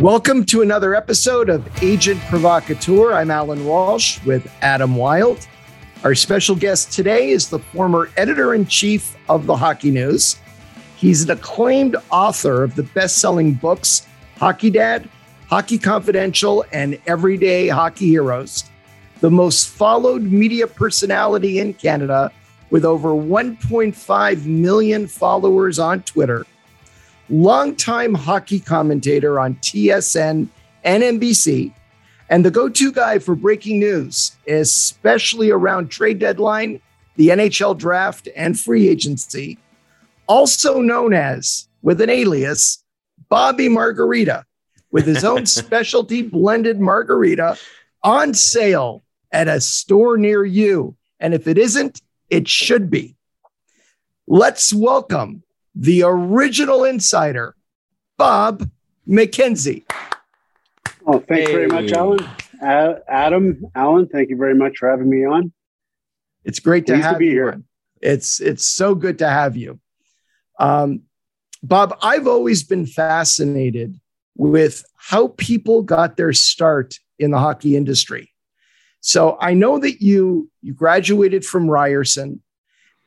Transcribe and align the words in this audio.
Welcome 0.00 0.44
to 0.44 0.62
another 0.62 0.94
episode 0.94 1.48
of 1.48 1.66
Agent 1.82 2.20
Provocateur. 2.28 3.12
I'm 3.12 3.32
Allan 3.32 3.66
Walsh 3.66 4.24
with 4.24 4.48
Adam 4.62 4.94
Wylde. 4.94 5.44
Our 6.04 6.14
special 6.14 6.54
guest 6.54 6.92
today 6.92 7.30
is 7.30 7.48
the 7.48 7.58
former 7.58 8.08
editor 8.16 8.54
in 8.54 8.66
chief 8.66 9.16
of 9.28 9.46
the 9.46 9.56
Hockey 9.56 9.90
News. 9.90 10.38
He's 10.94 11.24
an 11.24 11.32
acclaimed 11.32 11.96
author 12.12 12.62
of 12.62 12.76
the 12.76 12.84
best 12.84 13.18
selling 13.18 13.54
books 13.54 14.06
Hockey 14.36 14.70
Dad, 14.70 15.08
Hockey 15.48 15.78
Confidential, 15.78 16.64
and 16.70 17.00
Everyday 17.08 17.66
Hockey 17.66 18.06
Heroes, 18.06 18.70
the 19.18 19.32
most 19.32 19.68
followed 19.68 20.22
media 20.22 20.68
personality 20.68 21.58
in 21.58 21.74
Canada 21.74 22.30
with 22.70 22.84
over 22.84 23.08
1.5 23.08 24.46
million 24.46 25.08
followers 25.08 25.80
on 25.80 26.02
Twitter, 26.02 26.46
longtime 27.30 28.14
hockey 28.14 28.60
commentator 28.60 29.38
on 29.38 29.54
TSN 29.56 30.48
and 30.84 31.02
NBC, 31.02 31.72
and 32.28 32.44
the 32.44 32.50
go 32.50 32.68
to 32.68 32.92
guy 32.92 33.18
for 33.18 33.34
breaking 33.34 33.80
news, 33.80 34.32
especially 34.46 35.50
around 35.50 35.88
trade 35.90 36.18
deadline, 36.18 36.80
the 37.16 37.28
NHL 37.28 37.76
draft, 37.76 38.28
and 38.36 38.58
free 38.58 38.88
agency, 38.88 39.58
also 40.26 40.80
known 40.80 41.14
as, 41.14 41.68
with 41.82 42.00
an 42.00 42.10
alias, 42.10 42.82
Bobby 43.28 43.68
Margarita, 43.68 44.44
with 44.90 45.06
his 45.06 45.24
own 45.24 45.46
specialty 45.46 46.22
blended 46.22 46.80
margarita 46.80 47.56
on 48.02 48.34
sale 48.34 49.02
at 49.32 49.48
a 49.48 49.60
store 49.60 50.16
near 50.16 50.44
you. 50.44 50.96
And 51.20 51.34
if 51.34 51.46
it 51.46 51.58
isn't, 51.58 52.00
it 52.30 52.48
should 52.48 52.90
be. 52.90 53.16
Let's 54.26 54.72
welcome 54.72 55.42
the 55.78 56.02
original 56.02 56.84
insider, 56.84 57.54
Bob 58.16 58.68
McKenzie. 59.08 59.84
Well, 61.02 61.20
thanks 61.20 61.48
hey. 61.48 61.54
very 61.54 61.68
much, 61.68 61.92
Allan. 61.92 62.28
Uh, 62.60 62.94
Adam, 63.06 63.64
Allan, 63.76 64.08
thank 64.08 64.28
you 64.28 64.36
very 64.36 64.54
much 64.54 64.78
for 64.78 64.90
having 64.90 65.08
me 65.08 65.24
on. 65.24 65.52
It's 66.44 66.58
great 66.58 66.86
to 66.86 66.98
have 66.98 67.18
to 67.18 67.24
you. 67.24 67.30
Here. 67.30 67.62
It's 68.02 68.40
it's 68.40 68.68
so 68.68 68.94
good 68.94 69.18
to 69.20 69.28
have 69.28 69.56
you. 69.56 69.78
Um, 70.58 71.02
Bob, 71.62 71.96
I've 72.02 72.26
always 72.26 72.64
been 72.64 72.86
fascinated 72.86 74.00
with 74.36 74.84
how 74.96 75.28
people 75.28 75.82
got 75.82 76.16
their 76.16 76.32
start 76.32 76.98
in 77.18 77.30
the 77.30 77.38
hockey 77.38 77.76
industry. 77.76 78.32
So 79.00 79.36
I 79.40 79.54
know 79.54 79.78
that 79.78 80.02
you 80.02 80.50
you 80.60 80.74
graduated 80.74 81.44
from 81.44 81.70
Ryerson, 81.70 82.42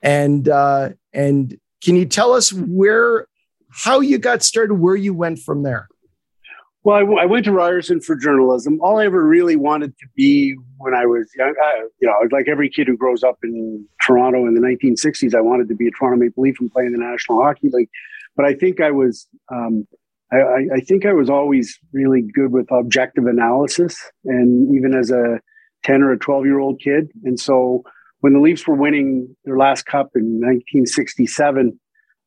and 0.01 0.47
uh, 0.47 0.89
and 1.13 1.59
can 1.83 1.95
you 1.95 2.05
tell 2.05 2.33
us 2.33 2.53
where 2.53 3.27
how 3.71 3.99
you 3.99 4.17
got 4.17 4.43
started, 4.43 4.75
where 4.75 4.95
you 4.95 5.13
went 5.13 5.39
from 5.39 5.63
there? 5.63 5.87
Well, 6.83 6.95
I, 6.95 7.23
I, 7.23 7.25
went 7.25 7.45
to 7.45 7.51
Ryerson 7.51 8.01
for 8.01 8.15
journalism. 8.15 8.79
All 8.81 8.99
I 8.99 9.05
ever 9.05 9.23
really 9.23 9.55
wanted 9.55 9.95
to 9.99 10.07
be 10.15 10.55
when 10.77 10.95
I 10.95 11.05
was 11.05 11.29
young, 11.37 11.53
I, 11.63 11.85
you 12.01 12.07
know, 12.07 12.15
like 12.31 12.47
every 12.47 12.69
kid 12.69 12.87
who 12.87 12.97
grows 12.97 13.23
up 13.23 13.37
in 13.43 13.85
Toronto 14.05 14.47
in 14.47 14.55
the 14.55 14.61
1960s, 14.61 15.35
I 15.35 15.41
wanted 15.41 15.69
to 15.69 15.75
be 15.75 15.87
a 15.87 15.91
Toronto 15.91 16.17
Maple 16.17 16.41
Leaf 16.41 16.59
and 16.59 16.71
play 16.71 16.85
in 16.85 16.91
the 16.91 16.97
National 16.97 17.43
Hockey 17.43 17.69
League. 17.71 17.89
But 18.35 18.45
I 18.45 18.55
think 18.55 18.81
I 18.81 18.89
was, 18.89 19.27
um, 19.53 19.87
I, 20.31 20.37
I, 20.73 20.79
think 20.79 21.05
I 21.05 21.13
was 21.13 21.29
always 21.29 21.77
really 21.93 22.23
good 22.23 22.51
with 22.51 22.71
objective 22.71 23.27
analysis, 23.27 23.95
and 24.25 24.75
even 24.75 24.95
as 24.95 25.11
a 25.11 25.39
10 25.83 26.01
or 26.01 26.13
a 26.13 26.17
12 26.17 26.45
year 26.45 26.59
old 26.59 26.81
kid. 26.81 27.11
And 27.23 27.39
so 27.39 27.83
when 28.21 28.33
the 28.33 28.39
Leafs 28.39 28.67
were 28.67 28.75
winning 28.75 29.35
their 29.45 29.57
last 29.57 29.85
cup 29.85 30.11
in 30.15 30.39
1967, 30.39 31.79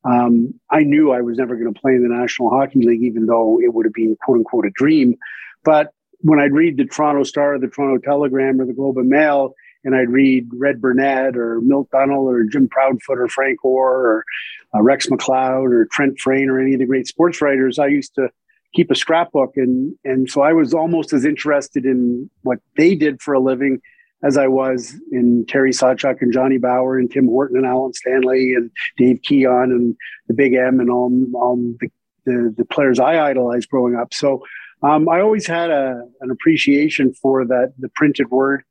um, 0.03 0.53
I 0.69 0.83
knew 0.83 1.11
I 1.11 1.21
was 1.21 1.37
never 1.37 1.55
going 1.55 1.73
to 1.73 1.79
play 1.79 1.93
in 1.93 2.03
the 2.03 2.15
National 2.15 2.49
Hockey 2.49 2.85
League, 2.85 3.03
even 3.03 3.25
though 3.25 3.59
it 3.59 3.73
would 3.73 3.85
have 3.85 3.93
been 3.93 4.15
quote 4.23 4.37
unquote 4.37 4.65
a 4.65 4.71
dream. 4.71 5.15
But 5.63 5.91
when 6.19 6.39
I'd 6.39 6.53
read 6.53 6.77
the 6.77 6.85
Toronto 6.85 7.23
Star, 7.23 7.55
or 7.55 7.59
the 7.59 7.67
Toronto 7.67 7.97
Telegram, 8.03 8.61
or 8.61 8.65
the 8.65 8.73
Globe 8.73 8.97
and 8.97 9.09
Mail, 9.09 9.53
and 9.83 9.95
I'd 9.95 10.09
read 10.09 10.47
Red 10.53 10.81
Burnett 10.81 11.37
or 11.37 11.61
Milt 11.61 11.89
Dunnell 11.91 12.23
or 12.23 12.43
Jim 12.43 12.67
Proudfoot 12.67 13.19
or 13.19 13.27
Frank 13.27 13.63
Orr 13.63 13.93
or 13.93 14.25
uh, 14.75 14.81
Rex 14.81 15.07
McLeod 15.07 15.71
or 15.71 15.87
Trent 15.91 16.19
Frayne 16.19 16.49
or 16.49 16.59
any 16.59 16.73
of 16.73 16.79
the 16.79 16.85
great 16.85 17.07
sports 17.07 17.41
writers, 17.41 17.79
I 17.79 17.87
used 17.87 18.15
to 18.15 18.29
keep 18.75 18.91
a 18.91 18.95
scrapbook, 18.95 19.53
and 19.55 19.95
and 20.03 20.29
so 20.29 20.41
I 20.41 20.53
was 20.53 20.73
almost 20.73 21.13
as 21.13 21.25
interested 21.25 21.85
in 21.85 22.29
what 22.43 22.59
they 22.75 22.95
did 22.95 23.21
for 23.21 23.33
a 23.33 23.39
living 23.39 23.79
as 24.25 24.37
I 24.37 24.47
was 24.47 24.95
in 25.11 25.45
Terry 25.47 25.71
Sawchuk 25.71 26.21
and 26.21 26.33
Johnny 26.33 26.57
Bower 26.57 26.97
and 26.97 27.11
Tim 27.11 27.27
Horton 27.27 27.57
and 27.57 27.65
Allan 27.65 27.93
Stanley 27.93 28.55
and 28.55 28.71
Dave 28.97 29.21
Keon 29.21 29.71
and 29.71 29.95
the 30.27 30.33
Big 30.33 30.53
M 30.53 30.79
and 30.79 30.89
all, 30.89 31.11
all 31.35 31.55
the, 31.55 31.89
the, 32.25 32.53
the 32.57 32.65
players 32.65 32.99
I 32.99 33.19
idolized 33.19 33.69
growing 33.69 33.95
up. 33.95 34.13
So 34.13 34.43
um, 34.81 35.07
I 35.07 35.21
always 35.21 35.45
had 35.45 35.69
a, 35.69 36.01
an 36.21 36.31
appreciation 36.31 37.13
for 37.13 37.45
that 37.45 37.73
the 37.77 37.89
printed 37.89 38.31
word, 38.31 38.63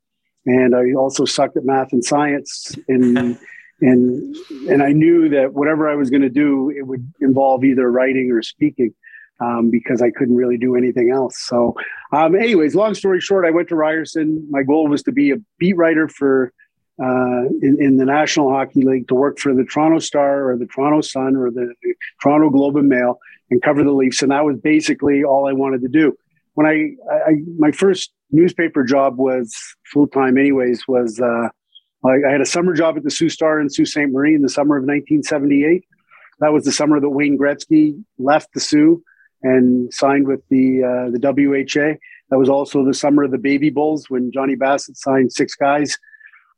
and 0.45 0.75
I 0.75 0.93
also 0.93 1.25
sucked 1.25 1.57
at 1.57 1.65
math 1.65 1.93
and 1.93 2.05
science 2.05 2.75
and. 2.89 3.39
and 3.81 4.37
and 4.69 4.85
I 4.85 4.93
knew 4.93 5.29
that 5.31 5.53
whatever 5.53 5.91
I 5.91 5.97
was 5.97 6.09
going 6.09 6.23
to 6.23 6.31
do, 6.31 6.71
it 6.71 6.87
would 6.87 7.13
involve 7.21 7.65
either 7.65 7.91
writing 7.91 8.31
or 8.31 8.41
speaking 8.41 8.95
um, 9.41 9.71
because 9.71 10.03
I 10.03 10.11
couldn't 10.11 10.37
really 10.37 10.57
do 10.57 10.77
anything 10.77 11.11
else. 11.11 11.39
So, 11.39 11.75
um, 12.13 12.35
anyways, 12.35 12.75
long 12.75 12.95
story 12.95 13.21
short, 13.21 13.45
I 13.45 13.51
went 13.51 13.69
to 13.69 13.77
Ryerson. 13.77 14.47
My 14.51 14.63
goal 14.63 14.89
was 14.89 15.03
to 15.05 15.13
be 15.13 15.31
a 15.31 15.37
beat 15.59 15.77
writer 15.77 16.09
for 16.09 16.53
uh, 17.03 17.47
in, 17.61 17.77
in, 17.81 17.97
the 17.97 18.05
National 18.05 18.51
Hockey 18.51 18.83
League 18.83 19.09
to 19.09 19.17
work 19.17 19.41
for 19.41 19.53
the 19.53 19.65
Toronto 19.65 19.99
Star 19.99 20.49
or 20.49 20.57
the 20.57 20.67
Toronto 20.67 21.01
Sun 21.01 21.35
or 21.35 21.51
the, 21.51 21.75
the, 21.83 21.95
Toronto 22.23 22.51
Globe 22.51 22.77
and 22.77 22.89
Mail 22.89 23.19
and 23.51 23.61
cover 23.63 23.83
the 23.83 23.91
Leafs, 23.91 24.23
and 24.23 24.31
that 24.31 24.45
was 24.45 24.57
basically 24.61 25.25
all 25.25 25.49
I 25.49 25.53
wanted 25.53 25.83
to 25.83 25.89
do. 25.89 26.17
When 26.55 26.69
I, 26.69 26.93
I 27.13 27.33
my 27.59 27.73
first 27.73 28.13
newspaper 28.31 28.85
job 28.85 29.19
was 29.19 29.53
full 29.93 30.07
time, 30.07 30.39
anyways, 30.39 30.87
was 30.87 31.21
uh, 31.21 31.49
I, 32.07 32.29
I 32.29 32.31
had 32.31 32.41
a 32.41 32.47
summer 32.47 32.75
job 32.75 32.97
at 32.97 33.03
the 33.03 33.11
Sault 33.11 33.33
Star 33.33 33.61
in 33.61 33.69
Sault 33.71 33.89
Ste. 33.89 34.09
Marie 34.11 34.37
in 34.37 34.43
the 34.43 34.49
summer 34.49 34.77
of 34.77 34.83
1978. 34.83 35.85
That 36.39 36.53
was 36.53 36.65
the 36.65 36.73
summer 36.73 37.01
that 37.01 37.11
Wayne 37.11 37.37
Gretzky 37.37 38.01
left 38.19 38.55
the 38.55 38.61
Soo 38.61 39.03
and 39.45 39.93
signed 39.93 40.27
with 40.27 40.41
the 40.49 40.83
uh, 40.83 41.11
the 41.11 41.21
WHA. 41.21 41.99
That 42.31 42.39
was 42.39 42.49
also 42.49 42.85
the 42.85 42.95
summer 42.95 43.23
of 43.23 43.31
the 43.31 43.39
Baby 43.39 43.71
Bulls 43.71 44.11
when 44.11 44.33
Johnny 44.33 44.57
Bassett 44.57 44.97
signed 44.97 45.33
six 45.33 45.55
guys 45.55 45.97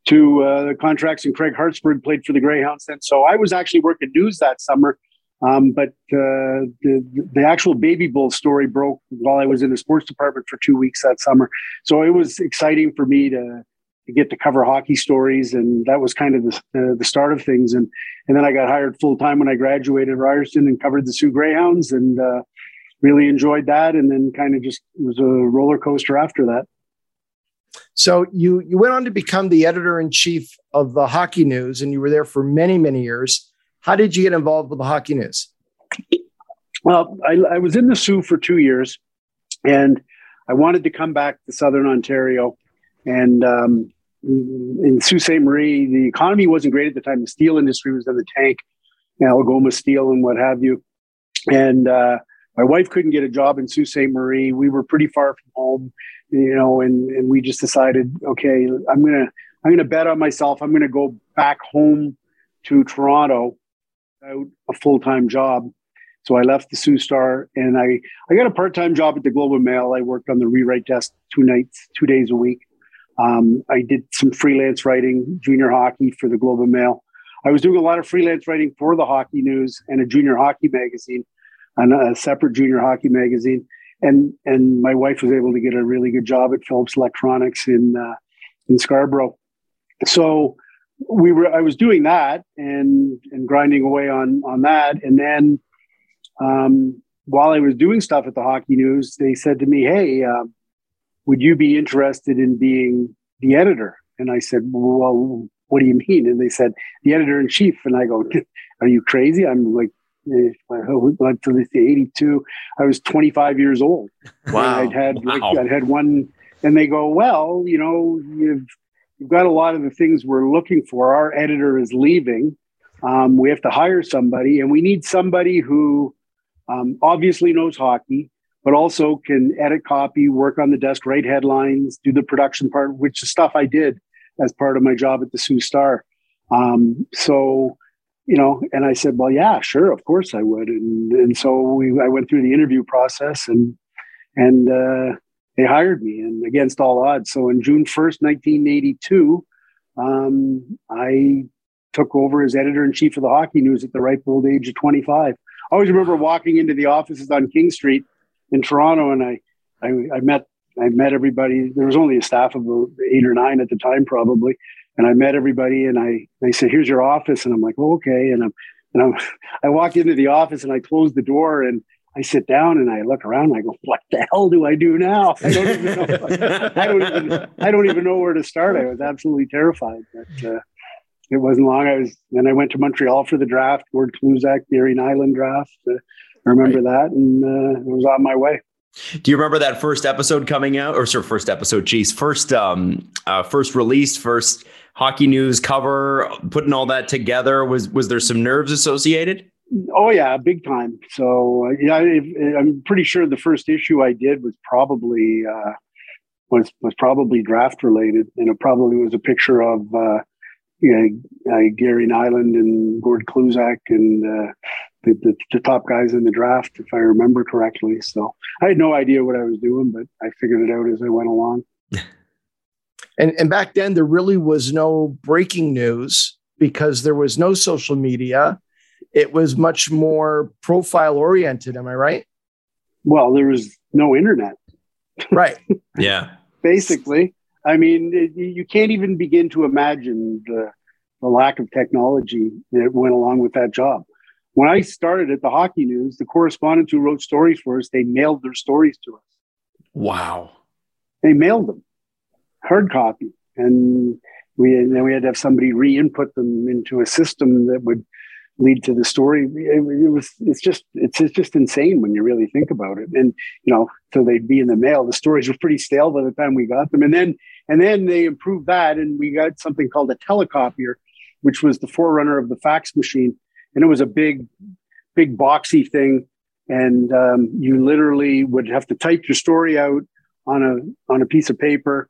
to 0.06 0.42
uh, 0.42 0.74
contracts, 0.80 1.26
and 1.26 1.34
Craig 1.34 1.54
Hartsburg 1.54 2.02
played 2.02 2.24
for 2.24 2.32
the 2.32 2.40
Greyhounds. 2.40 2.86
Then, 2.86 3.02
so 3.02 3.24
I 3.24 3.36
was 3.36 3.52
actually 3.52 3.80
working 3.80 4.10
news 4.14 4.38
that 4.38 4.60
summer. 4.62 4.98
Um, 5.46 5.72
but 5.72 5.88
uh, 5.88 6.64
the 6.80 7.04
the 7.34 7.44
actual 7.46 7.74
Baby 7.74 8.06
Bull 8.06 8.30
story 8.30 8.66
broke 8.66 9.00
while 9.10 9.36
I 9.36 9.44
was 9.44 9.62
in 9.62 9.70
the 9.70 9.76
sports 9.76 10.06
department 10.06 10.46
for 10.48 10.58
two 10.64 10.78
weeks 10.78 11.02
that 11.02 11.20
summer. 11.20 11.50
So 11.84 12.02
it 12.02 12.10
was 12.10 12.38
exciting 12.38 12.92
for 12.96 13.04
me 13.04 13.28
to 13.28 13.62
to 14.06 14.12
get 14.12 14.30
to 14.30 14.36
cover 14.36 14.64
hockey 14.64 14.94
stories, 14.94 15.52
and 15.52 15.84
that 15.86 16.00
was 16.00 16.14
kind 16.14 16.36
of 16.36 16.44
the, 16.72 16.96
the, 16.96 17.04
start 17.04 17.32
of 17.32 17.42
things. 17.42 17.74
And 17.74 17.88
and 18.28 18.36
then 18.36 18.44
I 18.44 18.52
got 18.52 18.68
hired 18.68 18.96
full 19.00 19.18
time 19.18 19.38
when 19.38 19.48
I 19.48 19.56
graduated 19.56 20.16
Ryerson 20.16 20.66
and 20.66 20.80
covered 20.80 21.06
the 21.06 21.12
Soo 21.12 21.30
Greyhounds, 21.30 21.92
and 21.92 22.18
uh, 22.18 22.42
really 23.06 23.28
enjoyed 23.28 23.66
that. 23.66 23.94
And 23.94 24.10
then 24.10 24.32
kind 24.34 24.54
of 24.54 24.62
just 24.62 24.82
was 24.98 25.18
a 25.18 25.24
roller 25.24 25.78
coaster 25.78 26.16
after 26.16 26.46
that. 26.46 26.64
So 27.94 28.26
you 28.32 28.60
you 28.60 28.78
went 28.78 28.94
on 28.94 29.04
to 29.04 29.10
become 29.10 29.48
the 29.48 29.66
editor 29.66 29.98
in 30.00 30.10
chief 30.10 30.50
of 30.72 30.92
the 30.92 31.06
Hockey 31.06 31.44
News, 31.44 31.82
and 31.82 31.92
you 31.92 32.00
were 32.00 32.10
there 32.10 32.24
for 32.24 32.42
many 32.42 32.78
many 32.78 33.02
years. 33.02 33.50
How 33.80 33.96
did 33.96 34.16
you 34.16 34.22
get 34.22 34.32
involved 34.32 34.70
with 34.70 34.78
the 34.78 34.84
Hockey 34.84 35.14
News? 35.14 35.48
Well, 36.82 37.16
I, 37.26 37.54
I 37.54 37.58
was 37.58 37.74
in 37.76 37.88
the 37.88 37.96
Soo 37.96 38.22
for 38.22 38.36
two 38.36 38.58
years, 38.58 38.98
and 39.64 40.00
I 40.48 40.54
wanted 40.54 40.84
to 40.84 40.90
come 40.90 41.12
back 41.12 41.38
to 41.46 41.52
Southern 41.52 41.86
Ontario, 41.86 42.56
and 43.04 43.44
um, 43.44 43.92
in 44.22 44.98
Sault 45.00 45.22
Ste. 45.22 45.40
Marie, 45.40 45.86
the 45.86 46.06
economy 46.06 46.46
wasn't 46.46 46.72
great 46.72 46.88
at 46.88 46.94
the 46.94 47.00
time. 47.00 47.20
The 47.20 47.26
steel 47.26 47.58
industry 47.58 47.92
was 47.92 48.06
in 48.06 48.16
the 48.16 48.24
tank, 48.36 48.58
you 49.18 49.26
know, 49.26 49.38
Algoma 49.38 49.70
Steel 49.70 50.10
and 50.10 50.22
what 50.22 50.36
have 50.36 50.62
you, 50.62 50.82
and 51.50 51.88
uh, 51.88 52.18
my 52.56 52.64
wife 52.64 52.88
couldn't 52.88 53.10
get 53.10 53.22
a 53.22 53.28
job 53.28 53.58
in 53.58 53.68
Sault 53.68 53.88
Ste. 53.88 54.10
Marie. 54.10 54.52
We 54.52 54.70
were 54.70 54.82
pretty 54.82 55.06
far 55.08 55.34
from 55.34 55.52
home, 55.54 55.92
you 56.30 56.54
know, 56.54 56.80
and, 56.80 57.10
and 57.10 57.28
we 57.28 57.40
just 57.40 57.60
decided, 57.60 58.16
okay, 58.24 58.66
I'm 58.90 59.04
gonna 59.04 59.26
I'm 59.64 59.72
gonna 59.72 59.84
bet 59.84 60.06
on 60.06 60.18
myself. 60.18 60.62
I'm 60.62 60.72
gonna 60.72 60.88
go 60.88 61.16
back 61.34 61.58
home 61.60 62.16
to 62.64 62.84
Toronto 62.84 63.56
without 64.20 64.46
a 64.70 64.72
full 64.74 64.98
time 64.98 65.28
job. 65.28 65.70
So 66.24 66.36
I 66.36 66.42
left 66.42 66.70
the 66.70 66.76
Sault 66.76 67.00
Star 67.00 67.48
and 67.54 67.78
I 67.78 68.00
I 68.30 68.34
got 68.34 68.46
a 68.46 68.50
part 68.50 68.74
time 68.74 68.94
job 68.94 69.16
at 69.16 69.22
the 69.22 69.30
Globe 69.30 69.52
and 69.52 69.64
Mail. 69.64 69.92
I 69.96 70.00
worked 70.00 70.30
on 70.30 70.38
the 70.38 70.48
rewrite 70.48 70.86
desk 70.86 71.12
two 71.34 71.42
nights, 71.42 71.88
two 71.98 72.06
days 72.06 72.30
a 72.30 72.36
week. 72.36 72.60
Um, 73.18 73.62
I 73.70 73.82
did 73.82 74.04
some 74.12 74.30
freelance 74.30 74.84
writing, 74.84 75.40
junior 75.42 75.70
hockey 75.70 76.10
for 76.10 76.28
the 76.28 76.36
Globe 76.36 76.60
and 76.60 76.72
Mail. 76.72 77.02
I 77.46 77.50
was 77.50 77.62
doing 77.62 77.78
a 77.78 77.82
lot 77.82 77.98
of 77.98 78.06
freelance 78.06 78.48
writing 78.48 78.74
for 78.78 78.96
the 78.96 79.06
Hockey 79.06 79.40
News 79.40 79.80
and 79.88 80.00
a 80.00 80.06
junior 80.06 80.36
hockey 80.36 80.68
magazine 80.68 81.24
on 81.78 81.92
a 81.92 82.14
separate 82.14 82.54
junior 82.54 82.80
hockey 82.80 83.08
magazine. 83.08 83.66
And 84.02 84.34
and 84.44 84.82
my 84.82 84.94
wife 84.94 85.22
was 85.22 85.32
able 85.32 85.52
to 85.52 85.60
get 85.60 85.74
a 85.74 85.84
really 85.84 86.10
good 86.10 86.26
job 86.26 86.52
at 86.52 86.64
Philips 86.64 86.96
Electronics 86.96 87.66
in 87.66 87.94
uh, 87.96 88.14
in 88.68 88.78
Scarborough. 88.78 89.38
So 90.04 90.56
we 91.10 91.32
were 91.32 91.52
I 91.52 91.60
was 91.60 91.76
doing 91.76 92.02
that 92.02 92.44
and 92.56 93.18
and 93.32 93.48
grinding 93.48 93.82
away 93.82 94.08
on 94.08 94.42
on 94.44 94.62
that, 94.62 95.02
and 95.02 95.18
then 95.18 95.60
um, 96.40 97.02
while 97.24 97.50
I 97.50 97.60
was 97.60 97.74
doing 97.74 98.00
stuff 98.00 98.26
at 98.26 98.34
the 98.34 98.42
Hockey 98.42 98.76
News, 98.76 99.16
they 99.18 99.34
said 99.34 99.58
to 99.60 99.66
me, 99.66 99.82
"Hey, 99.82 100.22
uh, 100.22 100.44
would 101.26 101.40
you 101.40 101.56
be 101.56 101.78
interested 101.78 102.38
in 102.38 102.58
being 102.58 103.14
the 103.40 103.56
editor?" 103.56 103.96
And 104.18 104.30
I 104.30 104.38
said, 104.38 104.62
"Well, 104.64 105.48
what 105.68 105.80
do 105.80 105.86
you 105.86 105.98
mean?" 106.08 106.26
And 106.26 106.40
they 106.40 106.48
said, 106.48 106.72
"The 107.02 107.14
editor 107.14 107.40
in 107.40 107.48
chief." 107.48 107.78
And 107.84 107.96
I 107.96 108.06
go, 108.06 108.24
"Are 108.80 108.88
you 108.88 109.02
crazy?" 109.02 109.46
I'm 109.46 109.74
like, 109.74 109.90
eh, 110.26 110.52
until 110.70 111.52
the 111.54 111.66
82, 111.74 112.44
I 112.78 112.84
was 112.84 113.00
25 113.00 113.58
years 113.58 113.82
old. 113.82 114.10
Wow. 114.52 114.80
I'd 114.80 114.92
had 114.92 115.24
wow. 115.24 115.38
like, 115.38 115.58
I'd 115.58 115.70
had 115.70 115.84
one, 115.84 116.28
and 116.62 116.76
they 116.76 116.86
go, 116.86 117.08
"Well, 117.08 117.64
you 117.66 117.78
know, 117.78 118.20
you've 118.36 118.66
you've 119.18 119.30
got 119.30 119.46
a 119.46 119.50
lot 119.50 119.74
of 119.74 119.82
the 119.82 119.90
things 119.90 120.24
we're 120.24 120.50
looking 120.50 120.82
for. 120.82 121.14
Our 121.14 121.34
editor 121.34 121.78
is 121.78 121.92
leaving. 121.92 122.56
Um, 123.02 123.36
we 123.36 123.50
have 123.50 123.60
to 123.62 123.70
hire 123.70 124.02
somebody, 124.02 124.60
and 124.60 124.70
we 124.70 124.80
need 124.80 125.04
somebody 125.04 125.60
who." 125.60 126.14
um, 126.68 126.98
obviously 127.02 127.52
knows 127.52 127.76
hockey, 127.76 128.30
but 128.64 128.74
also 128.74 129.20
can 129.24 129.56
edit 129.60 129.84
copy, 129.84 130.28
work 130.28 130.58
on 130.58 130.70
the 130.70 130.76
desk, 130.76 131.06
write 131.06 131.24
headlines, 131.24 131.98
do 132.02 132.12
the 132.12 132.22
production 132.22 132.70
part, 132.70 132.96
which 132.96 133.22
is 133.22 133.30
stuff 133.30 133.52
I 133.54 133.66
did 133.66 133.98
as 134.42 134.52
part 134.52 134.76
of 134.76 134.82
my 134.82 134.94
job 134.94 135.22
at 135.22 135.32
the 135.32 135.38
Sault 135.38 135.62
Star. 135.62 136.04
Um, 136.50 137.06
so, 137.14 137.76
you 138.26 138.36
know, 138.36 138.60
and 138.72 138.84
I 138.84 138.92
said, 138.92 139.16
well, 139.16 139.30
yeah, 139.30 139.60
sure, 139.60 139.92
of 139.92 140.04
course 140.04 140.34
I 140.34 140.42
would. 140.42 140.68
And, 140.68 141.12
and 141.12 141.36
so 141.36 141.60
we, 141.60 141.98
I 142.00 142.08
went 142.08 142.28
through 142.28 142.42
the 142.42 142.52
interview 142.52 142.82
process 142.84 143.48
and, 143.48 143.76
and, 144.34 144.68
uh, 144.68 145.16
they 145.56 145.64
hired 145.64 146.02
me 146.02 146.20
and 146.20 146.44
against 146.44 146.80
all 146.80 147.06
odds. 147.06 147.30
So 147.30 147.48
in 147.48 147.62
June 147.62 147.86
1st, 147.86 148.20
1982, 148.20 149.44
um, 149.96 150.78
I 150.90 151.44
took 151.94 152.14
over 152.14 152.44
as 152.44 152.54
editor 152.54 152.84
in 152.84 152.92
chief 152.92 153.16
of 153.16 153.22
the 153.22 153.30
hockey 153.30 153.62
news 153.62 153.82
at 153.82 153.92
the 153.92 154.00
ripe 154.00 154.22
old 154.26 154.46
age 154.46 154.68
of 154.68 154.74
25. 154.74 155.34
I 155.34 155.74
always 155.74 155.88
remember 155.88 156.14
walking 156.14 156.58
into 156.58 156.74
the 156.74 156.86
offices 156.86 157.30
on 157.30 157.48
King 157.48 157.70
Street 157.70 158.04
in 158.52 158.60
Toronto, 158.60 159.12
and 159.12 159.22
I, 159.22 159.40
I, 159.82 160.16
I 160.16 160.20
met 160.20 160.46
I 160.78 160.90
met 160.90 161.14
everybody. 161.14 161.72
There 161.74 161.86
was 161.86 161.96
only 161.96 162.18
a 162.18 162.22
staff 162.22 162.54
of 162.54 162.66
eight 163.10 163.24
or 163.24 163.32
nine 163.32 163.60
at 163.60 163.70
the 163.70 163.76
time, 163.76 164.04
probably, 164.04 164.58
and 164.96 165.06
I 165.06 165.12
met 165.12 165.34
everybody. 165.34 165.84
And 165.84 165.98
I 165.98 166.26
they 166.40 166.52
said, 166.52 166.70
"Here's 166.70 166.88
your 166.88 167.02
office," 167.02 167.44
and 167.44 167.54
I'm 167.54 167.60
like, 167.60 167.74
oh, 167.78 167.94
"Okay." 167.94 168.30
And 168.30 168.44
I'm 168.44 168.54
and 168.94 169.02
I'm 169.02 169.14
I 169.64 169.68
walk 169.68 169.96
into 169.96 170.14
the 170.14 170.28
office 170.28 170.64
and 170.64 170.72
I 170.72 170.80
close 170.80 171.14
the 171.14 171.22
door 171.22 171.62
and 171.62 171.82
I 172.16 172.22
sit 172.22 172.46
down 172.46 172.78
and 172.78 172.90
I 172.90 173.02
look 173.02 173.24
around. 173.24 173.50
And 173.50 173.56
I 173.56 173.62
go, 173.62 173.76
"What 173.82 174.00
the 174.10 174.26
hell 174.32 174.48
do 174.48 174.64
I 174.64 174.74
do 174.74 174.98
now?" 174.98 175.34
I 175.42 175.52
don't 175.52 175.68
even 175.68 175.84
know. 175.84 176.70
I 176.76 176.86
don't 176.86 177.02
even 177.02 177.48
I 177.58 177.70
don't 177.70 177.90
even 177.90 178.04
know 178.04 178.18
where 178.18 178.34
to 178.34 178.42
start. 178.42 178.76
I 178.76 178.86
was 178.86 179.00
absolutely 179.00 179.46
terrified, 179.46 180.02
but. 180.12 180.50
Uh, 180.50 180.60
it 181.28 181.38
wasn't 181.38 181.66
long. 181.66 181.88
I 181.88 181.98
was 181.98 182.16
then 182.30 182.46
I 182.46 182.52
went 182.52 182.70
to 182.72 182.78
Montreal 182.78 183.24
for 183.24 183.36
the 183.36 183.46
draft, 183.46 183.84
Gord 183.92 184.16
Kluzak, 184.22 184.60
Gary 184.70 184.94
Nylund 184.94 185.34
draft. 185.34 185.76
Uh, 185.88 185.94
I 185.94 186.50
remember 186.50 186.80
right. 186.80 187.08
that, 187.08 187.10
and 187.10 187.44
uh, 187.44 187.80
it 187.80 187.84
was 187.84 188.04
on 188.04 188.22
my 188.22 188.36
way. 188.36 188.60
Do 189.22 189.30
you 189.30 189.36
remember 189.36 189.58
that 189.58 189.80
first 189.80 190.06
episode 190.06 190.46
coming 190.46 190.78
out, 190.78 190.94
or 190.94 191.04
sir, 191.04 191.22
first 191.22 191.50
episode? 191.50 191.84
Geez, 191.84 192.12
first 192.12 192.52
um, 192.52 193.10
uh, 193.26 193.42
first 193.42 193.74
release, 193.74 194.16
first 194.16 194.64
hockey 194.96 195.26
news 195.26 195.60
cover, 195.60 196.28
putting 196.50 196.72
all 196.72 196.86
that 196.86 197.06
together. 197.08 197.64
Was 197.64 197.88
was 197.88 198.08
there 198.08 198.20
some 198.20 198.42
nerves 198.42 198.72
associated? 198.72 199.50
Oh 199.94 200.10
yeah, 200.10 200.36
big 200.36 200.64
time. 200.64 200.98
So 201.10 201.70
yeah, 201.80 201.96
I'm 201.96 202.82
pretty 202.86 203.04
sure 203.04 203.26
the 203.26 203.36
first 203.36 203.68
issue 203.68 204.02
I 204.02 204.12
did 204.12 204.42
was 204.42 204.54
probably 204.64 205.42
uh, 205.48 205.72
was 206.50 206.70
was 206.80 206.94
probably 206.98 207.42
draft 207.42 207.82
related, 207.82 208.26
and 208.36 208.48
it 208.48 208.58
probably 208.58 208.96
was 208.96 209.14
a 209.14 209.18
picture 209.18 209.60
of 209.60 209.82
uh, 209.94 210.18
you 210.80 210.92
know, 210.92 211.52
uh, 211.52 211.70
Gary 211.76 212.06
Nylund 212.06 212.54
and 212.54 213.02
Gord 213.02 213.24
Kluzak 213.26 213.78
and 213.88 214.24
uh, 214.24 214.52
the, 215.04 215.14
the, 215.22 215.34
the, 215.52 215.60
top 215.60 215.84
guys 215.88 216.12
in 216.12 216.24
the 216.24 216.30
draft, 216.30 216.72
if 216.78 216.86
I 216.92 216.98
remember 216.98 217.44
correctly. 217.44 218.00
So 218.02 218.34
I 218.62 218.68
had 218.68 218.78
no 218.78 218.92
idea 218.92 219.24
what 219.24 219.36
I 219.36 219.44
was 219.44 219.58
doing, 219.58 219.90
but 219.92 220.04
I 220.22 220.30
figured 220.38 220.68
it 220.68 220.72
out 220.72 220.90
as 220.92 221.00
I 221.02 221.08
went 221.08 221.28
along. 221.28 221.62
and, 223.18 223.32
and 223.38 223.48
back 223.48 223.74
then, 223.74 223.94
there 223.94 224.04
really 224.04 224.36
was 224.36 224.72
no 224.72 225.16
breaking 225.22 225.72
news 225.72 226.36
because 226.58 227.02
there 227.02 227.14
was 227.14 227.38
no 227.38 227.54
social 227.54 227.96
media. 227.96 228.60
It 229.12 229.32
was 229.32 229.56
much 229.56 229.90
more 229.90 230.52
profile 230.62 231.16
oriented. 231.16 231.76
Am 231.76 231.86
I 231.86 231.94
right? 231.94 232.26
Well, 233.04 233.32
there 233.32 233.46
was 233.46 233.76
no 233.92 234.14
internet. 234.14 234.54
Right. 235.30 235.56
yeah. 235.98 236.36
Basically. 236.62 237.34
I 237.64 237.76
mean, 237.76 238.12
it, 238.14 238.38
you 238.38 238.64
can't 238.64 238.92
even 238.92 239.16
begin 239.16 239.48
to 239.50 239.64
imagine 239.64 240.42
the, 240.46 240.70
the 241.20 241.28
lack 241.28 241.58
of 241.58 241.70
technology 241.70 242.50
that 242.72 242.90
went 242.92 243.14
along 243.14 243.38
with 243.38 243.54
that 243.54 243.72
job. 243.72 244.04
When 244.52 244.68
I 244.68 244.80
started 244.80 245.30
at 245.30 245.42
the 245.42 245.50
Hockey 245.50 245.84
News, 245.84 246.16
the 246.16 246.24
correspondents 246.24 246.92
who 246.92 247.00
wrote 247.00 247.20
stories 247.20 247.60
for 247.60 247.78
us, 247.78 247.88
they 247.92 248.04
mailed 248.04 248.42
their 248.42 248.54
stories 248.54 248.98
to 249.04 249.16
us. 249.16 249.22
Wow. 249.92 250.52
They 251.22 251.32
mailed 251.32 251.66
them, 251.66 251.84
hard 252.66 252.90
copy. 252.90 253.32
And 253.56 254.18
we, 254.56 254.74
then 254.74 255.04
we 255.04 255.12
had 255.12 255.22
to 255.22 255.28
have 255.28 255.36
somebody 255.36 255.72
re-input 255.72 256.34
them 256.34 256.68
into 256.68 257.00
a 257.00 257.06
system 257.06 257.66
that 257.68 257.82
would 257.82 258.04
lead 258.58 258.82
to 258.84 258.94
the 258.94 259.04
story. 259.04 259.44
It, 259.44 259.78
it, 259.78 260.10
was 260.10 260.30
it's 260.40 260.60
just 260.60 260.84
it's, 260.94 261.20
it's 261.20 261.34
just 261.34 261.54
insane 261.54 262.00
when 262.00 262.14
you 262.14 262.22
really 262.22 262.46
think 262.46 262.70
about 262.70 262.98
it. 262.98 263.08
And 263.12 263.34
you 263.64 263.74
know, 263.74 263.88
so 264.14 264.24
they'd 264.24 264.48
be 264.48 264.60
in 264.60 264.66
the 264.66 264.76
mail. 264.76 265.04
The 265.04 265.12
stories 265.12 265.48
were 265.48 265.56
pretty 265.60 265.78
stale 265.78 266.10
by 266.10 266.22
the 266.22 266.32
time 266.32 266.54
we 266.54 266.66
got 266.66 266.90
them, 266.90 267.02
and 267.02 267.12
then 267.12 267.36
and 267.68 267.82
then 267.82 268.06
they 268.06 268.24
improved 268.24 268.66
that, 268.66 268.98
and 268.98 269.18
we 269.18 269.32
got 269.32 269.60
something 269.60 269.88
called 269.90 270.10
a 270.10 270.16
telecopier, 270.16 270.94
which 271.42 271.62
was 271.62 271.78
the 271.78 271.88
forerunner 271.88 272.38
of 272.38 272.48
the 272.48 272.56
fax 272.56 272.96
machine, 272.96 273.36
and 273.74 273.84
it 273.84 273.88
was 273.88 274.00
a 274.00 274.06
big, 274.06 274.46
big 275.14 275.36
boxy 275.36 275.88
thing, 275.88 276.26
and 276.68 277.12
um, 277.12 277.50
you 277.58 277.84
literally 277.84 278.44
would 278.44 278.68
have 278.68 278.86
to 278.86 278.94
type 278.94 279.24
your 279.28 279.34
story 279.34 279.78
out 279.78 280.02
on 280.46 280.62
a 280.62 281.12
on 281.12 281.22
a 281.22 281.26
piece 281.26 281.50
of 281.50 281.58
paper 281.58 282.08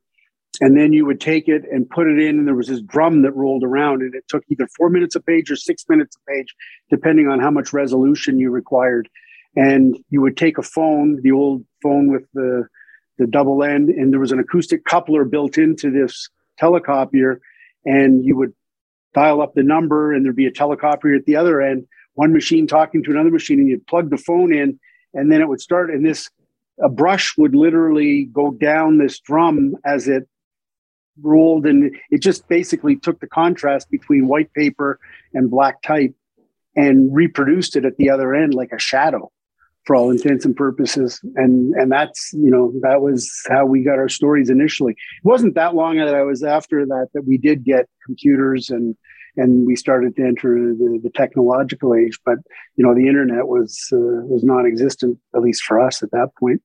and 0.61 0.77
then 0.77 0.93
you 0.93 1.05
would 1.07 1.21
take 1.21 1.49
it 1.49 1.63
and 1.71 1.89
put 1.89 2.07
it 2.07 2.19
in 2.19 2.39
and 2.39 2.47
there 2.47 2.55
was 2.55 2.69
this 2.69 2.81
drum 2.83 3.23
that 3.23 3.35
rolled 3.35 3.65
around 3.65 4.03
and 4.03 4.15
it 4.15 4.25
took 4.29 4.43
either 4.51 4.69
four 4.77 4.91
minutes 4.91 5.15
a 5.15 5.21
page 5.21 5.51
or 5.51 5.57
six 5.57 5.85
minutes 5.89 6.17
a 6.17 6.31
page 6.31 6.55
depending 6.91 7.29
on 7.29 7.41
how 7.41 7.51
much 7.51 7.73
resolution 7.73 8.39
you 8.39 8.51
required. 8.51 9.09
And 9.55 9.97
you 10.11 10.21
would 10.21 10.37
take 10.37 10.59
a 10.59 10.63
phone 10.63 11.21
the 11.23 11.33
old 11.33 11.65
phone 11.83 12.13
with 12.13 12.25
the 12.35 12.67
the 13.19 13.27
double 13.27 13.63
end 13.63 13.89
and 13.89 14.13
there 14.13 14.21
was 14.21 14.33
an 14.33 14.39
acoustic 14.39 14.85
coupler 14.85 15.25
built 15.25 15.57
into 15.57 15.91
this 15.91 16.29
telecopier 16.61 17.39
and 17.85 18.25
you 18.25 18.37
would 18.37 18.53
dial 19.15 19.41
up 19.41 19.55
the 19.55 19.63
number 19.63 20.13
and 20.13 20.25
there'd 20.25 20.37
be 20.37 20.47
a 20.47 20.53
telecopier 20.53 21.17
at 21.17 21.25
the 21.25 21.37
other 21.37 21.63
end 21.63 21.87
one 22.15 22.33
machine 22.33 22.67
talking 22.67 23.03
to 23.03 23.11
another 23.11 23.31
machine 23.31 23.59
and 23.59 23.69
you'd 23.69 23.87
plug 23.87 24.11
the 24.11 24.19
phone 24.19 24.53
in 24.53 24.79
and 25.15 25.33
then 25.33 25.41
it 25.41 25.49
would 25.49 25.61
start 25.61 25.91
and 25.91 26.05
this 26.05 26.29
a 26.83 26.89
brush 26.91 27.35
would 27.39 27.55
literally 27.55 28.29
go 28.33 28.51
down 28.51 28.99
this 28.99 29.19
drum 29.21 29.75
as 29.87 30.09
it 30.09 30.29
rolled 31.23 31.67
and 31.67 31.95
it 32.11 32.21
just 32.21 32.47
basically 32.49 32.97
took 32.97 33.21
the 33.21 33.27
contrast 33.27 33.91
between 33.91 34.29
white 34.29 34.53
paper 34.55 34.99
and 35.35 35.51
black 35.51 35.83
type 35.83 36.15
and 36.77 37.15
reproduced 37.15 37.77
it 37.77 37.85
at 37.85 37.97
the 37.97 38.11
other 38.11 38.35
end 38.35 38.55
like 38.55 38.73
a 38.73 38.79
shadow 38.79 39.31
for 39.87 39.95
all 39.95 40.11
intents 40.11 40.45
and 40.45 40.57
purposes. 40.57 41.21
And 41.37 41.75
and 41.75 41.91
that's 41.91 42.33
you 42.33 42.51
know 42.51 42.73
that 42.83 43.01
was 43.01 43.31
how 43.49 43.65
we 43.65 43.83
got 43.83 43.99
our 43.99 44.09
stories 44.09 44.51
initially. 44.51 44.93
It 44.93 45.25
wasn't 45.25 45.55
that 45.55 45.75
long 45.75 45.97
that 45.97 46.15
i 46.15 46.23
was 46.23 46.43
after 46.43 46.85
that 46.85 47.09
that 47.15 47.23
we 47.23 47.39
did 47.39 47.65
get 47.65 47.89
computers 48.05 48.69
and 48.69 48.97
and 49.39 49.67
we 49.67 49.77
started 49.77 50.17
to 50.17 50.23
enter 50.23 50.75
the, 50.75 50.99
the 51.03 51.11
technological 51.11 51.95
age 51.95 52.19
but 52.25 52.39
you 52.77 52.85
know 52.85 52.95
the 52.95 53.07
internet 53.07 53.47
was 53.47 53.89
uh, 53.93 54.27
was 54.27 54.43
non-existent 54.43 55.19
at 55.35 55.41
least 55.41 55.63
for 55.63 55.81
us 55.81 56.03
at 56.03 56.11
that 56.11 56.31
point. 56.39 56.61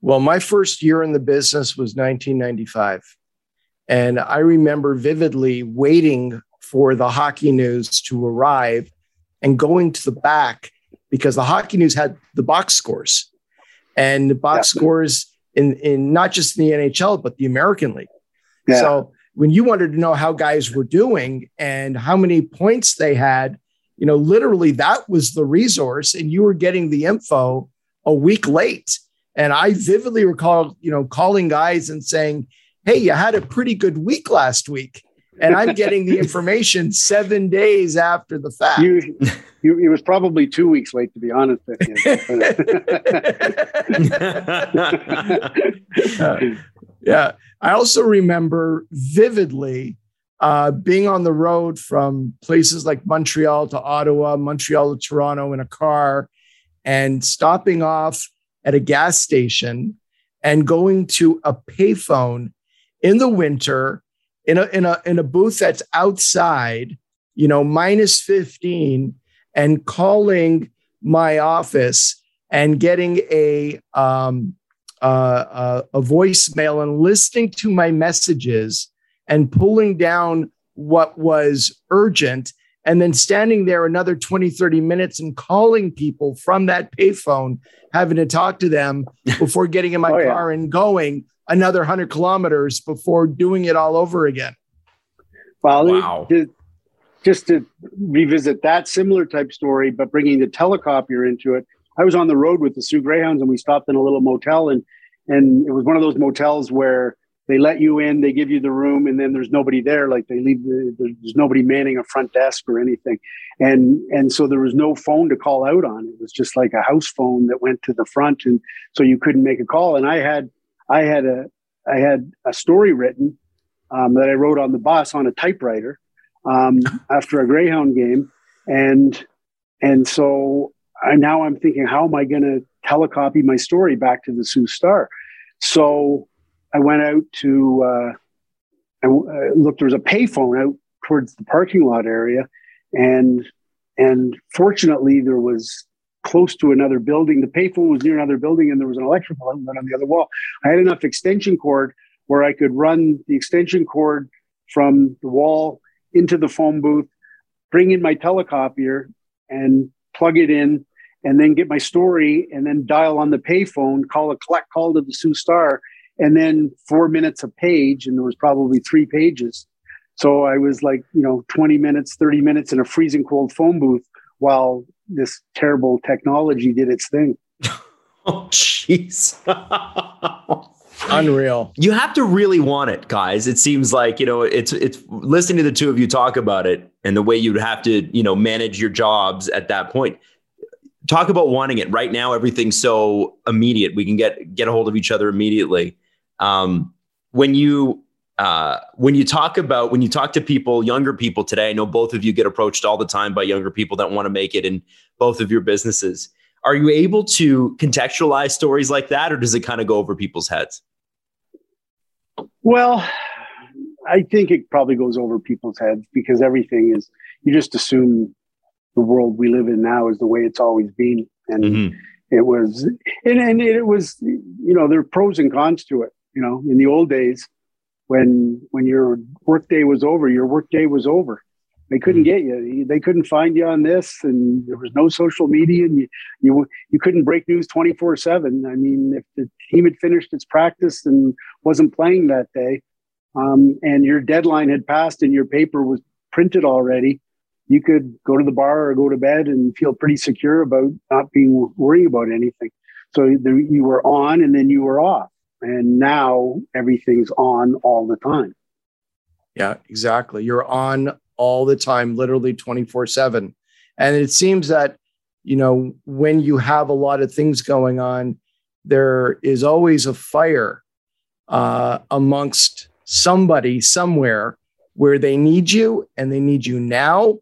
Well 0.00 0.20
my 0.20 0.38
first 0.38 0.82
year 0.82 1.02
in 1.02 1.12
the 1.12 1.20
business 1.20 1.76
was 1.76 1.94
1995 1.94 3.02
and 3.90 4.20
I 4.20 4.38
remember 4.38 4.94
vividly 4.94 5.64
waiting 5.64 6.40
for 6.60 6.94
the 6.94 7.10
hockey 7.10 7.50
news 7.50 8.00
to 8.02 8.24
arrive 8.24 8.88
and 9.42 9.58
going 9.58 9.92
to 9.92 10.04
the 10.04 10.12
back 10.12 10.70
because 11.10 11.34
the 11.34 11.42
hockey 11.42 11.76
news 11.76 11.92
had 11.92 12.16
the 12.36 12.44
box 12.44 12.74
scores 12.74 13.32
and 13.96 14.30
the 14.30 14.36
box 14.36 14.72
yeah. 14.72 14.78
scores 14.78 15.26
in, 15.54 15.72
in 15.74 16.12
not 16.12 16.30
just 16.30 16.56
the 16.56 16.70
NHL, 16.70 17.20
but 17.20 17.36
the 17.36 17.46
American 17.46 17.94
League. 17.94 18.06
Yeah. 18.68 18.76
So 18.76 19.12
when 19.34 19.50
you 19.50 19.64
wanted 19.64 19.90
to 19.90 19.98
know 19.98 20.14
how 20.14 20.34
guys 20.34 20.72
were 20.72 20.84
doing 20.84 21.50
and 21.58 21.98
how 21.98 22.16
many 22.16 22.42
points 22.42 22.94
they 22.94 23.16
had, 23.16 23.58
you 23.96 24.06
know, 24.06 24.14
literally 24.14 24.70
that 24.72 25.08
was 25.08 25.32
the 25.32 25.44
resource, 25.44 26.14
and 26.14 26.30
you 26.30 26.42
were 26.44 26.54
getting 26.54 26.90
the 26.90 27.06
info 27.06 27.68
a 28.06 28.14
week 28.14 28.46
late. 28.46 29.00
And 29.34 29.52
I 29.52 29.74
vividly 29.74 30.24
recall, 30.24 30.76
you 30.80 30.92
know, 30.92 31.04
calling 31.04 31.48
guys 31.48 31.90
and 31.90 32.04
saying, 32.04 32.46
hey, 32.84 32.96
you 32.96 33.12
had 33.12 33.34
a 33.34 33.40
pretty 33.40 33.74
good 33.74 33.98
week 33.98 34.30
last 34.30 34.68
week. 34.68 35.02
And 35.40 35.54
I'm 35.56 35.74
getting 35.74 36.04
the 36.04 36.18
information 36.18 36.92
seven 37.10 37.48
days 37.48 37.96
after 37.96 38.38
the 38.38 38.50
fact. 38.50 38.82
You, 38.82 39.18
you, 39.62 39.78
it 39.78 39.88
was 39.88 40.02
probably 40.02 40.46
two 40.46 40.68
weeks 40.68 40.92
late, 40.92 41.14
to 41.14 41.20
be 41.20 41.30
honest 41.30 41.62
with 41.66 41.80
you. 41.88 41.94
uh, 46.24 46.40
yeah. 47.00 47.32
I 47.62 47.70
also 47.72 48.02
remember 48.02 48.86
vividly 48.90 49.96
uh, 50.40 50.70
being 50.72 51.06
on 51.06 51.24
the 51.24 51.32
road 51.32 51.78
from 51.78 52.34
places 52.42 52.84
like 52.84 53.06
Montreal 53.06 53.68
to 53.68 53.80
Ottawa, 53.80 54.36
Montreal 54.36 54.96
to 54.96 55.00
Toronto 55.00 55.52
in 55.52 55.60
a 55.60 55.66
car, 55.66 56.28
and 56.84 57.22
stopping 57.24 57.82
off 57.82 58.28
at 58.64 58.74
a 58.74 58.80
gas 58.80 59.18
station 59.18 59.96
and 60.42 60.66
going 60.66 61.06
to 61.06 61.40
a 61.44 61.54
payphone 61.54 62.52
in 63.02 63.18
the 63.18 63.28
winter 63.28 64.02
in 64.44 64.58
a 64.58 64.66
in 64.66 64.84
a 64.84 65.00
in 65.04 65.18
a 65.18 65.22
booth 65.22 65.58
that's 65.58 65.82
outside, 65.92 66.98
you 67.34 67.48
know, 67.48 67.62
minus 67.62 68.20
15 68.20 69.14
and 69.54 69.84
calling 69.84 70.70
my 71.02 71.38
office 71.38 72.20
and 72.50 72.80
getting 72.80 73.18
a 73.30 73.80
um 73.94 74.54
uh, 75.02 75.46
uh, 75.50 75.82
a 75.94 76.02
voicemail 76.02 76.82
and 76.82 77.00
listening 77.00 77.50
to 77.50 77.70
my 77.70 77.90
messages 77.90 78.88
and 79.26 79.50
pulling 79.50 79.96
down 79.96 80.52
what 80.74 81.16
was 81.16 81.74
urgent 81.90 82.52
and 82.84 83.00
then 83.00 83.14
standing 83.14 83.64
there 83.64 83.86
another 83.86 84.14
20 84.14 84.50
30 84.50 84.80
minutes 84.80 85.20
and 85.20 85.36
calling 85.36 85.90
people 85.90 86.34
from 86.34 86.66
that 86.66 86.94
payphone 86.96 87.58
having 87.94 88.16
to 88.16 88.26
talk 88.26 88.58
to 88.58 88.68
them 88.68 89.06
before 89.38 89.66
getting 89.66 89.92
in 89.92 90.00
my 90.00 90.10
oh, 90.10 90.24
car 90.24 90.50
yeah. 90.50 90.58
and 90.58 90.70
going 90.70 91.24
another 91.50 91.80
100 91.80 92.10
kilometers 92.10 92.80
before 92.80 93.26
doing 93.26 93.66
it 93.66 93.76
all 93.76 93.96
over 93.96 94.26
again 94.26 94.54
well 95.62 95.86
wow. 95.86 96.28
just 97.22 97.46
to 97.46 97.66
revisit 98.00 98.62
that 98.62 98.88
similar 98.88 99.26
type 99.26 99.52
story 99.52 99.90
but 99.90 100.10
bringing 100.10 100.40
the 100.40 100.46
telecopier 100.46 101.28
into 101.28 101.54
it 101.54 101.66
i 101.98 102.04
was 102.04 102.14
on 102.14 102.28
the 102.28 102.36
road 102.36 102.60
with 102.60 102.74
the 102.74 102.82
Soo 102.82 103.02
greyhounds 103.02 103.42
and 103.42 103.50
we 103.50 103.56
stopped 103.56 103.88
in 103.88 103.96
a 103.96 104.02
little 104.02 104.20
motel 104.20 104.68
and 104.70 104.82
and 105.28 105.66
it 105.66 105.72
was 105.72 105.84
one 105.84 105.96
of 105.96 106.02
those 106.02 106.16
motels 106.16 106.72
where 106.72 107.16
they 107.50 107.58
let 107.58 107.80
you 107.80 107.98
in, 107.98 108.20
they 108.20 108.32
give 108.32 108.48
you 108.48 108.60
the 108.60 108.70
room, 108.70 109.08
and 109.08 109.18
then 109.18 109.32
there's 109.32 109.50
nobody 109.50 109.82
there. 109.82 110.08
Like 110.08 110.28
they 110.28 110.38
leave, 110.38 110.62
the, 110.62 110.94
there's 110.96 111.34
nobody 111.34 111.62
manning 111.62 111.98
a 111.98 112.04
front 112.04 112.32
desk 112.32 112.68
or 112.68 112.78
anything, 112.78 113.18
and 113.58 114.00
and 114.12 114.32
so 114.32 114.46
there 114.46 114.60
was 114.60 114.72
no 114.72 114.94
phone 114.94 115.28
to 115.30 115.36
call 115.36 115.66
out 115.66 115.84
on. 115.84 116.06
It 116.06 116.20
was 116.20 116.30
just 116.30 116.56
like 116.56 116.72
a 116.74 116.82
house 116.82 117.08
phone 117.08 117.48
that 117.48 117.60
went 117.60 117.82
to 117.82 117.92
the 117.92 118.04
front, 118.04 118.42
and 118.44 118.60
so 118.96 119.02
you 119.02 119.18
couldn't 119.18 119.42
make 119.42 119.58
a 119.58 119.64
call. 119.64 119.96
And 119.96 120.06
I 120.06 120.18
had, 120.18 120.48
I 120.90 121.02
had 121.02 121.24
a, 121.24 121.44
I 121.86 121.98
had 121.98 122.32
a 122.44 122.52
story 122.52 122.92
written 122.92 123.38
um, 123.90 124.14
that 124.14 124.28
I 124.28 124.34
wrote 124.34 124.58
on 124.58 124.72
the 124.72 124.78
bus 124.78 125.14
on 125.14 125.26
a 125.26 125.32
typewriter 125.32 125.98
um, 126.44 126.80
after 127.10 127.40
a 127.40 127.46
Greyhound 127.46 127.94
game, 127.94 128.32
and 128.66 129.24
and 129.80 130.06
so 130.06 130.72
I, 131.02 131.14
now 131.16 131.44
I'm 131.44 131.56
thinking, 131.56 131.86
how 131.86 132.04
am 132.04 132.14
I 132.14 132.24
going 132.24 132.42
to 132.42 132.66
telecopy 132.88 133.42
my 133.42 133.56
story 133.56 133.96
back 133.96 134.24
to 134.24 134.32
the 134.32 134.44
Sault 134.44 134.68
Star? 134.68 135.08
So 135.60 136.28
I 136.74 136.78
went 136.78 137.02
out 137.02 137.22
to 137.40 137.82
uh, 137.84 138.12
I 139.02 139.06
uh, 139.06 139.54
looked. 139.54 139.78
There 139.78 139.86
was 139.86 139.94
a 139.94 139.98
payphone 139.98 140.62
out 140.62 140.74
towards 141.06 141.34
the 141.34 141.44
parking 141.44 141.84
lot 141.84 142.06
area, 142.06 142.48
and 142.92 143.46
and 143.96 144.36
fortunately 144.54 145.20
there 145.20 145.40
was 145.40 145.86
close 146.22 146.54
to 146.56 146.72
another 146.72 146.98
building. 146.98 147.40
The 147.40 147.46
payphone 147.46 147.90
was 147.90 148.02
near 148.02 148.18
another 148.18 148.38
building, 148.38 148.70
and 148.70 148.80
there 148.80 148.88
was 148.88 148.98
an 148.98 149.04
electrical 149.04 149.48
outlet 149.48 149.76
on 149.78 149.86
the 149.86 149.96
other 149.96 150.06
wall. 150.06 150.28
I 150.64 150.68
had 150.68 150.78
enough 150.78 151.04
extension 151.04 151.56
cord 151.56 151.94
where 152.26 152.42
I 152.42 152.52
could 152.52 152.72
run 152.72 153.18
the 153.26 153.36
extension 153.36 153.84
cord 153.84 154.28
from 154.72 155.16
the 155.22 155.28
wall 155.28 155.80
into 156.12 156.36
the 156.36 156.48
phone 156.48 156.80
booth, 156.80 157.06
bring 157.70 157.90
in 157.90 158.02
my 158.02 158.14
telecopier, 158.14 159.12
and 159.48 159.90
plug 160.14 160.38
it 160.38 160.50
in, 160.50 160.84
and 161.24 161.40
then 161.40 161.54
get 161.54 161.68
my 161.68 161.78
story, 161.78 162.48
and 162.52 162.66
then 162.66 162.86
dial 162.86 163.18
on 163.18 163.30
the 163.30 163.38
payphone, 163.38 164.08
call 164.08 164.30
a 164.30 164.36
collect 164.36 164.70
call 164.72 164.94
to 164.94 165.00
the 165.00 165.12
Sault 165.12 165.36
Star, 165.36 165.80
and 166.18 166.36
then 166.36 166.70
four 166.88 167.08
minutes 167.08 167.42
a 167.42 167.48
page, 167.48 168.06
and 168.06 168.16
there 168.16 168.24
was 168.24 168.34
probably 168.34 168.78
three 168.80 169.06
pages. 169.06 169.66
So 170.16 170.44
I 170.44 170.58
was 170.58 170.82
like, 170.82 171.02
you 171.14 171.22
know, 171.22 171.44
20 171.48 171.78
minutes, 171.78 172.16
30 172.16 172.42
minutes 172.42 172.72
in 172.72 172.80
a 172.80 172.84
freezing 172.84 173.24
cold 173.24 173.52
phone 173.52 173.78
booth 173.78 174.06
while 174.38 174.84
this 175.10 175.40
terrible 175.54 175.98
technology 176.06 176.72
did 176.72 176.88
its 176.88 177.08
thing. 177.08 177.36
oh, 178.26 178.48
jeez. 178.50 179.36
Unreal. 181.08 181.72
You 181.76 181.92
have 181.92 182.12
to 182.14 182.24
really 182.24 182.60
want 182.60 182.90
it, 182.90 183.08
guys. 183.08 183.46
It 183.46 183.58
seems 183.58 183.92
like, 183.92 184.20
you 184.20 184.26
know, 184.26 184.42
it's 184.42 184.72
it's 184.72 184.98
listening 185.08 185.58
to 185.58 185.62
the 185.62 185.72
two 185.72 185.88
of 185.88 185.98
you 185.98 186.06
talk 186.06 186.36
about 186.36 186.66
it 186.66 186.90
and 187.04 187.16
the 187.16 187.22
way 187.22 187.36
you'd 187.36 187.56
have 187.56 187.82
to, 187.82 188.16
you 188.16 188.22
know, 188.22 188.36
manage 188.36 188.80
your 188.80 188.90
jobs 188.90 189.48
at 189.48 189.68
that 189.68 189.90
point. 189.90 190.18
Talk 191.08 191.28
about 191.28 191.48
wanting 191.48 191.78
it. 191.78 191.90
Right 191.90 192.12
now 192.12 192.32
everything's 192.32 192.78
so 192.78 193.38
immediate. 193.46 193.94
We 193.94 194.04
can 194.04 194.16
get 194.16 194.54
get 194.54 194.68
a 194.68 194.72
hold 194.72 194.88
of 194.88 194.96
each 194.96 195.10
other 195.10 195.28
immediately. 195.28 195.96
Um, 196.38 196.92
when 197.32 197.54
you 197.54 198.04
uh, 198.40 198.80
when 198.94 199.14
you 199.14 199.22
talk 199.22 199.58
about 199.58 199.90
when 199.92 200.00
you 200.00 200.08
talk 200.08 200.32
to 200.32 200.40
people, 200.40 200.82
younger 200.82 201.12
people 201.12 201.44
today, 201.44 201.68
I 201.68 201.72
know 201.74 201.84
both 201.84 202.14
of 202.14 202.24
you 202.24 202.32
get 202.32 202.46
approached 202.46 202.86
all 202.86 202.96
the 202.96 203.04
time 203.06 203.34
by 203.34 203.42
younger 203.42 203.70
people 203.70 203.98
that 203.98 204.10
want 204.12 204.24
to 204.24 204.30
make 204.30 204.54
it 204.54 204.64
in 204.64 204.80
both 205.18 205.42
of 205.42 205.50
your 205.50 205.60
businesses. 205.60 206.30
Are 206.64 206.74
you 206.74 206.88
able 206.88 207.22
to 207.24 207.76
contextualize 207.78 208.52
stories 208.52 208.90
like 208.90 209.08
that, 209.08 209.30
or 209.30 209.36
does 209.36 209.54
it 209.54 209.60
kind 209.60 209.78
of 209.82 209.86
go 209.86 209.98
over 209.98 210.16
people's 210.16 210.48
heads? 210.48 210.80
Well, 212.62 213.06
I 214.08 214.22
think 214.22 214.50
it 214.50 214.70
probably 214.70 214.94
goes 214.94 215.18
over 215.18 215.38
people's 215.38 215.78
heads 215.78 216.06
because 216.14 216.40
everything 216.40 216.94
is 216.96 217.10
you 217.42 217.52
just 217.52 217.74
assume 217.74 218.34
the 218.94 219.02
world 219.02 219.36
we 219.36 219.50
live 219.50 219.68
in 219.68 219.82
now 219.82 220.08
is 220.08 220.16
the 220.16 220.26
way 220.26 220.40
it's 220.40 220.60
always 220.60 220.90
been, 220.92 221.28
and 221.48 221.64
mm-hmm. 221.64 221.96
it 222.30 222.46
was, 222.46 222.88
and, 223.26 223.38
and 223.38 223.60
it 223.60 223.86
was, 223.86 224.16
you 224.22 224.72
know, 224.72 224.88
there 224.88 225.00
are 225.00 225.04
pros 225.04 225.38
and 225.38 225.52
cons 225.52 225.84
to 225.84 226.04
it 226.04 226.12
you 226.34 226.42
know, 226.42 226.62
in 226.68 226.78
the 226.78 226.86
old 226.86 227.10
days, 227.10 227.48
when 228.10 228.60
when 228.72 228.86
your 228.86 229.20
workday 229.46 229.84
was 229.84 230.02
over, 230.02 230.28
your 230.28 230.44
workday 230.44 230.86
was 230.86 231.06
over. 231.06 231.44
They 231.90 232.00
couldn't 232.00 232.22
hmm. 232.22 232.32
get 232.32 232.42
you. 232.42 232.84
They 232.84 232.98
couldn't 232.98 233.28
find 233.28 233.56
you 233.56 233.64
on 233.68 233.84
this, 233.84 234.18
and 234.24 234.66
there 234.66 234.76
was 234.76 234.90
no 234.96 235.08
social 235.08 235.46
media, 235.46 235.84
and 235.84 235.96
you 235.96 236.08
you 236.40 236.66
you 236.90 236.98
couldn't 236.98 237.22
break 237.22 237.46
news 237.46 237.68
twenty 237.68 237.92
four 237.92 238.16
seven. 238.16 238.64
I 238.66 238.74
mean, 238.74 239.14
if 239.16 239.24
the 239.36 239.48
team 239.70 239.84
had 239.84 239.96
finished 239.98 240.32
its 240.32 240.44
practice 240.44 241.06
and 241.06 241.34
wasn't 241.62 241.94
playing 241.94 242.26
that 242.26 242.48
day, 242.52 242.82
um, 243.36 243.78
and 243.82 244.04
your 244.04 244.20
deadline 244.20 244.70
had 244.70 244.88
passed 244.88 245.22
and 245.22 245.32
your 245.32 245.44
paper 245.44 245.84
was 245.84 246.00
printed 246.32 246.64
already, 246.64 247.20
you 247.68 247.80
could 247.80 248.16
go 248.26 248.36
to 248.36 248.44
the 248.44 248.50
bar 248.50 248.88
or 248.88 248.94
go 248.96 249.08
to 249.08 249.18
bed 249.18 249.46
and 249.46 249.76
feel 249.76 249.94
pretty 249.94 250.16
secure 250.16 250.62
about 250.62 250.90
not 251.12 251.30
being 251.30 251.72
worrying 251.76 252.06
about 252.06 252.26
anything. 252.32 252.70
So 253.14 253.24
you 253.24 253.84
were 253.84 254.04
on, 254.04 254.42
and 254.42 254.52
then 254.52 254.68
you 254.68 254.82
were 254.82 255.00
off 255.00 255.30
and 255.62 255.98
now 255.98 256.60
everything's 256.74 257.30
on 257.32 257.74
all 257.76 258.06
the 258.06 258.16
time. 258.16 258.54
Yeah 259.54 259.76
exactly. 259.88 260.44
You're 260.44 260.64
on 260.64 261.18
all 261.36 261.64
the 261.64 261.76
time 261.76 262.16
literally 262.16 262.52
24 262.52 263.06
7 263.06 263.54
and 263.96 264.16
it 264.16 264.30
seems 264.30 264.68
that 264.68 264.96
you 265.42 265.56
know 265.56 265.94
when 266.04 266.40
you 266.40 266.58
have 266.58 266.90
a 266.90 266.94
lot 266.94 267.22
of 267.22 267.32
things 267.32 267.62
going 267.62 267.98
on 267.98 268.38
there 268.84 269.38
is 269.42 269.62
always 269.62 270.06
a 270.06 270.14
fire 270.14 270.82
uh, 271.48 271.98
amongst 272.10 272.88
somebody 273.04 273.80
somewhere 273.80 274.56
where 274.94 275.18
they 275.18 275.36
need 275.36 275.70
you 275.70 276.08
and 276.16 276.32
they 276.32 276.40
need 276.40 276.64
you 276.64 276.78
now. 276.78 277.38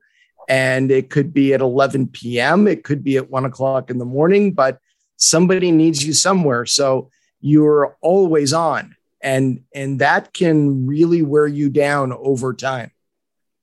And 0.49 0.91
it 0.91 1.11
could 1.11 1.35
be 1.35 1.53
at 1.53 1.61
11 1.61 2.09
p.m 2.09 2.67
it 2.67 2.83
could 2.83 3.05
be 3.05 3.19
at 3.19 3.31
1 3.31 3.45
o'clock 3.45 3.91
in 3.91 3.99
the 3.99 4.07
morning 4.07 4.53
but 4.53 4.79
somebody 5.17 5.71
needs 5.71 6.07
you 6.07 6.15
somewhere. 6.15 6.65
So 6.65 7.11
you're 7.41 7.97
always 8.01 8.53
on. 8.53 8.97
And 9.21 9.63
and 9.75 10.01
that 10.01 10.33
can 10.33 10.87
really 10.87 11.23
wear 11.23 11.47
you 11.47 11.71
down 11.71 12.13
over 12.13 12.55
time. 12.55 12.91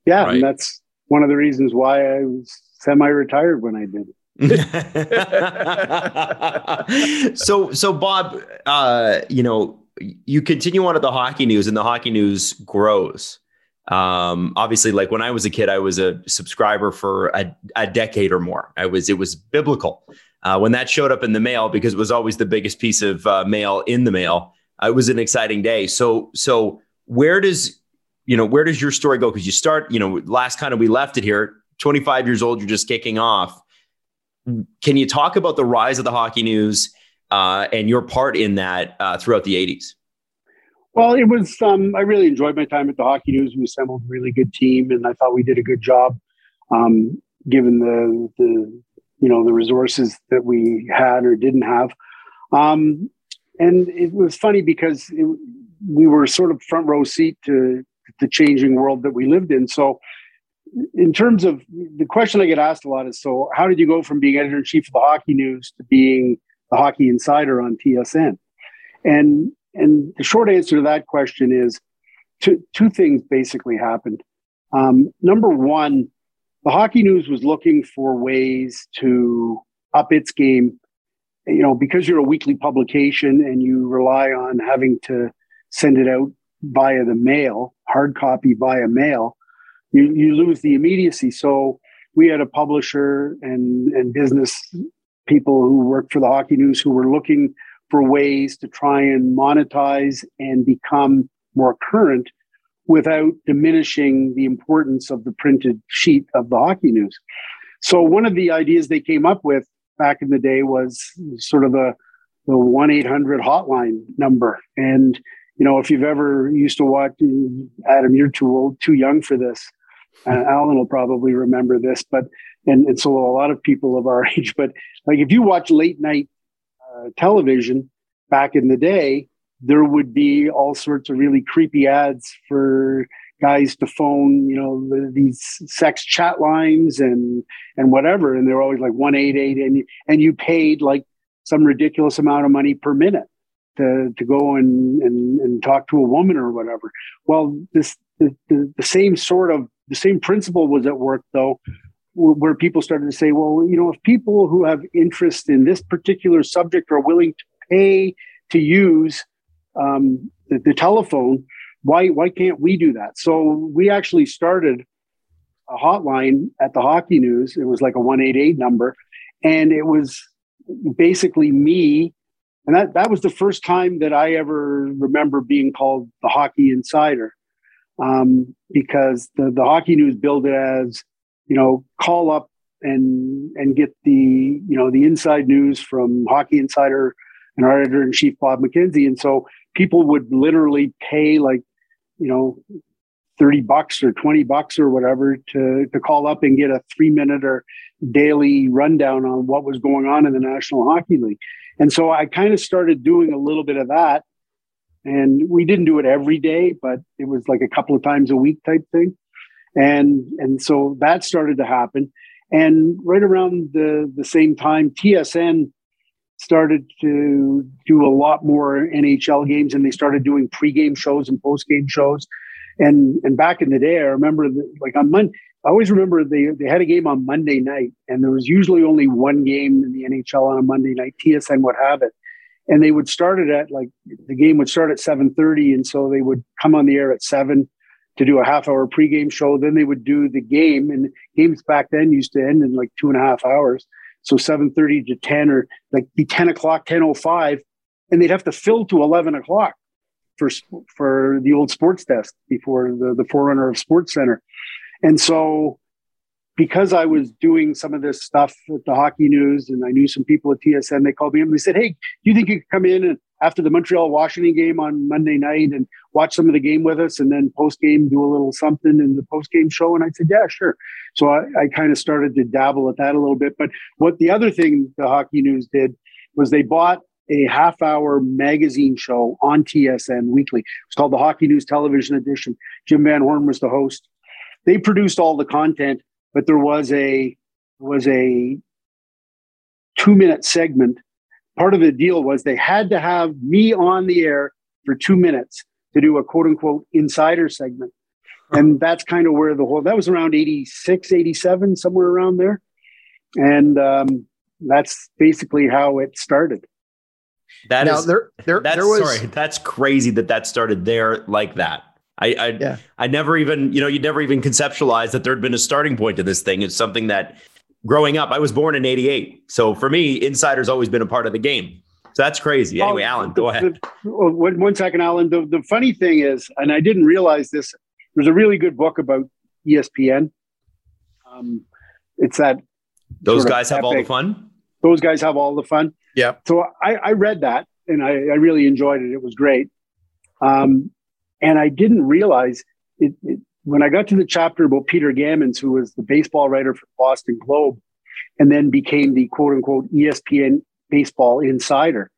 Yeah 0.06 0.24
right. 0.24 0.36
and 0.36 0.44
that's 0.44 0.82
one 1.08 1.24
of 1.24 1.30
the 1.30 1.36
reasons 1.36 1.74
why 1.74 2.18
i 2.18 2.26
was 2.26 2.52
semi-retired 2.80 3.62
when 3.62 3.76
i 3.76 3.86
did 3.86 4.08
it. 4.10 4.16
So 7.38 7.72
so 7.72 7.94
bob 7.94 8.42
uh 8.66 9.22
you 9.30 9.44
know 9.44 9.80
you 10.00 10.42
continue 10.42 10.86
on 10.86 10.98
at 10.98 11.02
the 11.02 11.12
hockey 11.12 11.46
news 11.46 11.68
and 11.68 11.78
the 11.78 11.84
hockey 11.84 12.12
news 12.12 12.52
grows. 12.54 13.40
Um 13.88 14.52
obviously 14.58 14.92
like 14.92 15.10
when 15.10 15.22
i 15.22 15.32
was 15.32 15.46
a 15.46 15.50
kid 15.50 15.70
i 15.70 15.80
was 15.80 16.00
a 16.00 16.22
subscriber 16.28 16.92
for 16.92 17.30
a, 17.30 17.56
a 17.78 17.88
decade 17.88 18.34
or 18.34 18.42
more. 18.42 18.74
I 18.76 18.88
was 18.88 19.08
it 19.10 19.18
was 19.18 19.36
biblical 19.36 20.04
uh, 20.46 20.60
when 20.60 20.72
that 20.72 20.90
showed 20.90 21.12
up 21.12 21.24
in 21.24 21.34
the 21.34 21.40
mail, 21.40 21.70
because 21.70 21.94
it 21.94 21.98
was 21.98 22.12
always 22.12 22.38
the 22.38 22.46
biggest 22.46 22.80
piece 22.80 23.02
of 23.02 23.26
uh, 23.26 23.44
mail 23.46 23.82
in 23.88 24.04
the 24.04 24.12
mail, 24.12 24.54
uh, 24.82 24.88
it 24.88 24.96
was 24.96 25.10
an 25.10 25.18
exciting 25.18 25.64
day. 25.64 25.88
So, 25.88 26.30
so 26.36 26.82
where 27.06 27.42
does 27.42 27.82
you 28.26 28.38
know 28.38 28.46
where 28.46 28.64
does 28.64 28.80
your 28.80 28.92
story 28.92 29.18
go? 29.18 29.32
Because 29.32 29.46
you 29.46 29.52
start, 29.52 29.92
you 29.92 30.00
know, 30.00 30.22
last 30.26 30.60
kind 30.60 30.74
of 30.74 30.80
we 30.80 30.88
left 30.88 31.18
it 31.18 31.24
here. 31.24 31.56
Twenty 31.80 32.00
five 32.00 32.28
years 32.28 32.42
old, 32.44 32.60
you're 32.60 32.70
just 32.70 32.88
kicking 32.88 33.18
off. 33.18 33.60
Can 34.84 34.98
you 34.98 35.08
talk 35.08 35.36
about 35.36 35.56
the 35.56 35.66
rise 35.66 35.98
of 35.98 36.06
the 36.06 36.12
hockey 36.12 36.44
news 36.44 36.94
uh, 37.32 37.68
and 37.74 37.90
your 37.90 38.04
part 38.04 38.38
in 38.38 38.56
that 38.56 38.96
uh, 39.00 39.18
throughout 39.18 39.44
the 39.44 39.56
'80s? 39.56 39.86
Well, 40.94 41.16
it 41.16 41.28
was. 41.28 41.60
Um, 41.62 41.96
I 41.96 42.02
really 42.02 42.28
enjoyed 42.28 42.56
my 42.56 42.66
time 42.66 42.90
at 42.90 42.98
the 42.98 43.04
Hockey 43.04 43.34
News. 43.34 43.56
We 43.58 43.64
assembled 43.64 44.04
a 44.04 44.08
really 44.08 44.32
good 44.32 44.54
team, 44.54 44.92
and 44.92 45.06
I 45.06 45.14
thought 45.14 45.34
we 45.34 45.44
did 45.44 45.58
a 45.58 45.64
good 45.64 45.82
job, 45.82 46.18
um, 46.72 47.22
given 47.50 47.80
the 47.80 48.30
the 48.38 48.84
you 49.20 49.30
know 49.30 49.44
the 49.44 49.54
resources 49.54 50.18
that 50.30 50.46
we 50.46 50.90
had 50.96 51.26
or 51.26 51.36
didn't 51.36 51.64
have 51.64 51.92
um, 52.52 53.10
and 53.60 53.88
it 53.90 54.14
was 54.14 54.36
funny 54.36 54.62
because 54.62 55.10
it, 55.12 55.26
we 55.88 56.08
were 56.08 56.26
sort 56.28 56.52
of 56.52 56.62
front 56.64 56.88
row 56.88 57.04
seat 57.04 57.38
to 57.46 57.84
the 58.20 58.28
changing 58.28 58.76
world 58.76 59.04
that 59.04 59.14
we 59.14 59.28
lived 59.28 59.52
in 59.52 59.68
so 59.68 60.00
in 60.94 61.14
terms 61.14 61.44
of 61.44 61.62
the 61.70 62.06
question 62.06 62.42
I 62.42 62.46
get 62.46 62.60
asked 62.60 62.86
a 62.86 62.90
lot 62.90 63.08
is 63.08 63.22
so 63.22 63.50
how 63.54 63.68
did 63.68 63.80
you 63.80 63.88
go 63.88 64.02
from 64.02 64.20
being 64.20 64.38
editor 64.38 64.58
in 64.58 64.64
chief 64.64 64.88
of 64.88 64.94
the 64.94 65.00
hockey 65.00 65.34
news 65.34 65.74
to 65.78 65.84
being 65.84 66.38
the 66.72 66.78
hockey 66.78 67.08
insider 67.08 67.62
on 67.62 67.78
TSN? 67.78 68.38
And 69.04 69.52
and 69.74 70.14
the 70.18 70.24
short 70.24 70.50
answer 70.50 70.78
to 70.78 70.82
that 70.84 71.08
question 71.08 71.52
is 71.52 71.80
two, 72.42 72.64
two 72.74 72.90
things 72.90 73.22
basically 73.30 73.78
happened. 73.78 74.22
Um, 74.74 75.12
number 75.22 75.50
one, 75.50 76.10
the 76.66 76.72
hockey 76.72 77.04
news 77.04 77.30
was 77.30 77.44
looking 77.44 77.84
for 77.84 78.18
ways 78.18 78.88
to 78.98 79.60
up 79.94 80.12
its 80.12 80.32
game. 80.32 80.80
You 81.48 81.62
know, 81.62 81.76
because 81.76 82.08
you're 82.08 82.18
a 82.18 82.24
weekly 82.24 82.56
publication 82.56 83.42
and 83.46 83.62
you 83.62 83.88
rely 83.88 84.30
on 84.30 84.58
having 84.58 85.00
to 85.04 85.30
send 85.70 86.00
it 86.00 86.10
out 86.10 86.32
via 86.64 87.06
the 87.06 87.14
mail, 87.14 87.76
hard 87.88 88.16
copy 88.16 88.56
via 88.56 88.88
mail, 88.88 89.38
you, 89.92 90.12
you 90.16 90.36
lose 90.36 90.62
the 90.62 90.74
immediacy. 90.74 91.30
So 91.30 91.80
we 92.16 92.28
had 92.30 92.42
a 92.42 92.48
publisher 92.48 93.38
and, 93.44 93.90
and 93.90 94.12
business 94.12 94.60
people 95.28 95.62
who 95.62 95.82
worked 95.82 96.14
for 96.14 96.20
the 96.20 96.28
hockey 96.28 96.56
news 96.56 96.82
who 96.82 96.90
were 96.90 97.12
looking 97.12 97.54
for 97.92 98.10
ways 98.10 98.58
to 98.58 98.68
try 98.68 99.02
and 99.02 99.38
monetize 99.38 100.26
and 100.40 100.66
become 100.66 101.30
more 101.54 101.78
current 101.92 102.32
without 102.88 103.34
diminishing 103.46 104.34
the 104.36 104.46
importance 104.46 105.10
of 105.10 105.24
the 105.24 105.32
printed 105.32 105.82
sheet 105.88 106.26
of 106.36 106.50
the 106.50 106.58
hockey 106.58 106.92
news. 106.92 107.18
So 107.82 108.02
one 108.02 108.26
of 108.26 108.36
the 108.36 108.52
ideas 108.52 108.88
they 108.88 109.00
came 109.00 109.26
up 109.26 109.42
with 109.44 109.68
back 109.98 110.18
in 110.22 110.30
the 110.30 110.40
day 110.40 110.64
was 110.64 111.04
sort 111.38 111.66
of 111.66 111.72
the 111.72 111.94
the 112.48 112.58
one 112.58 112.92
eight 112.92 113.08
hundred 113.08 113.42
hotline 113.42 114.02
number. 114.18 114.60
And 114.78 115.20
you 115.58 115.66
know, 115.66 115.80
if 115.80 115.90
you've 115.90 116.04
ever 116.04 116.52
used 116.52 116.78
to 116.78 116.86
watch 116.86 117.14
Adam, 117.90 118.16
you're 118.16 118.30
too 118.30 118.48
old, 118.48 118.78
too 118.82 118.94
young 118.94 119.22
for 119.22 119.38
this. 119.38 119.68
Uh, 120.28 120.44
Allan 120.50 120.78
will 120.78 120.86
probably 120.86 121.34
remember 121.34 121.80
this, 121.80 122.04
but 122.04 122.26
and, 122.66 122.86
and 122.88 123.00
so 123.00 123.18
a 123.18 123.32
lot 123.32 123.52
of 123.52 123.62
people 123.62 123.98
of 123.98 124.08
our 124.08 124.26
age. 124.38 124.54
But 124.56 124.72
like 125.06 125.20
if 125.20 125.32
you 125.32 125.42
watch 125.42 125.72
late 125.72 126.00
night 126.00 126.30
uh, 126.96 127.10
television 127.18 127.90
back 128.30 128.56
in 128.56 128.68
the 128.68 128.78
day, 128.78 129.28
there 129.62 129.84
would 129.84 130.14
be 130.14 130.50
all 130.50 130.76
sorts 130.76 131.10
of 131.10 131.18
really 131.18 131.42
creepy 131.42 131.88
ads 131.88 132.34
for 132.48 133.08
guys 133.42 133.76
to 133.78 133.88
phone, 133.88 134.48
you 134.48 134.56
know, 134.56 134.88
the, 134.90 135.12
these 135.14 135.42
sex 135.66 136.04
chat 136.04 136.40
lines 136.40 137.00
and 137.00 137.44
and 137.78 137.92
whatever, 137.92 138.36
and 138.36 138.48
they're 138.48 138.62
always 138.62 138.80
like 138.80 138.94
one 138.94 139.16
eight 139.16 139.36
eight, 139.36 139.58
and 139.58 139.84
and 140.08 140.22
you 140.22 140.34
paid 140.34 140.82
like 140.82 141.04
some 141.44 141.64
ridiculous 141.64 142.20
amount 142.20 142.46
of 142.46 142.52
money 142.52 142.74
per 142.74 142.94
minute 142.94 143.26
to 143.78 144.14
to 144.18 144.26
go 144.26 144.56
and 144.56 145.02
and, 145.02 145.40
and 145.40 145.64
talk 145.64 145.88
to 145.88 145.98
a 145.98 146.08
woman 146.08 146.38
or 146.38 146.52
whatever. 146.52 146.92
Well, 147.26 147.58
this 147.74 147.98
the, 148.20 148.36
the, 148.50 148.74
the 148.78 148.84
same 148.84 149.16
sort 149.16 149.52
of 149.52 149.68
the 149.88 149.96
same 149.96 150.20
principle 150.20 150.68
was 150.68 150.86
at 150.86 150.98
work 150.98 151.22
though 151.34 151.60
where 152.16 152.56
people 152.56 152.82
started 152.82 153.12
to 153.12 153.16
say, 153.16 153.34
well, 153.34 153.68
you 153.68 153.76
know, 153.76 153.92
if 153.92 154.02
people 154.04 154.48
who 154.48 154.64
have 154.64 154.82
interest 154.94 155.50
in 155.50 155.66
this 155.66 155.82
particular 155.82 156.44
subject 156.44 156.90
are 156.90 157.02
willing 157.02 157.34
to 157.34 157.46
pay 157.70 158.16
to 158.52 158.60
use 158.60 159.26
um, 159.80 160.32
the, 160.50 160.60
the, 160.64 160.74
telephone, 160.74 161.46
why 161.84 162.08
why 162.08 162.30
can't 162.30 162.60
we 162.60 162.78
do 162.78 162.94
that? 162.94 163.18
So 163.18 163.70
we 163.74 163.90
actually 163.90 164.26
started 164.26 164.86
a 165.70 165.78
hotline 165.78 166.50
at 166.62 166.74
the 166.74 166.82
Hockey 166.82 167.20
News. 167.20 167.58
It 167.58 167.66
was 167.66 167.82
like 167.82 167.96
a 167.96 168.00
one 168.00 168.22
eight 168.22 168.38
eight 168.38 168.58
number, 168.58 168.96
and 169.44 169.72
it 169.72 169.86
was 169.86 170.22
basically 170.98 171.52
me. 171.52 172.14
And 172.68 172.76
that, 172.76 172.96
that 172.96 173.12
was 173.12 173.22
the 173.22 173.30
first 173.30 173.64
time 173.64 174.00
that 174.00 174.12
I 174.12 174.34
ever 174.34 174.86
remember 174.98 175.42
being 175.42 175.72
called 175.72 176.10
the 176.24 176.30
Hockey 176.30 176.72
Insider, 176.72 177.32
um, 178.02 178.56
because 178.72 179.30
the, 179.36 179.52
the 179.52 179.64
Hockey 179.64 179.96
News 179.96 180.16
billed 180.16 180.48
it 180.48 180.54
as, 180.54 181.04
you 181.46 181.56
know, 181.56 181.86
call 182.02 182.32
up 182.32 182.50
and 182.82 183.52
and 183.56 183.76
get 183.76 183.96
the 184.04 184.12
you 184.12 184.78
know 184.78 184.92
the 184.92 185.04
inside 185.04 185.48
news 185.48 185.80
from 185.80 186.26
Hockey 186.28 186.60
Insider 186.60 187.16
and 187.58 187.66
our 187.66 187.82
editor 187.82 188.04
in 188.04 188.12
chief 188.12 188.38
Bob 188.40 188.60
McKenzie. 188.60 189.08
And 189.08 189.20
so 189.20 189.48
people 189.76 190.04
would 190.08 190.28
literally 190.32 190.94
pay 191.00 191.40
like, 191.40 191.62
you 192.18 192.28
know, 192.28 192.58
30 193.38 193.62
bucks 193.62 194.02
or 194.02 194.14
20 194.14 194.44
bucks 194.44 194.80
or 194.80 194.90
whatever 194.90 195.38
to, 195.38 195.86
to 195.92 196.00
call 196.00 196.26
up 196.26 196.44
and 196.44 196.58
get 196.58 196.72
a 196.72 196.82
three 196.96 197.10
minute 197.10 197.44
or 197.44 197.64
daily 198.12 198.70
rundown 198.70 199.26
on 199.26 199.46
what 199.46 199.64
was 199.64 199.80
going 199.80 200.06
on 200.06 200.26
in 200.26 200.34
the 200.34 200.40
National 200.40 200.90
Hockey 200.90 201.18
League. 201.18 201.40
And 201.80 201.92
so 201.92 202.12
I 202.12 202.26
kind 202.26 202.54
of 202.54 202.60
started 202.60 203.04
doing 203.04 203.34
a 203.34 203.38
little 203.38 203.64
bit 203.64 203.78
of 203.78 203.90
that. 203.90 204.24
And 205.04 205.50
we 205.50 205.66
didn't 205.66 205.86
do 205.86 206.00
it 206.00 206.06
every 206.06 206.40
day, 206.40 206.74
but 206.82 207.00
it 207.20 207.28
was 207.28 207.48
like 207.48 207.62
a 207.62 207.68
couple 207.68 207.96
of 207.96 208.02
times 208.02 208.32
a 208.32 208.36
week 208.36 208.64
type 208.64 208.82
thing. 208.92 209.16
And 209.76 210.26
and 210.40 210.62
so 210.62 210.98
that 211.00 211.24
started 211.24 211.58
to 211.58 211.66
happen. 211.66 212.12
And 212.52 212.98
right 213.04 213.22
around 213.22 213.72
the, 213.74 214.12
the 214.16 214.24
same 214.24 214.56
time, 214.56 214.92
TSN 214.92 215.72
started 216.38 216.90
to 217.02 217.66
do 217.86 218.06
a 218.06 218.12
lot 218.14 218.44
more 218.44 218.88
NHL 218.94 219.48
games 219.48 219.74
and 219.74 219.86
they 219.86 219.92
started 219.92 220.24
doing 220.24 220.50
pregame 220.50 220.98
shows 220.98 221.30
and 221.30 221.42
postgame 221.42 221.86
shows. 221.88 222.28
And 222.78 223.20
and 223.24 223.38
back 223.38 223.62
in 223.62 223.70
the 223.70 223.80
day, 223.80 223.98
I 223.98 224.02
remember 224.02 224.50
the, 224.50 224.70
like 224.82 224.96
on 224.98 225.10
Monday, 225.10 225.32
I 225.66 225.70
always 225.70 225.90
remember 225.90 226.24
they 226.24 226.48
they 226.60 226.70
had 226.70 226.82
a 226.82 226.86
game 226.86 227.08
on 227.08 227.26
Monday 227.26 227.60
night, 227.60 227.92
and 228.08 228.24
there 228.24 228.32
was 228.32 228.48
usually 228.48 228.84
only 228.84 229.08
one 229.08 229.44
game 229.44 229.84
in 229.84 229.94
the 229.94 230.04
NHL 230.04 230.52
on 230.52 230.60
a 230.60 230.62
Monday 230.62 230.94
night. 230.94 231.16
TSN 231.26 231.62
would 231.62 231.76
have 231.82 232.02
it, 232.02 232.12
and 232.68 232.84
they 232.84 232.92
would 232.92 233.10
start 233.10 233.40
it 233.40 233.50
at 233.50 233.72
like 233.72 233.90
the 234.28 234.36
game 234.36 234.58
would 234.58 234.70
start 234.70 234.92
at 234.92 235.00
seven 235.00 235.34
thirty, 235.34 235.74
and 235.74 235.88
so 235.88 236.10
they 236.10 236.22
would 236.22 236.44
come 236.62 236.76
on 236.76 236.86
the 236.86 236.96
air 236.96 237.12
at 237.12 237.24
seven 237.24 237.70
to 238.18 238.26
do 238.26 238.40
a 238.40 238.46
half 238.46 238.68
hour 238.68 238.88
pregame 238.88 239.32
show. 239.32 239.58
Then 239.58 239.74
they 239.74 239.86
would 239.86 240.04
do 240.04 240.30
the 240.30 240.42
game, 240.42 240.92
and 240.92 241.10
games 241.36 241.64
back 241.64 241.88
then 241.92 242.12
used 242.12 242.34
to 242.34 242.40
end 242.40 242.62
in 242.62 242.76
like 242.76 242.92
two 243.00 243.08
and 243.08 243.18
a 243.18 243.22
half 243.26 243.44
hours. 243.46 243.88
So 244.26 244.36
7.30 244.36 245.08
to 245.08 245.16
10 245.16 245.50
or 245.50 245.68
like 245.92 246.08
be 246.16 246.26
10 246.26 246.50
o'clock, 246.50 246.86
10.05, 246.86 247.62
and 248.12 248.22
they'd 248.22 248.32
have 248.32 248.44
to 248.44 248.52
fill 248.52 248.86
to 248.86 249.02
11 249.02 249.36
o'clock 249.36 249.76
for, 250.38 250.50
for 250.96 251.40
the 251.42 251.54
old 251.54 251.72
sports 251.72 252.06
desk 252.06 252.34
before 252.50 252.90
the, 252.90 253.14
the 253.16 253.26
forerunner 253.30 253.70
of 253.70 253.78
Sports 253.78 254.14
Center. 254.14 254.42
And 255.02 255.20
so 255.20 255.80
because 256.58 256.94
I 256.94 257.06
was 257.06 257.32
doing 257.32 257.76
some 257.76 257.94
of 257.94 258.02
this 258.02 258.24
stuff 258.24 258.56
at 258.74 258.84
the 258.86 258.96
hockey 258.96 259.28
news 259.30 259.70
and 259.70 259.84
I 259.86 259.92
knew 259.92 260.08
some 260.08 260.24
people 260.24 260.52
at 260.52 260.60
TSN, 260.62 261.04
they 261.04 261.12
called 261.12 261.34
me 261.34 261.42
and 261.42 261.54
they 261.54 261.58
said, 261.58 261.76
Hey, 261.76 261.90
do 261.90 261.96
you 262.24 262.34
think 262.34 262.50
you 262.50 262.62
could 262.62 262.70
come 262.70 262.86
in 262.86 263.04
and 263.04 263.18
after 263.42 263.62
the 263.62 263.70
Montreal 263.70 264.10
Washington 264.10 264.56
game 264.56 264.80
on 264.80 265.08
Monday 265.08 265.38
night 265.38 265.72
and 265.72 265.88
watch 266.14 266.36
some 266.36 266.48
of 266.48 266.54
the 266.54 266.60
game 266.60 266.84
with 266.84 267.00
us 267.00 267.20
and 267.20 267.32
then 267.32 267.52
post 267.58 267.80
game 267.82 268.08
do 268.10 268.24
a 268.24 268.32
little 268.32 268.52
something 268.52 269.00
in 269.00 269.16
the 269.16 269.24
post 269.24 269.52
game 269.52 269.70
show. 269.70 269.96
And 269.96 270.04
I 270.04 270.10
said, 270.14 270.28
yeah, 270.30 270.48
sure. 270.48 270.78
So 271.16 271.30
I, 271.30 271.42
I 271.60 271.68
kind 271.74 271.92
of 271.92 271.98
started 271.98 272.36
to 272.36 272.44
dabble 272.44 272.90
at 272.90 272.98
that 272.98 273.16
a 273.16 273.20
little 273.20 273.36
bit. 273.36 273.56
But 273.58 273.70
what 273.98 274.18
the 274.20 274.30
other 274.30 274.52
thing 274.52 274.94
the 274.98 275.08
Hockey 275.08 275.42
News 275.42 275.68
did 275.72 275.96
was 276.36 276.50
they 276.50 276.62
bought 276.62 277.02
a 277.30 277.46
half 277.46 277.82
hour 277.82 278.22
magazine 278.22 278.96
show 278.96 279.38
on 279.42 279.64
TSN 279.64 280.28
weekly. 280.28 280.64
It's 280.88 280.96
called 280.96 281.12
the 281.12 281.18
Hockey 281.18 281.48
News 281.48 281.66
Television 281.66 282.16
Edition. 282.16 282.58
Jim 282.88 283.04
Van 283.04 283.22
Horne 283.22 283.46
was 283.46 283.60
the 283.60 283.70
host. 283.70 284.08
They 284.66 284.78
produced 284.78 285.20
all 285.20 285.36
the 285.36 285.46
content, 285.46 286.02
but 286.34 286.46
there 286.46 286.58
was 286.58 286.92
a 286.92 287.36
was 287.80 288.08
a 288.08 288.58
two 289.98 290.16
minute 290.16 290.46
segment 290.46 291.00
part 291.58 291.74
of 291.74 291.80
the 291.80 291.92
deal 291.92 292.24
was 292.24 292.44
they 292.44 292.56
had 292.56 292.90
to 292.90 293.00
have 293.00 293.36
me 293.42 293.74
on 293.74 294.08
the 294.08 294.24
air 294.24 294.52
for 294.86 294.96
two 294.96 295.16
minutes 295.16 295.64
to 295.94 296.02
do 296.02 296.18
a 296.18 296.24
quote 296.24 296.46
unquote 296.46 296.86
insider 296.94 297.50
segment. 297.50 297.92
And 298.52 298.80
that's 298.80 299.04
kind 299.04 299.26
of 299.26 299.34
where 299.34 299.56
the 299.56 299.66
whole, 299.66 299.82
that 299.82 299.96
was 299.96 300.08
around 300.08 300.36
86, 300.36 301.12
87, 301.12 301.76
somewhere 301.76 302.08
around 302.08 302.38
there. 302.38 302.62
And 303.36 303.78
um, 303.80 304.28
that's 304.60 305.10
basically 305.18 305.68
how 305.68 306.00
it 306.00 306.18
started. 306.18 306.66
That 307.70 307.86
now, 307.86 307.98
is, 307.98 308.06
there, 308.06 308.30
there, 308.46 308.60
that's, 308.60 308.76
there 308.76 308.88
was, 308.88 309.00
sorry, 309.00 309.28
that's 309.28 309.58
crazy 309.58 310.12
that 310.12 310.28
that 310.28 310.46
started 310.46 310.86
there 310.86 311.24
like 311.28 311.56
that. 311.56 311.84
I, 312.18 312.34
I, 312.34 312.48
yeah. 312.50 312.78
I 312.98 313.08
never 313.08 313.36
even, 313.36 313.74
you 313.74 313.82
know, 313.82 313.88
you 313.88 314.00
never 314.00 314.22
even 314.22 314.42
conceptualized 314.42 315.12
that 315.12 315.24
there'd 315.24 315.42
been 315.42 315.54
a 315.54 315.60
starting 315.60 315.98
point 315.98 316.18
to 316.18 316.24
this 316.24 316.42
thing. 316.42 316.62
It's 316.62 316.76
something 316.76 317.08
that 317.08 317.38
growing 317.86 318.18
up, 318.18 318.32
I 318.32 318.40
was 318.40 318.52
born 318.52 318.76
in 318.76 318.86
88. 318.86 319.44
So 319.52 319.76
for 319.76 319.90
me, 319.90 320.22
insider's 320.22 320.70
always 320.70 320.90
been 320.90 321.02
a 321.02 321.06
part 321.06 321.28
of 321.28 321.34
the 321.34 321.40
game. 321.40 321.82
So 322.14 322.24
that's 322.24 322.40
crazy. 322.40 322.82
Anyway, 322.82 323.04
oh, 323.04 323.06
Allan, 323.06 323.34
go 323.34 323.50
ahead. 323.50 323.78
one, 324.04 324.60
one 324.60 324.76
second, 324.76 325.02
Allan. 325.02 325.30
The, 325.30 325.46
the 325.46 325.62
funny 325.64 325.94
thing 325.94 326.20
is, 326.20 326.50
and 326.58 326.72
I 326.72 326.80
didn't 326.80 327.06
realize 327.06 327.50
this, 327.50 327.74
there's 328.16 328.28
a 328.28 328.34
really 328.34 328.58
good 328.58 328.78
book 328.78 329.00
about 329.00 329.30
ESPN. 329.68 330.32
Um, 331.30 331.66
it's 332.18 332.38
that. 332.38 332.60
Those 333.22 333.44
guys 333.44 333.70
have 333.70 333.84
all 333.84 333.94
the 333.94 334.04
fun? 334.04 334.50
Those 334.82 335.02
guys 335.02 335.22
have 335.22 335.36
all 335.36 335.56
the 335.56 335.64
fun. 335.64 335.94
Yeah. 336.16 336.36
So 336.48 336.64
I, 336.82 336.96
I 336.96 337.12
read 337.12 337.42
that 337.42 337.68
and 337.88 338.02
I, 338.02 338.12
I, 338.12 338.38
really 338.38 338.68
enjoyed 338.68 339.02
it. 339.02 339.12
It 339.12 339.22
was 339.22 339.36
great. 339.36 339.70
Um, 340.42 340.92
and 341.42 341.60
I 341.60 341.70
didn't 341.70 342.08
realize 342.08 342.64
it, 343.00 343.14
it 343.24 343.40
when 343.66 343.82
I 343.82 343.90
got 343.90 344.08
to 344.08 344.16
the 344.16 344.26
chapter 344.26 344.64
about 344.64 344.88
Peter 344.88 345.12
Gammons, 345.12 345.60
who 345.60 345.74
was 345.74 345.94
the 345.94 346.04
baseball 346.04 346.50
writer 346.50 346.74
for 346.74 346.88
Boston 346.98 347.38
Globe, 347.44 347.80
and 348.40 348.52
then 348.52 348.70
became 348.70 349.14
the 349.14 349.28
quote 349.28 349.54
unquote 349.54 349.92
ESPN 349.92 350.62
baseball 350.90 351.40
insider, 351.40 352.12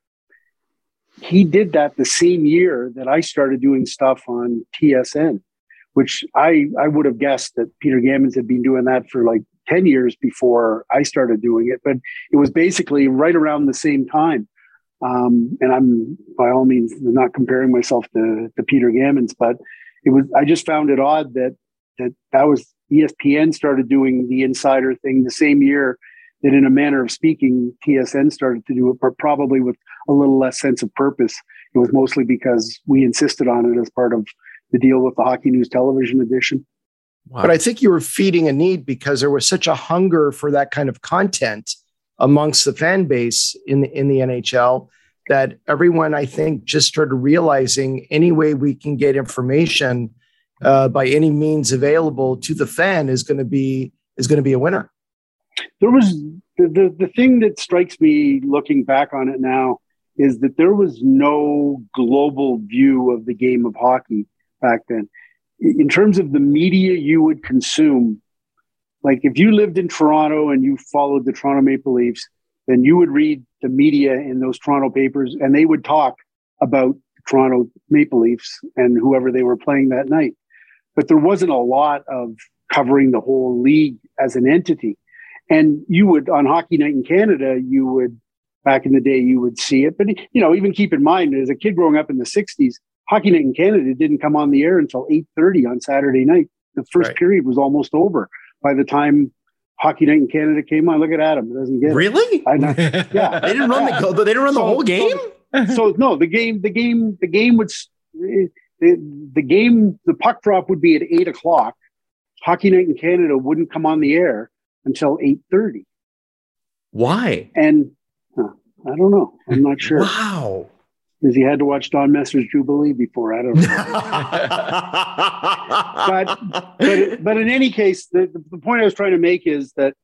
he 1.21 1.43
did 1.43 1.73
that 1.73 1.95
the 1.95 2.05
same 2.05 2.45
year 2.45 2.91
that 2.95 3.07
I 3.07 3.21
started 3.21 3.61
doing 3.61 3.85
stuff 3.85 4.23
on 4.27 4.65
TSN, 4.79 5.41
which 5.93 6.23
I, 6.35 6.65
I 6.79 6.87
would 6.87 7.05
have 7.05 7.17
guessed 7.17 7.55
that 7.55 7.71
Peter 7.79 7.99
Gammons 7.99 8.35
had 8.35 8.47
been 8.47 8.61
doing 8.61 8.83
that 8.85 9.09
for 9.09 9.23
like 9.23 9.41
10 9.67 9.85
years 9.85 10.15
before 10.15 10.85
I 10.91 11.03
started 11.03 11.41
doing 11.41 11.69
it. 11.73 11.81
But 11.83 11.97
it 12.31 12.37
was 12.37 12.51
basically 12.51 13.07
right 13.07 13.35
around 13.35 13.65
the 13.65 13.73
same 13.73 14.05
time. 14.05 14.47
Um, 15.01 15.57
and 15.61 15.73
I'm 15.73 16.17
by 16.37 16.49
all 16.49 16.65
means 16.65 16.91
not 16.99 17.33
comparing 17.33 17.71
myself 17.71 18.05
to, 18.13 18.51
to 18.55 18.63
Peter 18.63 18.91
Gammons, 18.91 19.33
but 19.37 19.57
it 20.03 20.11
was, 20.11 20.25
I 20.35 20.45
just 20.45 20.65
found 20.65 20.89
it 20.89 20.99
odd 20.99 21.33
that, 21.33 21.55
that 21.99 22.13
that 22.31 22.43
was 22.43 22.65
ESPN 22.91 23.53
started 23.53 23.89
doing 23.89 24.27
the 24.29 24.43
insider 24.43 24.95
thing 24.95 25.23
the 25.23 25.31
same 25.31 25.61
year 25.61 25.97
that 26.43 26.53
in 26.53 26.65
a 26.65 26.69
manner 26.69 27.03
of 27.03 27.11
speaking, 27.11 27.73
TSN 27.85 28.31
started 28.31 28.65
to 28.67 28.75
do 28.75 28.89
it, 28.91 28.97
but 29.01 29.17
probably 29.17 29.59
with 29.59 29.75
a 30.07 30.13
little 30.13 30.37
less 30.37 30.59
sense 30.59 30.83
of 30.83 30.93
purpose. 30.93 31.35
It 31.73 31.79
was 31.79 31.91
mostly 31.91 32.23
because 32.23 32.79
we 32.85 33.03
insisted 33.03 33.47
on 33.47 33.65
it 33.65 33.79
as 33.79 33.89
part 33.89 34.13
of 34.13 34.25
the 34.71 34.79
deal 34.79 34.99
with 34.99 35.15
the 35.15 35.23
Hockey 35.23 35.49
News 35.49 35.67
television 35.67 36.21
edition. 36.21 36.65
Wow. 37.29 37.41
But 37.41 37.51
I 37.51 37.57
think 37.57 37.81
you 37.81 37.89
were 37.89 37.99
feeding 37.99 38.47
a 38.47 38.53
need 38.53 38.85
because 38.85 39.19
there 39.19 39.31
was 39.31 39.47
such 39.47 39.67
a 39.67 39.75
hunger 39.75 40.31
for 40.31 40.51
that 40.51 40.71
kind 40.71 40.89
of 40.89 41.01
content 41.01 41.75
amongst 42.19 42.65
the 42.65 42.73
fan 42.73 43.05
base 43.05 43.55
in 43.65 43.81
the, 43.81 43.91
in 43.91 44.07
the 44.07 44.19
NHL 44.19 44.87
that 45.27 45.59
everyone 45.67 46.13
I 46.13 46.25
think 46.25 46.63
just 46.63 46.87
started 46.87 47.15
realizing 47.15 48.07
any 48.09 48.31
way 48.31 48.53
we 48.53 48.75
can 48.75 48.95
get 48.95 49.15
information 49.15 50.11
uh, 50.61 50.87
by 50.87 51.07
any 51.07 51.31
means 51.31 51.71
available 51.71 52.37
to 52.37 52.53
the 52.53 52.67
fan 52.67 53.09
is 53.09 53.23
going 53.23 53.37
to 53.37 53.45
be 53.45 53.91
is 54.17 54.27
going 54.27 54.37
to 54.37 54.43
be 54.43 54.53
a 54.53 54.59
winner. 54.59 54.91
There 55.81 55.91
was 55.91 56.11
the, 56.57 56.67
the 56.67 56.95
the 56.97 57.07
thing 57.15 57.39
that 57.41 57.59
strikes 57.59 57.99
me 57.99 58.41
looking 58.43 58.83
back 58.83 59.13
on 59.13 59.29
it 59.29 59.39
now 59.39 59.79
is 60.17 60.39
that 60.39 60.57
there 60.57 60.73
was 60.73 60.99
no 61.01 61.83
global 61.93 62.59
view 62.65 63.11
of 63.11 63.25
the 63.25 63.35
game 63.35 63.65
of 63.65 63.75
hockey 63.75 64.25
back 64.61 64.81
then. 64.89 65.09
In 65.59 65.87
terms 65.89 66.17
of 66.17 66.31
the 66.31 66.39
media 66.39 66.93
you 66.93 67.21
would 67.21 67.43
consume, 67.43 68.21
like 69.03 69.19
if 69.23 69.37
you 69.37 69.51
lived 69.51 69.77
in 69.77 69.87
Toronto 69.87 70.49
and 70.49 70.63
you 70.63 70.77
followed 70.91 71.25
the 71.25 71.33
Toronto 71.33 71.61
Maple 71.61 71.93
Leafs, 71.93 72.27
then 72.67 72.83
you 72.83 72.97
would 72.97 73.09
read 73.09 73.43
the 73.61 73.69
media 73.69 74.13
in 74.13 74.39
those 74.39 74.59
Toronto 74.59 74.89
papers 74.89 75.35
and 75.39 75.53
they 75.55 75.65
would 75.65 75.83
talk 75.83 76.15
about 76.61 76.95
Toronto 77.27 77.69
Maple 77.89 78.21
Leafs 78.21 78.59
and 78.75 78.97
whoever 78.97 79.31
they 79.31 79.43
were 79.43 79.57
playing 79.57 79.89
that 79.89 80.09
night. 80.09 80.33
But 80.95 81.07
there 81.07 81.17
wasn't 81.17 81.51
a 81.51 81.57
lot 81.57 82.03
of 82.07 82.35
covering 82.71 83.11
the 83.11 83.19
whole 83.19 83.61
league 83.61 83.97
as 84.19 84.35
an 84.35 84.49
entity. 84.49 84.97
And 85.49 85.83
you 85.87 86.07
would, 86.07 86.29
on 86.29 86.45
Hockey 86.45 86.77
Night 86.77 86.93
in 86.93 87.03
Canada, 87.03 87.59
you 87.63 87.87
would, 87.87 88.19
back 88.65 88.85
in 88.85 88.93
the 88.93 88.99
day, 88.99 89.17
you 89.17 89.39
would 89.39 89.59
see 89.59 89.85
it. 89.85 89.97
But, 89.97 90.07
you 90.31 90.41
know, 90.41 90.53
even 90.53 90.73
keep 90.73 90.93
in 90.93 91.03
mind, 91.03 91.35
as 91.35 91.49
a 91.49 91.55
kid 91.55 91.75
growing 91.75 91.97
up 91.97 92.09
in 92.09 92.17
the 92.17 92.25
60s, 92.25 92.75
Hockey 93.07 93.31
Night 93.31 93.41
in 93.41 93.53
Canada 93.53 93.93
didn't 93.93 94.17
come 94.17 94.35
on 94.35 94.51
the 94.51 94.63
air 94.63 94.77
until 94.79 95.07
8.30 95.09 95.69
on 95.69 95.81
Saturday 95.81 96.25
night. 96.25 96.49
The 96.75 96.83
first 96.91 97.09
right. 97.09 97.17
period 97.17 97.45
was 97.45 97.57
almost 97.57 97.93
over 97.93 98.29
by 98.61 98.73
the 98.73 98.83
time 98.83 99.31
Hockey 99.79 100.05
Night 100.05 100.17
in 100.17 100.27
Canada 100.27 100.63
came 100.63 100.89
on. 100.89 100.99
Look 100.99 101.11
at 101.11 101.19
Adam; 101.19 101.51
It 101.51 101.59
doesn't 101.59 101.79
get 101.79 101.93
really. 101.93 102.43
It. 102.45 102.59
Know, 102.59 102.73
yeah, 103.13 103.39
they 103.39 103.53
didn't 103.53 103.69
run 103.69 103.87
yeah. 103.87 103.99
the 103.99 104.11
they 104.11 104.23
didn't 104.25 104.43
run 104.43 104.53
so, 104.53 104.59
the 104.59 104.65
whole 104.65 104.83
game. 104.83 105.17
So, 105.53 105.65
so, 105.75 105.95
no, 105.97 106.17
the 106.17 106.27
game, 106.27 106.61
the 106.61 106.69
game, 106.69 107.17
the 107.21 107.27
game 107.27 107.57
would 107.57 107.69
the, 108.13 108.49
the 108.79 109.41
game, 109.41 109.99
the 110.05 110.13
puck 110.13 110.41
drop 110.41 110.69
would 110.69 110.81
be 110.81 110.95
at 110.95 111.03
eight 111.03 111.27
o'clock. 111.27 111.75
Hockey 112.43 112.69
Night 112.69 112.87
in 112.87 112.97
Canada 112.97 113.37
wouldn't 113.37 113.71
come 113.71 113.85
on 113.85 113.99
the 113.99 114.15
air 114.15 114.51
until 114.85 115.17
eight 115.21 115.39
thirty. 115.51 115.85
Why? 116.91 117.51
And 117.55 117.91
huh, 118.35 118.49
I 118.85 118.95
don't 118.95 119.11
know. 119.11 119.33
I'm 119.49 119.61
not 119.63 119.81
sure. 119.81 119.99
Wow 119.99 120.69
because 121.21 121.35
he 121.35 121.41
had 121.41 121.59
to 121.59 121.65
watch 121.65 121.89
Don 121.89 122.11
Messer's 122.11 122.45
Jubilee 122.51 122.93
before. 122.93 123.33
I 123.33 123.41
don't 123.41 123.55
know. 123.55 123.61
but, 126.07 126.39
but, 126.77 127.23
but 127.23 127.37
in 127.37 127.49
any 127.49 127.71
case, 127.71 128.07
the, 128.07 128.29
the 128.51 128.57
point 128.57 128.81
I 128.81 128.85
was 128.85 128.93
trying 128.93 129.11
to 129.11 129.17
make 129.17 129.47
is 129.47 129.73
that 129.73 129.95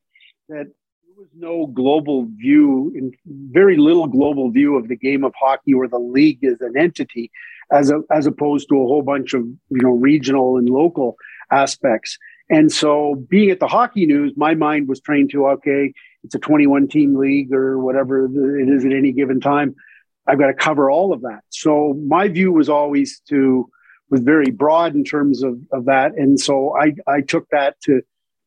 that 0.48 0.66
there 0.66 1.16
was 1.16 1.28
no 1.34 1.66
global 1.66 2.26
view, 2.36 2.92
in 2.94 3.12
very 3.52 3.76
little 3.76 4.06
global 4.06 4.50
view 4.50 4.76
of 4.76 4.88
the 4.88 4.96
game 4.96 5.24
of 5.24 5.32
hockey 5.38 5.72
or 5.72 5.88
the 5.88 5.98
league 5.98 6.44
as 6.44 6.60
an 6.60 6.76
entity, 6.76 7.30
as 7.70 7.90
a, 7.90 8.02
as 8.10 8.26
opposed 8.26 8.68
to 8.68 8.74
a 8.74 8.86
whole 8.86 9.02
bunch 9.02 9.34
of 9.34 9.42
you 9.42 9.82
know 9.82 9.92
regional 9.92 10.56
and 10.56 10.68
local 10.68 11.16
aspects. 11.50 12.18
And 12.50 12.70
so, 12.70 13.14
being 13.28 13.50
at 13.50 13.60
the 13.60 13.68
hockey 13.68 14.04
news, 14.04 14.34
my 14.36 14.54
mind 14.54 14.88
was 14.88 15.00
trained 15.00 15.30
to 15.30 15.46
okay, 15.46 15.94
it's 16.24 16.34
a 16.34 16.40
21 16.40 16.88
team 16.88 17.16
league 17.16 17.52
or 17.52 17.78
whatever 17.78 18.26
it 18.26 18.68
is 18.68 18.84
at 18.84 18.92
any 18.92 19.12
given 19.12 19.40
time 19.40 19.76
I've 20.26 20.38
got 20.38 20.46
to 20.46 20.54
cover 20.54 20.90
all 20.90 21.12
of 21.12 21.22
that. 21.22 21.40
So 21.50 21.94
my 22.06 22.28
view 22.28 22.52
was 22.52 22.68
always 22.68 23.20
to 23.28 23.68
was 24.10 24.20
very 24.20 24.50
broad 24.50 24.94
in 24.94 25.04
terms 25.04 25.42
of, 25.42 25.58
of 25.72 25.86
that. 25.86 26.12
And 26.16 26.38
so 26.38 26.76
I, 26.76 26.94
I 27.06 27.20
took 27.20 27.48
that 27.50 27.80
to 27.82 28.02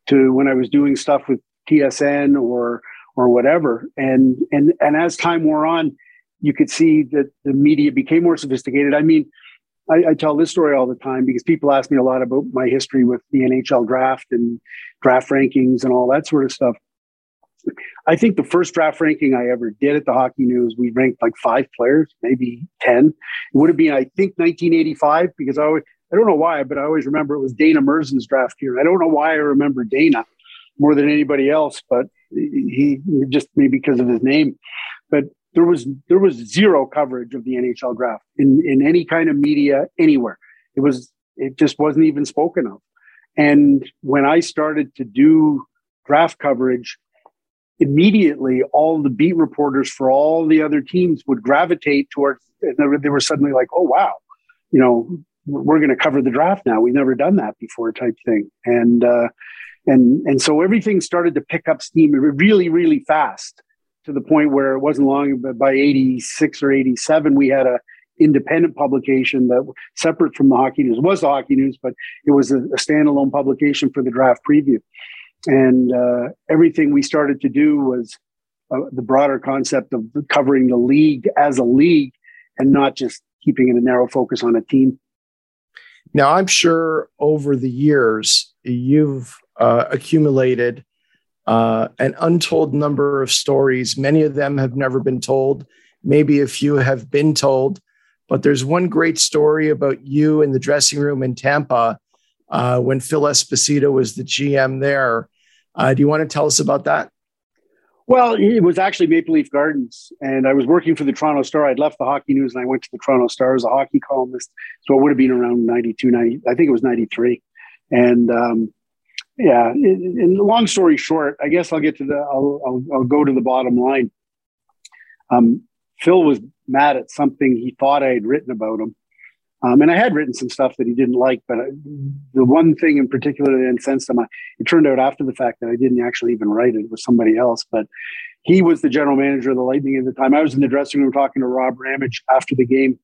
to 0.08 0.32
when 0.32 0.48
I 0.48 0.54
was 0.54 0.70
doing 0.70 0.96
stuff 0.96 1.24
with 1.28 1.42
TSN 1.70 2.40
or 2.42 2.82
or 3.16 3.30
whatever. 3.30 3.88
And 3.98 4.38
and 4.52 4.74
and 4.80 4.96
as 4.96 5.18
time 5.18 5.44
wore 5.44 5.66
on, 5.66 5.96
you 6.40 6.54
could 6.54 6.70
see 6.70 7.04
that 7.12 7.32
the 7.44 7.54
media 7.54 7.92
became 7.92 8.24
more 8.24 8.38
sophisticated. 8.38 8.94
I 8.94 9.02
mean, 9.02 9.30
I, 9.90 10.12
I, 10.12 10.13
tell 10.13 10.36
this 10.36 10.52
story 10.52 10.76
all 10.76 10.86
the 10.86 10.96
time 10.96 11.26
because 11.26 11.44
people 11.44 11.72
ask 11.72 11.90
me 11.90 11.98
a 11.98 12.04
lot 12.04 12.22
about 12.22 12.46
my 12.52 12.68
history 12.68 13.06
with 13.06 13.22
the 13.32 13.40
NHL 13.40 13.88
draft 13.88 14.28
and 14.32 14.60
draft 15.02 15.30
rankings 15.30 15.84
and 15.84 15.94
all 15.94 16.10
that 16.12 16.28
sort 16.28 16.46
of 16.46 16.52
stuff. 16.52 16.76
I 18.08 18.16
think 18.16 18.38
the 18.38 18.44
first 18.44 18.74
draft 18.74 19.02
ranking 19.02 19.34
I 19.34 19.50
ever 19.52 19.72
did 19.72 19.96
at 19.96 20.06
the 20.06 20.14
Hockey 20.14 20.46
News, 20.46 20.76
we 20.78 20.92
ranked 20.92 21.22
like 21.22 21.34
five 21.42 21.66
players, 21.76 22.14
maybe 22.22 22.68
10. 22.82 23.08
It 23.08 23.14
would 23.54 23.70
have 23.70 23.78
been, 23.78 23.94
I 23.94 24.06
think, 24.16 24.34
1985, 24.38 25.30
because 25.38 25.58
I 25.58 25.64
always, 25.64 25.84
I 26.12 26.16
don't 26.16 26.28
know 26.28 26.36
why, 26.36 26.64
but 26.64 26.78
I 26.78 26.84
always 26.84 27.06
remember 27.06 27.36
it 27.36 27.42
was 27.42 27.54
Dana 27.54 27.82
Murzyn's 27.82 28.28
draft 28.28 28.56
year. 28.62 28.80
I 28.80 28.84
don't 28.84 29.00
know 29.00 29.08
why 29.08 29.32
I 29.32 29.36
remember 29.36 29.84
Dana 29.84 30.26
more 30.80 30.96
than 30.96 31.10
anybody 31.10 31.50
else, 31.50 31.82
but 31.90 32.06
he 32.32 33.00
just 33.30 33.48
maybe 33.56 33.80
because 33.80 34.00
of 34.00 34.08
his 34.08 34.22
name. 34.22 34.58
But 35.10 35.26
there 35.54 35.66
was 35.66 35.88
there 36.08 36.20
was 36.20 36.36
zero 36.36 36.86
coverage 36.86 37.34
of 37.34 37.44
the 37.44 37.56
NHL 37.56 37.98
draft 37.98 38.24
in, 38.38 38.62
in 38.66 38.86
any 38.86 39.06
kind 39.06 39.30
of 39.30 39.36
media 39.36 39.86
anywhere. 39.98 40.38
It 40.76 40.82
was 40.82 41.12
it 41.36 41.58
just 41.58 41.80
wasn't 41.80 42.06
even 42.06 42.26
spoken 42.26 42.68
of. 42.68 42.80
And 43.38 43.90
when 44.02 44.26
I 44.26 44.40
started 44.40 44.96
to 44.96 45.04
do 45.04 45.66
draft 46.06 46.40
coverage, 46.40 46.98
immediately 47.80 48.63
all 48.74 49.02
the 49.02 49.10
beat 49.10 49.36
reporters 49.36 49.90
for 49.90 50.12
all 50.12 50.48
the 50.48 50.62
other 50.62 50.82
teams 50.82 51.24
would 51.28 51.42
gravitate 51.42 52.10
towards 52.10 52.42
and 52.62 53.04
they 53.04 53.10
were 53.10 53.20
suddenly 53.20 53.52
like 53.52 53.68
oh 53.74 53.84
wow. 53.84 54.13
You 54.72 54.80
know 54.80 55.18
we're 55.46 55.80
going 55.80 55.90
to 55.90 55.96
cover 55.96 56.22
the 56.22 56.30
draft 56.30 56.66
now. 56.66 56.82
We've 56.82 56.94
never 56.94 57.16
done 57.16 57.38
that 57.38 57.58
before 57.58 57.94
type 57.94 58.18
thing. 58.26 58.52
And 58.66 59.04
uh, 59.04 59.30
and 59.88 60.26
and 60.28 60.42
so 60.42 60.62
everything 60.62 61.02
started 61.02 61.34
to 61.36 61.42
pick 61.42 61.68
up 61.68 61.82
steam 61.82 62.12
really 62.12 62.70
really 62.70 63.00
fast 63.08 63.63
to 64.06 64.13
the 64.13 64.22
point 64.22 64.52
where 64.52 64.74
it 64.74 64.80
wasn't 64.80 65.08
long 65.08 65.38
but 65.38 65.58
by 65.58 65.72
86 65.72 66.62
or 66.62 66.72
87 66.72 67.36
we 67.36 67.48
had 67.48 67.66
a 67.66 67.80
independent 68.20 68.76
publication 68.76 69.48
that 69.48 69.66
separate 69.96 70.36
from 70.36 70.50
the 70.50 70.56
hockey 70.56 70.84
news 70.84 70.98
it 70.98 71.04
was 71.04 71.22
the 71.22 71.28
hockey 71.28 71.56
news 71.56 71.78
but 71.82 71.94
it 72.26 72.32
was 72.32 72.52
a, 72.52 72.58
a 72.58 72.78
standalone 72.78 73.32
publication 73.32 73.90
for 73.92 74.04
the 74.04 74.12
draft 74.12 74.42
preview 74.50 74.80
and 75.45 75.93
uh, 75.93 76.30
everything 76.50 76.91
we 76.91 77.02
started 77.02 77.41
to 77.41 77.50
do 77.50 77.78
was 77.78 78.17
uh, 78.71 78.78
the 78.91 79.02
broader 79.02 79.39
concept 79.39 79.93
of 79.93 80.04
covering 80.30 80.67
the 80.67 80.78
league 80.78 81.30
as 81.38 81.58
a 81.58 81.63
league 81.63 82.13
and 82.58 82.71
not 82.71 82.95
just 82.95 83.21
keeping 83.43 83.69
it 83.69 83.76
a 83.76 83.82
narrow 83.82 84.08
focus 84.08 84.43
on 84.43 84.56
a 84.56 84.62
team. 84.62 85.00
Now, 86.13 86.34
I'm 86.34 86.47
sure 86.47 87.10
over 87.19 87.56
the 87.56 87.69
years 87.69 88.54
you've 88.63 89.38
uh, 89.60 89.86
accumulated 89.91 90.84
uh, 91.45 91.88
an 92.00 92.15
untold 92.19 92.73
number 92.73 93.21
of 93.21 93.32
stories. 93.32 93.97
Many 93.97 94.23
of 94.23 94.36
them 94.36 94.58
have 94.58 94.76
never 94.76 95.00
been 95.00 95.21
told. 95.21 95.65
Maybe 96.04 96.41
a 96.41 96.47
few 96.47 96.76
have 96.76 97.10
been 97.10 97.34
told. 97.34 97.80
But 98.28 98.43
there's 98.43 98.65
one 98.65 98.89
great 98.89 99.17
story 99.17 99.69
about 99.69 100.06
you 100.06 100.41
in 100.41 100.52
the 100.52 100.60
dressing 100.60 101.00
room 101.00 101.23
in 101.23 101.36
Tampa 101.36 101.97
uh, 102.50 102.80
when 102.80 103.00
Phil 103.00 103.22
Esposito 103.22 103.92
was 103.92 104.16
the 104.16 104.24
GM 104.24 104.80
there. 104.82 105.30
Uh, 105.76 105.94
do 105.94 106.02
you 106.02 106.08
want 106.08 106.28
to 106.28 106.34
tell 106.34 106.46
us 106.46 106.60
about 106.60 106.86
that? 106.86 107.12
Well, 108.08 108.36
it 108.36 108.62
was 108.62 108.78
actually 108.78 109.08
Maple 109.08 109.34
Leaf 109.34 109.52
Gardens, 109.52 110.14
and 110.22 110.48
I 110.48 110.54
was 110.54 110.66
working 110.66 110.96
for 110.96 111.04
the 111.04 111.12
Toronto 111.12 111.44
Star. 111.44 111.66
I'd 111.66 111.78
left 111.78 111.98
the 111.98 112.06
Hockey 112.06 112.34
News 112.34 112.56
and 112.56 112.64
I 112.64 112.66
went 112.66 112.84
to 112.84 112.90
the 112.94 113.00
Toronto 113.00 113.28
Star 113.28 113.54
as 113.54 113.66
a 113.66 113.68
hockey 113.68 114.00
columnist. 114.00 114.50
So 114.84 114.98
it 114.98 115.02
would 115.02 115.12
have 115.12 115.18
been 115.18 115.32
around 115.32 115.66
92, 115.66 116.10
90, 116.10 116.42
I 116.48 116.56
think 116.56 116.70
it 116.70 116.72
was 116.72 116.84
93. 116.84 117.42
And 117.92 118.32
um, 118.32 118.74
yeah, 119.38 119.70
and 119.70 120.38
long 120.38 120.68
story 120.68 120.96
short, 120.96 121.38
I 121.44 121.50
guess 121.50 121.74
I'll 121.74 121.82
get 121.82 121.98
to 121.98 122.06
the, 122.06 122.16
I'll, 122.16 122.62
I'll, 122.66 122.84
I'll 122.94 123.04
go 123.04 123.26
to 123.26 123.34
the 123.34 123.42
bottom 123.42 123.76
line. 123.76 124.10
Um, 125.30 125.64
Phil 126.00 126.24
was 126.24 126.40
mad 126.66 126.96
at 126.96 127.12
something 127.12 127.58
he 127.58 127.76
thought 127.78 128.04
I 128.04 128.14
had 128.14 128.26
written 128.26 128.52
about 128.52 128.80
him. 128.80 128.96
Um, 129.63 129.82
and 129.82 129.91
I 129.91 129.96
had 129.98 130.13
written 130.13 130.34
some 130.34 130.50
stuff 130.50 130.76
that 130.78 130.86
he 130.88 130.93
didn't 130.93 131.15
like, 131.15 131.41
but 131.48 131.58
I, 131.58 131.65
the 132.34 132.46
one 132.46 132.76
thing 132.76 132.98
in 132.98 133.08
particular 133.08 133.52
that 133.58 133.70
incensed 133.70 134.10
him, 134.10 134.20
I, 134.20 134.26
it 134.60 134.65
turned 134.65 134.86
out 134.86 135.00
after 135.00 135.24
the 135.24 135.34
fact 135.34 135.60
that 135.62 135.70
I 135.70 135.76
didn't 135.76 136.06
actually 136.06 136.34
even 136.34 136.50
write 136.50 136.76
it. 136.76 136.86
It 136.86 136.91
was 136.91 137.04
somebody 137.04 137.38
else, 137.38 137.65
but 137.72 137.88
he 138.43 138.62
was 138.62 138.82
the 138.82 138.89
general 138.89 139.17
manager 139.17 139.50
of 139.50 139.58
the 139.58 139.63
Lightning 139.63 139.98
at 139.98 140.06
the 140.06 140.13
time. 140.13 140.36
I 140.36 140.41
was 140.41 140.54
in 140.54 140.62
the 140.62 140.67
dressing 140.67 141.02
room 141.02 141.12
talking 141.12 141.41
to 141.41 141.48
Rob 141.48 141.80
Ramage 141.80 142.24
after 142.34 142.54
the 142.56 142.65
game. 142.65 143.00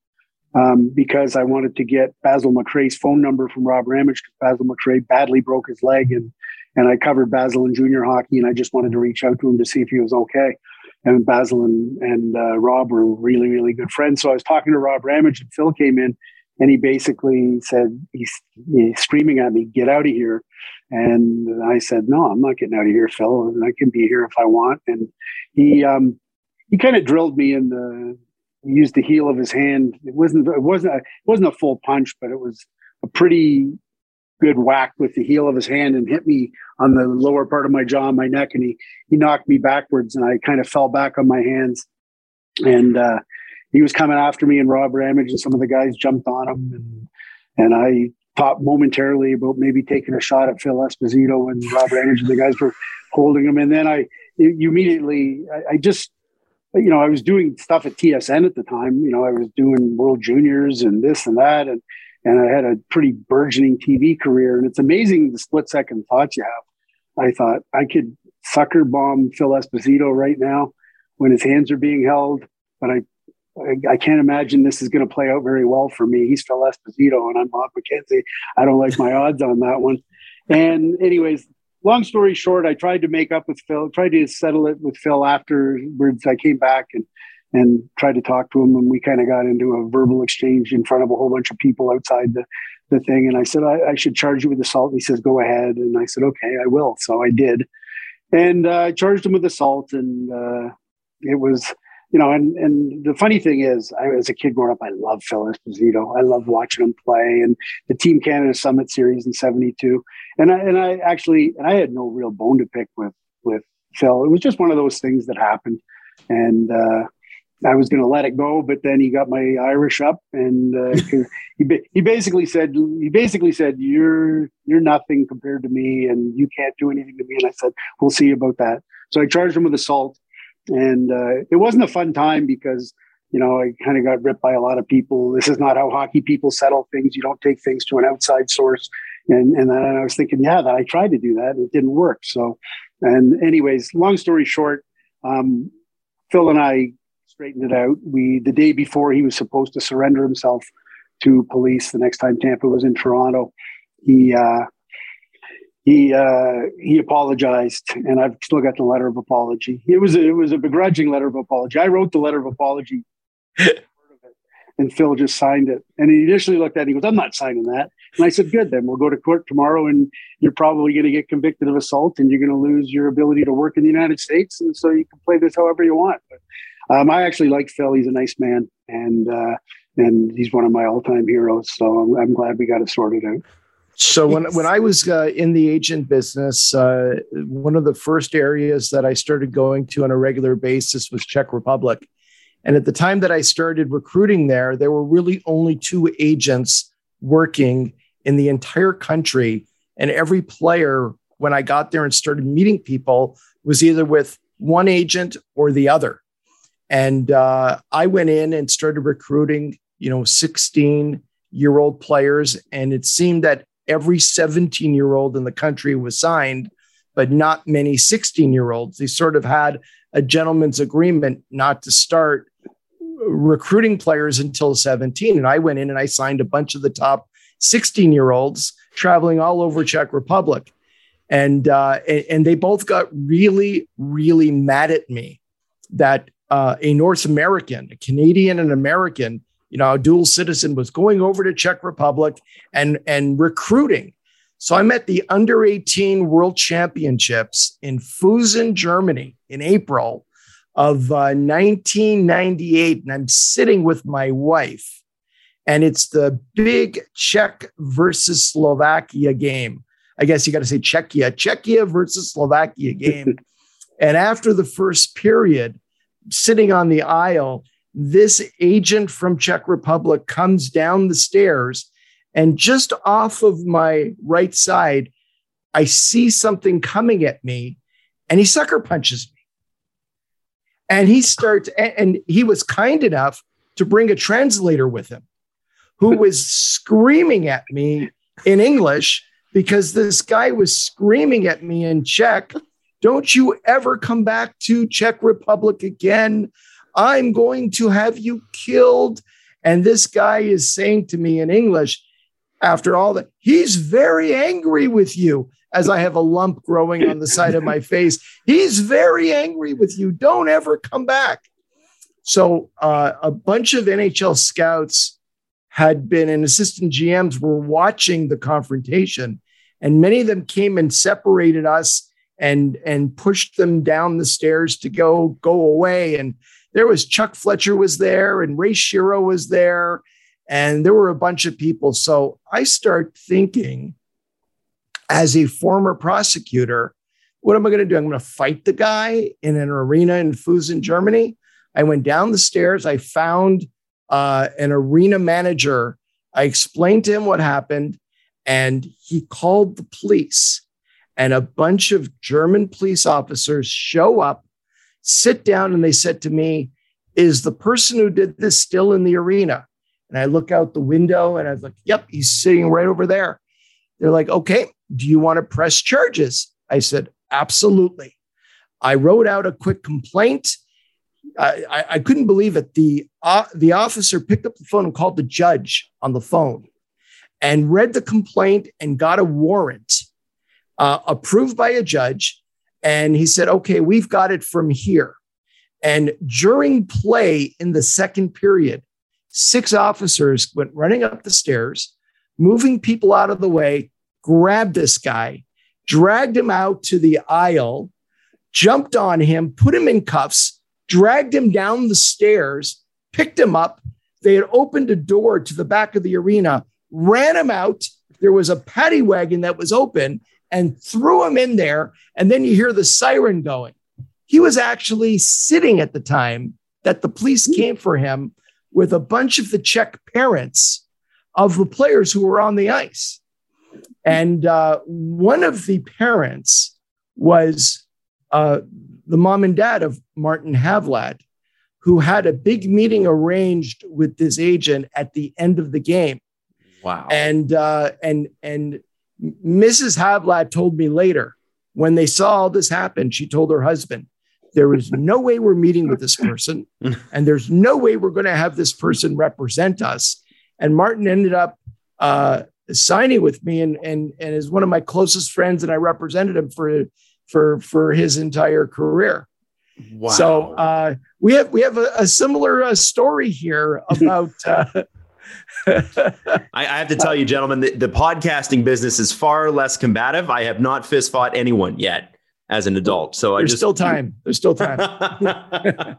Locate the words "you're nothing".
124.66-125.26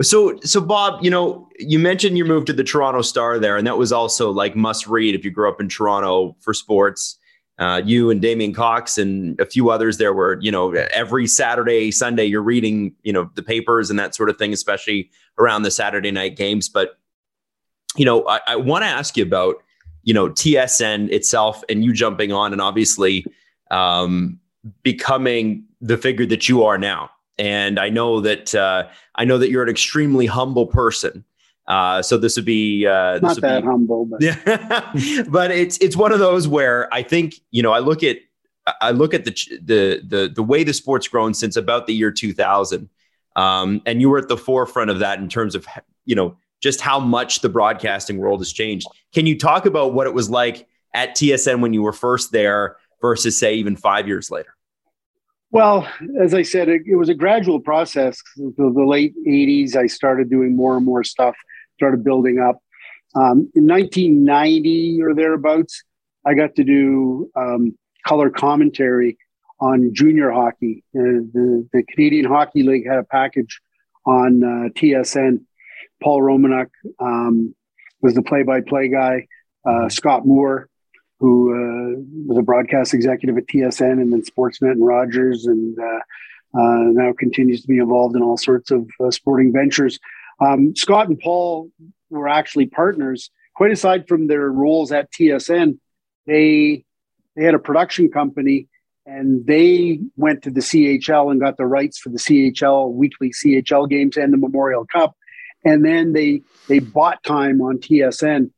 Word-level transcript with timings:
so, 0.00 0.38
so 0.40 0.60
Bob, 0.60 1.02
you 1.02 1.10
know, 1.10 1.48
you 1.58 1.78
mentioned 1.78 2.18
you 2.18 2.24
moved 2.24 2.46
to 2.48 2.52
the 2.52 2.64
Toronto 2.64 3.02
Star 3.02 3.38
there, 3.38 3.56
and 3.56 3.66
that 3.66 3.78
was 3.78 3.92
also 3.92 4.30
like 4.30 4.56
must 4.56 4.86
read 4.86 5.14
if 5.14 5.24
you 5.24 5.30
grew 5.30 5.48
up 5.48 5.60
in 5.60 5.68
Toronto 5.68 6.36
for 6.40 6.52
sports 6.52 7.18
uh, 7.58 7.82
you 7.84 8.10
and 8.10 8.20
Damien 8.20 8.52
Cox 8.52 8.98
and 8.98 9.38
a 9.38 9.46
few 9.46 9.70
others 9.70 9.98
there 9.98 10.12
were, 10.12 10.38
you 10.40 10.50
know, 10.50 10.72
every 10.72 11.26
Saturday, 11.26 11.90
Sunday, 11.92 12.24
you're 12.24 12.42
reading, 12.42 12.92
you 13.02 13.12
know, 13.12 13.30
the 13.34 13.42
papers 13.42 13.90
and 13.90 13.98
that 13.98 14.14
sort 14.14 14.30
of 14.30 14.36
thing, 14.36 14.52
especially 14.52 15.10
around 15.38 15.62
the 15.62 15.70
Saturday 15.70 16.10
night 16.10 16.36
games. 16.36 16.68
But, 16.68 16.98
you 17.96 18.04
know, 18.04 18.26
I, 18.28 18.40
I 18.46 18.56
want 18.56 18.82
to 18.82 18.88
ask 18.88 19.16
you 19.16 19.22
about, 19.22 19.56
you 20.02 20.14
know, 20.14 20.28
TSN 20.28 21.10
itself 21.10 21.62
and 21.68 21.84
you 21.84 21.92
jumping 21.92 22.32
on 22.32 22.52
and 22.52 22.60
obviously 22.60 23.24
um, 23.70 24.38
becoming 24.82 25.64
the 25.80 25.96
figure 25.96 26.26
that 26.26 26.48
you 26.48 26.64
are 26.64 26.78
now. 26.78 27.10
And 27.38 27.78
I 27.78 27.88
know 27.88 28.20
that 28.20 28.54
uh, 28.54 28.88
I 29.16 29.24
know 29.24 29.38
that 29.38 29.50
you're 29.50 29.62
an 29.62 29.68
extremely 29.68 30.26
humble 30.26 30.66
person. 30.66 31.24
Uh, 31.66 32.02
so 32.02 32.18
this 32.18 32.36
would 32.36 32.44
be 32.44 32.86
uh, 32.86 33.14
this 33.14 33.22
not 33.22 33.34
would 33.36 33.44
that 33.44 33.62
be, 33.62 33.66
humble, 33.66 34.04
but 34.04 34.20
yeah, 34.20 35.24
but 35.28 35.50
it's 35.50 35.78
it's 35.78 35.96
one 35.96 36.12
of 36.12 36.18
those 36.18 36.46
where 36.46 36.92
I 36.92 37.02
think 37.02 37.34
you 37.50 37.62
know 37.62 37.72
I 37.72 37.78
look 37.78 38.02
at 38.02 38.18
I 38.80 38.90
look 38.90 39.14
at 39.14 39.24
the 39.24 39.30
the 39.62 40.02
the 40.06 40.32
the 40.34 40.42
way 40.42 40.64
the 40.64 40.72
sport's 40.72 41.08
grown 41.08 41.34
since 41.34 41.56
about 41.56 41.86
the 41.86 41.94
year 41.94 42.10
2000, 42.10 42.88
um, 43.36 43.80
and 43.86 44.00
you 44.00 44.10
were 44.10 44.18
at 44.18 44.28
the 44.28 44.36
forefront 44.36 44.90
of 44.90 44.98
that 44.98 45.18
in 45.18 45.28
terms 45.28 45.54
of 45.54 45.66
you 46.04 46.14
know 46.14 46.36
just 46.62 46.80
how 46.80 47.00
much 47.00 47.40
the 47.40 47.48
broadcasting 47.48 48.18
world 48.18 48.40
has 48.40 48.52
changed. 48.52 48.86
Can 49.12 49.26
you 49.26 49.38
talk 49.38 49.66
about 49.66 49.94
what 49.94 50.06
it 50.06 50.14
was 50.14 50.30
like 50.30 50.66
at 50.94 51.16
TSN 51.16 51.60
when 51.60 51.72
you 51.74 51.82
were 51.82 51.92
first 51.92 52.32
there 52.32 52.76
versus 53.00 53.38
say 53.38 53.54
even 53.54 53.76
five 53.76 54.06
years 54.06 54.30
later? 54.30 54.54
Well, 55.50 55.86
as 56.18 56.32
I 56.32 56.42
said, 56.42 56.70
it, 56.70 56.82
it 56.86 56.96
was 56.96 57.10
a 57.10 57.14
gradual 57.14 57.60
process. 57.60 58.22
The, 58.36 58.54
the, 58.56 58.84
late 58.84 59.14
80s, 59.28 59.76
I 59.76 59.86
started 59.86 60.30
doing 60.30 60.56
more 60.56 60.76
and 60.76 60.86
more 60.86 61.04
stuff 61.04 61.36
started 61.74 62.04
building 62.04 62.38
up. 62.38 62.62
Um, 63.14 63.50
in 63.54 63.66
1990 63.66 65.02
or 65.02 65.14
thereabouts, 65.14 65.82
I 66.24 66.34
got 66.34 66.54
to 66.54 66.64
do 66.64 67.30
um, 67.36 67.76
color 68.06 68.30
commentary 68.30 69.18
on 69.60 69.92
junior 69.92 70.30
hockey. 70.30 70.84
Uh, 70.96 71.26
the, 71.34 71.68
the, 71.72 71.82
Canadian 71.82 72.24
Hockey 72.24 72.62
League 72.62 72.86
had 72.86 72.98
a 72.98 73.04
package 73.04 73.60
on 74.06 74.42
uh, 74.42 74.68
TSN. 74.70 75.40
Paul 76.02 76.20
Romanuk 76.20 76.68
um, 77.00 77.54
was 78.00 78.14
the 78.14 78.22
play-by-play 78.22 78.88
guy. 78.88 79.26
Uh, 79.64 79.88
Scott 79.88 80.26
Moore, 80.26 80.68
who 81.20 81.52
uh, 81.52 82.02
was 82.26 82.38
a 82.38 82.42
broadcast 82.42 82.94
executive 82.94 83.38
at 83.38 83.46
TSN 83.46 83.92
and 83.92 84.12
then 84.12 84.22
Sportsnet 84.22 84.72
and 84.72 84.84
Rogers, 84.84 85.46
and 85.46 85.78
uh, 85.78 86.00
uh, 86.58 86.90
now 86.90 87.12
continues 87.16 87.62
to 87.62 87.68
be 87.68 87.78
involved 87.78 88.16
in 88.16 88.22
all 88.22 88.36
sorts 88.36 88.70
of 88.70 88.90
sporting 89.10 89.52
ventures. 89.52 89.98
Um, 90.40 90.74
Scott 90.74 91.08
and 91.08 91.18
Paul 91.18 91.70
were 92.10 92.28
actually 92.28 92.66
partners. 92.66 93.30
Quite 93.54 93.70
aside 93.70 94.08
from 94.08 94.26
their 94.26 94.50
roles 94.50 94.92
at 94.92 95.12
TSN, 95.12 95.78
they 96.26 96.84
they 97.36 97.44
had 97.44 97.54
a 97.54 97.58
production 97.58 98.10
company 98.10 98.68
and 99.06 99.46
they 99.46 100.00
went 100.16 100.42
to 100.42 100.50
the 100.50 100.60
CHL 100.60 101.30
and 101.30 101.40
got 101.40 101.56
the 101.56 101.66
rights 101.66 101.98
for 101.98 102.08
the 102.10 102.18
CHL 102.18 102.92
weekly 102.92 103.30
CHL 103.30 103.88
games 103.88 104.16
and 104.16 104.32
the 104.32 104.36
Memorial 104.36 104.86
Cup, 104.86 105.16
and 105.64 105.84
then 105.84 106.12
they 106.12 106.42
they 106.68 106.78
bought 106.78 107.22
time 107.22 107.60
on 107.60 107.78
TSN, 107.78 108.50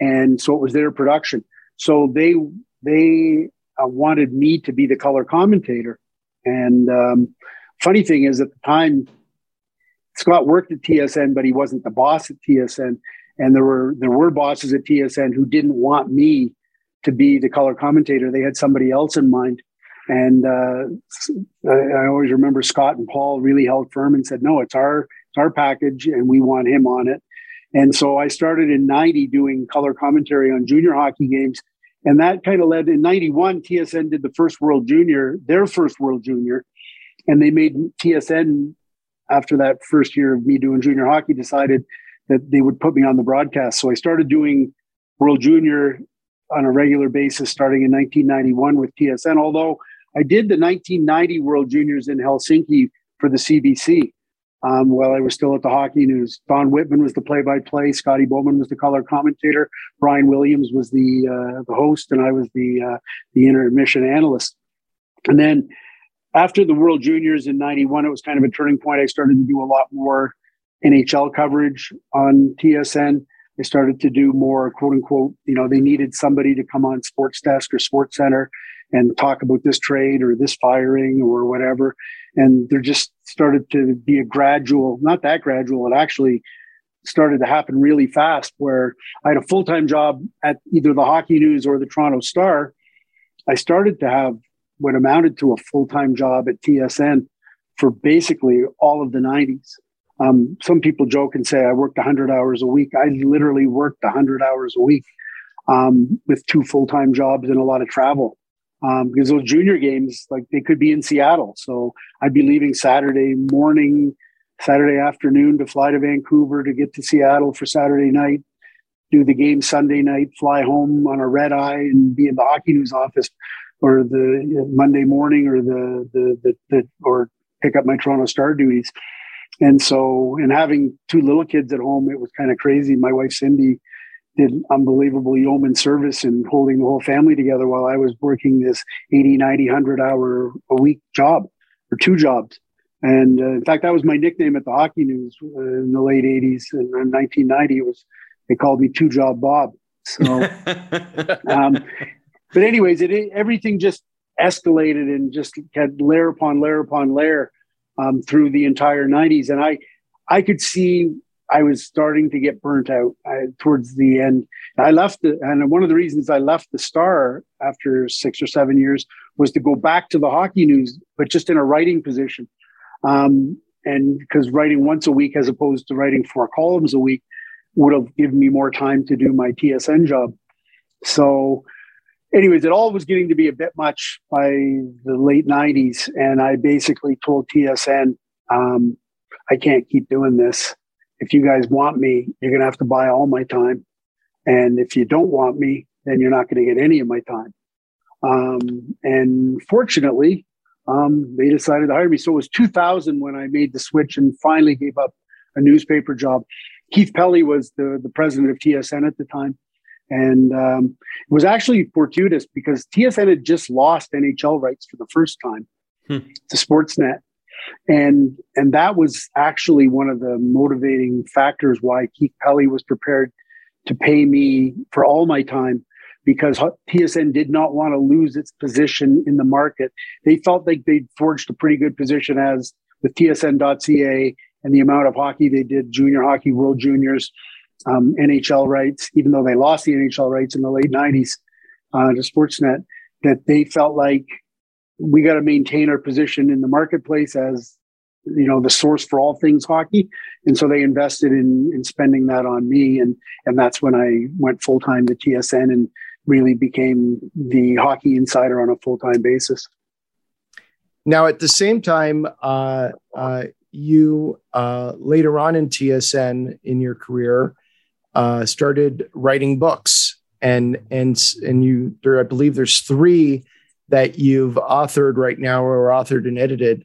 and 0.00 0.40
so 0.40 0.54
it 0.54 0.60
was 0.60 0.72
their 0.72 0.90
production. 0.90 1.44
So 1.76 2.10
they 2.14 2.34
they 2.82 3.48
uh, 3.80 3.86
wanted 3.86 4.32
me 4.32 4.60
to 4.60 4.72
be 4.72 4.86
the 4.86 4.96
color 4.96 5.24
commentator, 5.24 5.98
and 6.44 6.88
um, 6.88 7.34
funny 7.82 8.02
thing 8.02 8.24
is 8.24 8.40
at 8.40 8.50
the 8.50 8.60
time 8.64 9.08
Scott 10.18 10.46
worked 10.46 10.72
at 10.72 10.80
TSN, 10.80 11.34
but 11.34 11.44
he 11.44 11.52
wasn't 11.52 11.84
the 11.84 11.90
boss 11.90 12.28
at 12.30 12.36
TSN. 12.48 12.98
and 13.38 13.54
there 13.54 13.64
were 13.64 13.94
there 13.98 14.10
were 14.10 14.30
bosses 14.30 14.74
at 14.74 14.84
TSN 14.84 15.32
who 15.34 15.46
didn't 15.46 15.74
want 15.74 16.10
me 16.10 16.52
to 17.04 17.12
be 17.12 17.38
the 17.38 17.48
color 17.48 17.74
commentator. 17.74 18.30
They 18.30 18.40
had 18.40 18.56
somebody 18.56 18.90
else 18.90 19.16
in 19.16 19.30
mind. 19.30 19.62
And 20.08 20.44
uh, 20.44 21.70
I, 21.70 22.04
I, 22.04 22.06
always 22.06 22.32
remember 22.32 22.62
Scott 22.62 22.96
and 22.96 23.06
Paul 23.06 23.40
really 23.40 23.66
held 23.66 23.92
firm 23.92 24.14
and 24.14 24.26
said, 24.26 24.42
"No, 24.42 24.60
it's 24.60 24.74
our 24.74 25.06
our 25.36 25.50
package, 25.50 26.06
and 26.06 26.28
we 26.28 26.40
want 26.40 26.68
him 26.68 26.86
on 26.86 27.08
it." 27.08 27.22
And 27.74 27.94
so 27.94 28.16
I 28.16 28.28
started 28.28 28.70
in 28.70 28.86
'90 28.86 29.26
doing 29.26 29.66
color 29.66 29.94
commentary 29.94 30.50
on 30.50 30.66
junior 30.66 30.94
hockey 30.94 31.28
games, 31.28 31.60
and 32.04 32.18
that 32.20 32.44
kind 32.44 32.62
of 32.62 32.68
led 32.68 32.88
in 32.88 33.02
'91. 33.02 33.62
TSN 33.62 34.10
did 34.10 34.22
the 34.22 34.32
first 34.34 34.60
World 34.60 34.86
Junior, 34.86 35.38
their 35.46 35.66
first 35.66 36.00
World 36.00 36.24
Junior, 36.24 36.64
and 37.26 37.42
they 37.42 37.50
made 37.50 37.74
TSN 38.02 38.74
after 39.30 39.56
that 39.58 39.78
first 39.84 40.16
year 40.16 40.34
of 40.34 40.46
me 40.46 40.58
doing 40.58 40.80
junior 40.80 41.06
hockey 41.06 41.34
decided 41.34 41.84
that 42.28 42.50
they 42.50 42.60
would 42.60 42.80
put 42.80 42.94
me 42.94 43.04
on 43.04 43.16
the 43.16 43.22
broadcast. 43.22 43.80
So 43.80 43.90
I 43.90 43.94
started 43.94 44.28
doing 44.28 44.72
World 45.18 45.40
Junior 45.40 46.00
on 46.50 46.64
a 46.64 46.70
regular 46.70 47.08
basis 47.08 47.50
starting 47.50 47.82
in 47.82 47.90
1991 47.90 48.76
with 48.76 48.94
TSN. 48.96 49.36
Although 49.38 49.78
I 50.16 50.22
did 50.22 50.48
the 50.48 50.56
1990 50.56 51.40
World 51.40 51.70
Juniors 51.70 52.08
in 52.08 52.18
Helsinki 52.18 52.90
for 53.18 53.28
the 53.28 53.36
CBC 53.36 54.12
um, 54.62 54.90
while 54.90 55.12
I 55.12 55.20
was 55.20 55.34
still 55.34 55.54
at 55.54 55.62
the 55.62 55.68
Hockey 55.68 56.06
News. 56.06 56.40
Don 56.48 56.70
Whitman 56.70 57.02
was 57.02 57.12
the 57.12 57.20
play-by-play. 57.20 57.92
Scotty 57.92 58.26
Bowman 58.26 58.58
was 58.58 58.68
the 58.68 58.76
color 58.76 59.02
commentator. 59.02 59.70
Brian 60.00 60.26
Williams 60.26 60.70
was 60.72 60.90
the 60.90 61.28
uh, 61.28 61.62
the 61.66 61.74
host, 61.74 62.10
and 62.10 62.20
I 62.20 62.32
was 62.32 62.48
the 62.54 62.82
uh, 62.82 62.98
the 63.34 63.46
intermission 63.46 64.06
analyst. 64.06 64.56
And 65.26 65.38
then 65.38 65.68
after 66.34 66.64
the 66.64 66.74
World 66.74 67.02
Juniors 67.02 67.46
in 67.46 67.58
'91, 67.58 68.06
it 68.06 68.10
was 68.10 68.22
kind 68.22 68.38
of 68.38 68.44
a 68.44 68.50
turning 68.50 68.78
point. 68.78 69.00
I 69.00 69.06
started 69.06 69.34
to 69.34 69.44
do 69.44 69.62
a 69.62 69.66
lot 69.66 69.86
more 69.92 70.34
NHL 70.84 71.34
coverage 71.34 71.92
on 72.12 72.54
TSN. 72.60 73.24
I 73.58 73.62
started 73.62 74.00
to 74.00 74.10
do 74.10 74.32
more 74.32 74.70
quote 74.70 74.92
unquote, 74.92 75.34
you 75.44 75.54
know, 75.54 75.68
they 75.68 75.80
needed 75.80 76.14
somebody 76.14 76.54
to 76.54 76.62
come 76.62 76.84
on 76.84 77.02
Sports 77.02 77.40
Desk 77.40 77.74
or 77.74 77.78
Sports 77.78 78.16
Center 78.16 78.50
and 78.92 79.16
talk 79.16 79.42
about 79.42 79.62
this 79.64 79.78
trade 79.78 80.22
or 80.22 80.34
this 80.34 80.54
firing 80.56 81.20
or 81.22 81.44
whatever. 81.44 81.94
And 82.36 82.68
there 82.70 82.80
just 82.80 83.12
started 83.24 83.70
to 83.70 83.94
be 83.94 84.18
a 84.18 84.24
gradual, 84.24 84.98
not 85.00 85.22
that 85.22 85.42
gradual, 85.42 85.86
it 85.86 85.96
actually 85.96 86.42
started 87.06 87.40
to 87.40 87.46
happen 87.46 87.80
really 87.80 88.06
fast 88.06 88.52
where 88.58 88.94
I 89.24 89.28
had 89.28 89.38
a 89.38 89.42
full 89.42 89.64
time 89.64 89.86
job 89.86 90.22
at 90.42 90.58
either 90.72 90.94
the 90.94 91.04
Hockey 91.04 91.38
News 91.38 91.66
or 91.66 91.78
the 91.78 91.86
Toronto 91.86 92.20
Star. 92.20 92.74
I 93.48 93.54
started 93.54 94.00
to 94.00 94.10
have 94.10 94.36
what 94.78 94.94
amounted 94.94 95.38
to 95.38 95.52
a 95.52 95.56
full 95.56 95.86
time 95.86 96.14
job 96.14 96.48
at 96.48 96.60
TSN 96.62 97.26
for 97.76 97.90
basically 97.90 98.62
all 98.80 99.02
of 99.02 99.12
the 99.12 99.18
90s. 99.18 99.72
Um, 100.20 100.56
some 100.62 100.80
people 100.80 101.06
joke 101.06 101.34
and 101.34 101.46
say 101.46 101.64
I 101.64 101.72
worked 101.72 101.96
100 101.96 102.30
hours 102.30 102.62
a 102.62 102.66
week. 102.66 102.92
I 102.94 103.08
literally 103.24 103.66
worked 103.66 104.02
100 104.02 104.42
hours 104.42 104.74
a 104.76 104.82
week 104.82 105.04
um, 105.68 106.20
with 106.26 106.44
two 106.46 106.62
full 106.64 106.86
time 106.86 107.14
jobs 107.14 107.48
and 107.48 107.58
a 107.58 107.64
lot 107.64 107.82
of 107.82 107.88
travel. 107.88 108.36
Um, 108.80 109.10
because 109.12 109.28
those 109.28 109.42
junior 109.42 109.76
games, 109.76 110.26
like 110.30 110.44
they 110.52 110.60
could 110.60 110.78
be 110.78 110.92
in 110.92 111.02
Seattle. 111.02 111.54
So 111.56 111.92
I'd 112.22 112.32
be 112.32 112.42
leaving 112.42 112.74
Saturday 112.74 113.34
morning, 113.34 114.14
Saturday 114.60 114.98
afternoon 114.98 115.58
to 115.58 115.66
fly 115.66 115.90
to 115.90 115.98
Vancouver 115.98 116.62
to 116.62 116.72
get 116.72 116.94
to 116.94 117.02
Seattle 117.02 117.52
for 117.52 117.66
Saturday 117.66 118.12
night, 118.12 118.40
do 119.10 119.24
the 119.24 119.34
game 119.34 119.62
Sunday 119.62 120.02
night, 120.02 120.28
fly 120.38 120.62
home 120.62 121.06
on 121.08 121.18
a 121.18 121.26
red 121.26 121.52
eye 121.52 121.74
and 121.74 122.14
be 122.14 122.28
in 122.28 122.36
the 122.36 122.44
hockey 122.44 122.72
news 122.72 122.92
office 122.92 123.30
or 123.80 124.04
the 124.04 124.66
Monday 124.72 125.04
morning 125.04 125.48
or 125.48 125.60
the, 125.60 126.08
the, 126.12 126.38
the, 126.42 126.54
the 126.70 126.88
or 127.02 127.30
pick 127.62 127.74
up 127.76 127.84
my 127.84 127.96
Toronto 127.96 128.26
Star 128.26 128.54
duties. 128.54 128.90
And 129.60 129.82
so, 129.82 130.36
and 130.40 130.52
having 130.52 130.96
two 131.08 131.20
little 131.20 131.44
kids 131.44 131.72
at 131.72 131.80
home, 131.80 132.08
it 132.10 132.20
was 132.20 132.30
kind 132.36 132.50
of 132.50 132.58
crazy. 132.58 132.94
My 132.94 133.12
wife, 133.12 133.32
Cindy, 133.32 133.80
did 134.38 134.62
unbelievable 134.70 135.36
yeoman 135.36 135.74
service 135.74 136.22
and 136.24 136.46
holding 136.46 136.78
the 136.78 136.84
whole 136.84 137.00
family 137.00 137.34
together 137.34 137.66
while 137.66 137.86
I 137.86 137.96
was 137.96 138.14
working 138.20 138.60
this 138.60 138.82
80, 139.12 139.36
90, 139.36 139.66
100 139.66 140.00
hour 140.00 140.52
a 140.70 140.80
week 140.80 141.00
job 141.14 141.44
or 141.90 141.98
two 142.00 142.16
jobs. 142.16 142.58
And 143.02 143.40
uh, 143.40 143.50
in 143.50 143.64
fact, 143.64 143.82
that 143.82 143.92
was 143.92 144.04
my 144.04 144.16
nickname 144.16 144.56
at 144.56 144.64
the 144.64 144.70
Hockey 144.70 145.04
News 145.04 145.36
uh, 145.42 145.60
in 145.60 145.92
the 145.92 146.00
late 146.00 146.24
80s. 146.24 146.64
And 146.72 146.88
in 146.94 147.10
1990, 147.10 147.78
it 147.78 147.86
was, 147.86 148.04
they 148.48 148.54
called 148.54 148.80
me 148.80 148.88
Two 148.88 149.08
Job 149.08 149.40
Bob. 149.40 149.72
So, 150.04 150.24
um, 151.48 151.84
but 152.54 152.62
anyways, 152.62 153.00
it, 153.00 153.10
everything 153.32 153.78
just 153.78 154.02
escalated 154.40 155.14
and 155.14 155.32
just 155.32 155.54
had 155.74 156.00
layer 156.00 156.28
upon 156.28 156.60
layer 156.60 156.80
upon 156.80 157.12
layer 157.12 157.50
um, 157.98 158.22
through 158.22 158.50
the 158.50 158.64
entire 158.64 159.08
90s. 159.08 159.50
And 159.50 159.62
I, 159.62 159.78
I 160.28 160.42
could 160.42 160.60
see 160.60 161.12
I 161.50 161.62
was 161.62 161.84
starting 161.84 162.30
to 162.30 162.38
get 162.38 162.60
burnt 162.60 162.90
out 162.90 163.14
I, 163.26 163.46
towards 163.58 163.96
the 163.96 164.20
end. 164.20 164.46
I 164.78 164.90
left, 164.90 165.22
the, 165.22 165.38
and 165.40 165.70
one 165.70 165.82
of 165.82 165.88
the 165.88 165.94
reasons 165.94 166.28
I 166.28 166.38
left 166.38 166.68
the 166.72 166.78
Star 166.78 167.42
after 167.62 168.08
six 168.08 168.42
or 168.42 168.46
seven 168.46 168.78
years 168.78 169.06
was 169.36 169.50
to 169.52 169.60
go 169.60 169.74
back 169.74 170.10
to 170.10 170.18
the 170.18 170.30
hockey 170.30 170.66
news, 170.66 170.98
but 171.16 171.30
just 171.30 171.48
in 171.48 171.56
a 171.56 171.64
writing 171.64 172.02
position. 172.02 172.48
Um, 173.02 173.60
and 173.84 174.18
because 174.18 174.50
writing 174.50 174.84
once 174.84 175.06
a 175.06 175.12
week 175.12 175.36
as 175.36 175.48
opposed 175.48 175.88
to 175.88 175.94
writing 175.94 176.24
four 176.24 176.48
columns 176.48 176.92
a 176.92 176.98
week 176.98 177.22
would 177.74 177.92
have 177.92 178.14
given 178.16 178.38
me 178.38 178.48
more 178.48 178.70
time 178.70 179.06
to 179.06 179.16
do 179.16 179.32
my 179.32 179.52
TSN 179.52 180.06
job. 180.06 180.34
So 181.04 181.64
anyways, 182.34 182.64
it 182.64 182.72
all 182.72 182.92
was 182.92 183.04
getting 183.04 183.28
to 183.28 183.34
be 183.34 183.48
a 183.48 183.52
bit 183.52 183.72
much 183.76 184.20
by 184.30 184.50
the 184.50 185.16
late 185.16 185.46
90s. 185.46 186.10
And 186.14 186.42
I 186.42 186.56
basically 186.56 187.16
told 187.24 187.48
TSN, 187.48 188.16
um, 188.50 188.96
I 189.50 189.56
can't 189.56 189.88
keep 189.88 190.08
doing 190.08 190.36
this. 190.36 190.74
If 191.20 191.32
you 191.32 191.44
guys 191.44 191.68
want 191.68 191.98
me, 191.98 192.28
you're 192.40 192.50
going 192.50 192.60
to 192.60 192.66
have 192.66 192.78
to 192.78 192.84
buy 192.84 193.08
all 193.08 193.26
my 193.26 193.44
time. 193.44 193.84
And 194.46 194.78
if 194.78 194.96
you 194.96 195.04
don't 195.04 195.28
want 195.28 195.58
me, 195.58 195.86
then 196.04 196.20
you're 196.20 196.30
not 196.30 196.48
going 196.48 196.66
to 196.66 196.74
get 196.74 196.82
any 196.82 197.00
of 197.00 197.08
my 197.08 197.20
time. 197.20 197.52
Um, 198.22 198.96
and 199.02 199.62
fortunately, 199.68 200.46
um, 200.86 201.36
they 201.36 201.50
decided 201.50 201.88
to 201.88 201.94
hire 201.94 202.08
me. 202.08 202.16
So 202.16 202.32
it 202.32 202.36
was 202.36 202.48
2000 202.48 203.20
when 203.20 203.36
I 203.36 203.46
made 203.48 203.72
the 203.72 203.78
switch 203.78 204.16
and 204.16 204.38
finally 204.40 204.74
gave 204.74 204.96
up 204.96 205.12
a 205.54 205.60
newspaper 205.60 206.14
job. 206.14 206.42
Keith 206.92 207.12
Pelley 207.14 207.42
was 207.42 207.72
the, 207.76 208.00
the 208.02 208.08
president 208.08 208.50
of 208.50 208.58
TSN 208.58 209.06
at 209.06 209.18
the 209.18 209.24
time. 209.24 209.58
And 210.10 210.52
um, 210.54 210.96
it 211.02 211.32
was 211.32 211.44
actually 211.44 211.90
fortuitous 211.92 212.46
because 212.46 212.86
TSN 212.86 213.28
had 213.28 213.44
just 213.44 213.68
lost 213.68 214.12
NHL 214.12 214.60
rights 214.60 214.86
for 214.90 214.96
the 214.96 215.06
first 215.10 215.38
time 215.44 215.66
hmm. 216.06 216.18
to 216.48 216.56
Sportsnet. 216.56 217.18
And 217.86 218.36
and 218.56 218.72
that 218.72 218.96
was 218.96 219.28
actually 219.36 219.88
one 219.88 220.08
of 220.08 220.20
the 220.20 220.38
motivating 220.38 221.24
factors 221.34 221.78
why 221.80 222.08
Keith 222.14 222.32
Pelley 222.42 222.66
was 222.66 222.82
prepared 222.82 223.32
to 223.86 223.94
pay 223.94 224.24
me 224.24 224.74
for 224.92 225.04
all 225.04 225.26
my 225.26 225.42
time 225.42 225.84
because 226.24 226.58
TSN 226.90 227.32
did 227.32 227.48
not 227.48 227.74
want 227.74 227.94
to 227.94 227.98
lose 227.98 228.36
its 228.36 228.52
position 228.52 229.24
in 229.26 229.38
the 229.38 229.44
market. 229.44 229.92
They 230.24 230.36
felt 230.36 230.66
like 230.66 230.84
they'd 230.84 231.08
forged 231.16 231.48
a 231.48 231.54
pretty 231.54 231.78
good 231.78 231.96
position 231.96 232.38
as 232.38 232.74
with 233.02 233.14
TSN.ca 233.14 234.34
and 234.62 234.74
the 234.74 234.80
amount 234.80 235.06
of 235.06 235.14
hockey 235.14 235.48
they 235.48 235.62
did, 235.62 235.90
junior 235.90 236.22
hockey, 236.22 236.52
world 236.52 236.78
juniors, 236.78 237.30
um, 237.86 238.14
NHL 238.20 238.66
rights, 238.66 239.10
even 239.14 239.32
though 239.32 239.44
they 239.44 239.54
lost 239.54 239.84
the 239.84 239.92
NHL 239.92 240.30
rights 240.30 240.54
in 240.54 240.62
the 240.62 240.70
late 240.70 240.90
90s 240.90 241.38
uh, 241.94 242.12
to 242.12 242.20
Sportsnet, 242.20 242.84
that 243.22 243.46
they 243.46 243.64
felt 243.64 243.96
like 243.96 244.26
we 244.98 245.22
got 245.22 245.34
to 245.34 245.42
maintain 245.42 245.88
our 245.88 245.98
position 245.98 246.50
in 246.50 246.60
the 246.60 246.68
marketplace 246.68 247.36
as 247.36 247.76
you 248.24 248.46
know 248.46 248.60
the 248.60 248.70
source 248.70 249.04
for 249.04 249.20
all 249.20 249.34
things 249.34 249.64
hockey. 249.64 250.08
And 250.44 250.56
so 250.56 250.68
they 250.68 250.82
invested 250.82 251.32
in 251.32 251.70
in 251.74 251.84
spending 251.84 252.26
that 252.26 252.46
on 252.46 252.68
me. 252.68 252.98
And 253.00 253.16
and 253.46 253.58
that's 253.58 253.80
when 253.80 253.94
i 253.94 254.26
went 254.38 254.62
full-time 254.62 255.06
to 255.06 255.14
tsn 255.14 255.72
and 255.72 255.88
really 256.26 256.54
became 256.54 257.18
the 257.34 257.76
hockey 257.76 258.16
insider 258.16 258.60
on 258.60 258.68
a 258.68 258.76
full-time 258.76 259.22
basis. 259.22 259.66
Now 261.06 261.26
at 261.26 261.38
the 261.38 261.48
same 261.48 261.80
time 261.80 262.26
uh, 262.42 262.90
uh, 263.16 263.44
you 263.70 264.40
uh, 264.52 264.92
later 264.98 265.38
on 265.38 265.56
in 265.56 265.68
tsn 265.68 266.58
in 266.64 266.80
your 266.80 266.94
career 266.94 267.54
uh, 268.14 268.44
started 268.44 269.08
writing 269.14 269.58
books, 269.58 270.18
and 270.42 270.78
and 270.90 271.22
and 271.46 271.64
you 271.64 271.96
there 272.02 272.18
I 272.18 272.24
believe 272.24 272.56
there's 272.56 272.80
three 272.80 273.44
that 273.88 274.18
you've 274.18 274.54
authored 274.54 275.16
right 275.16 275.38
now 275.38 275.64
or 275.64 275.88
authored 275.88 276.26
and 276.26 276.38
edited. 276.38 276.84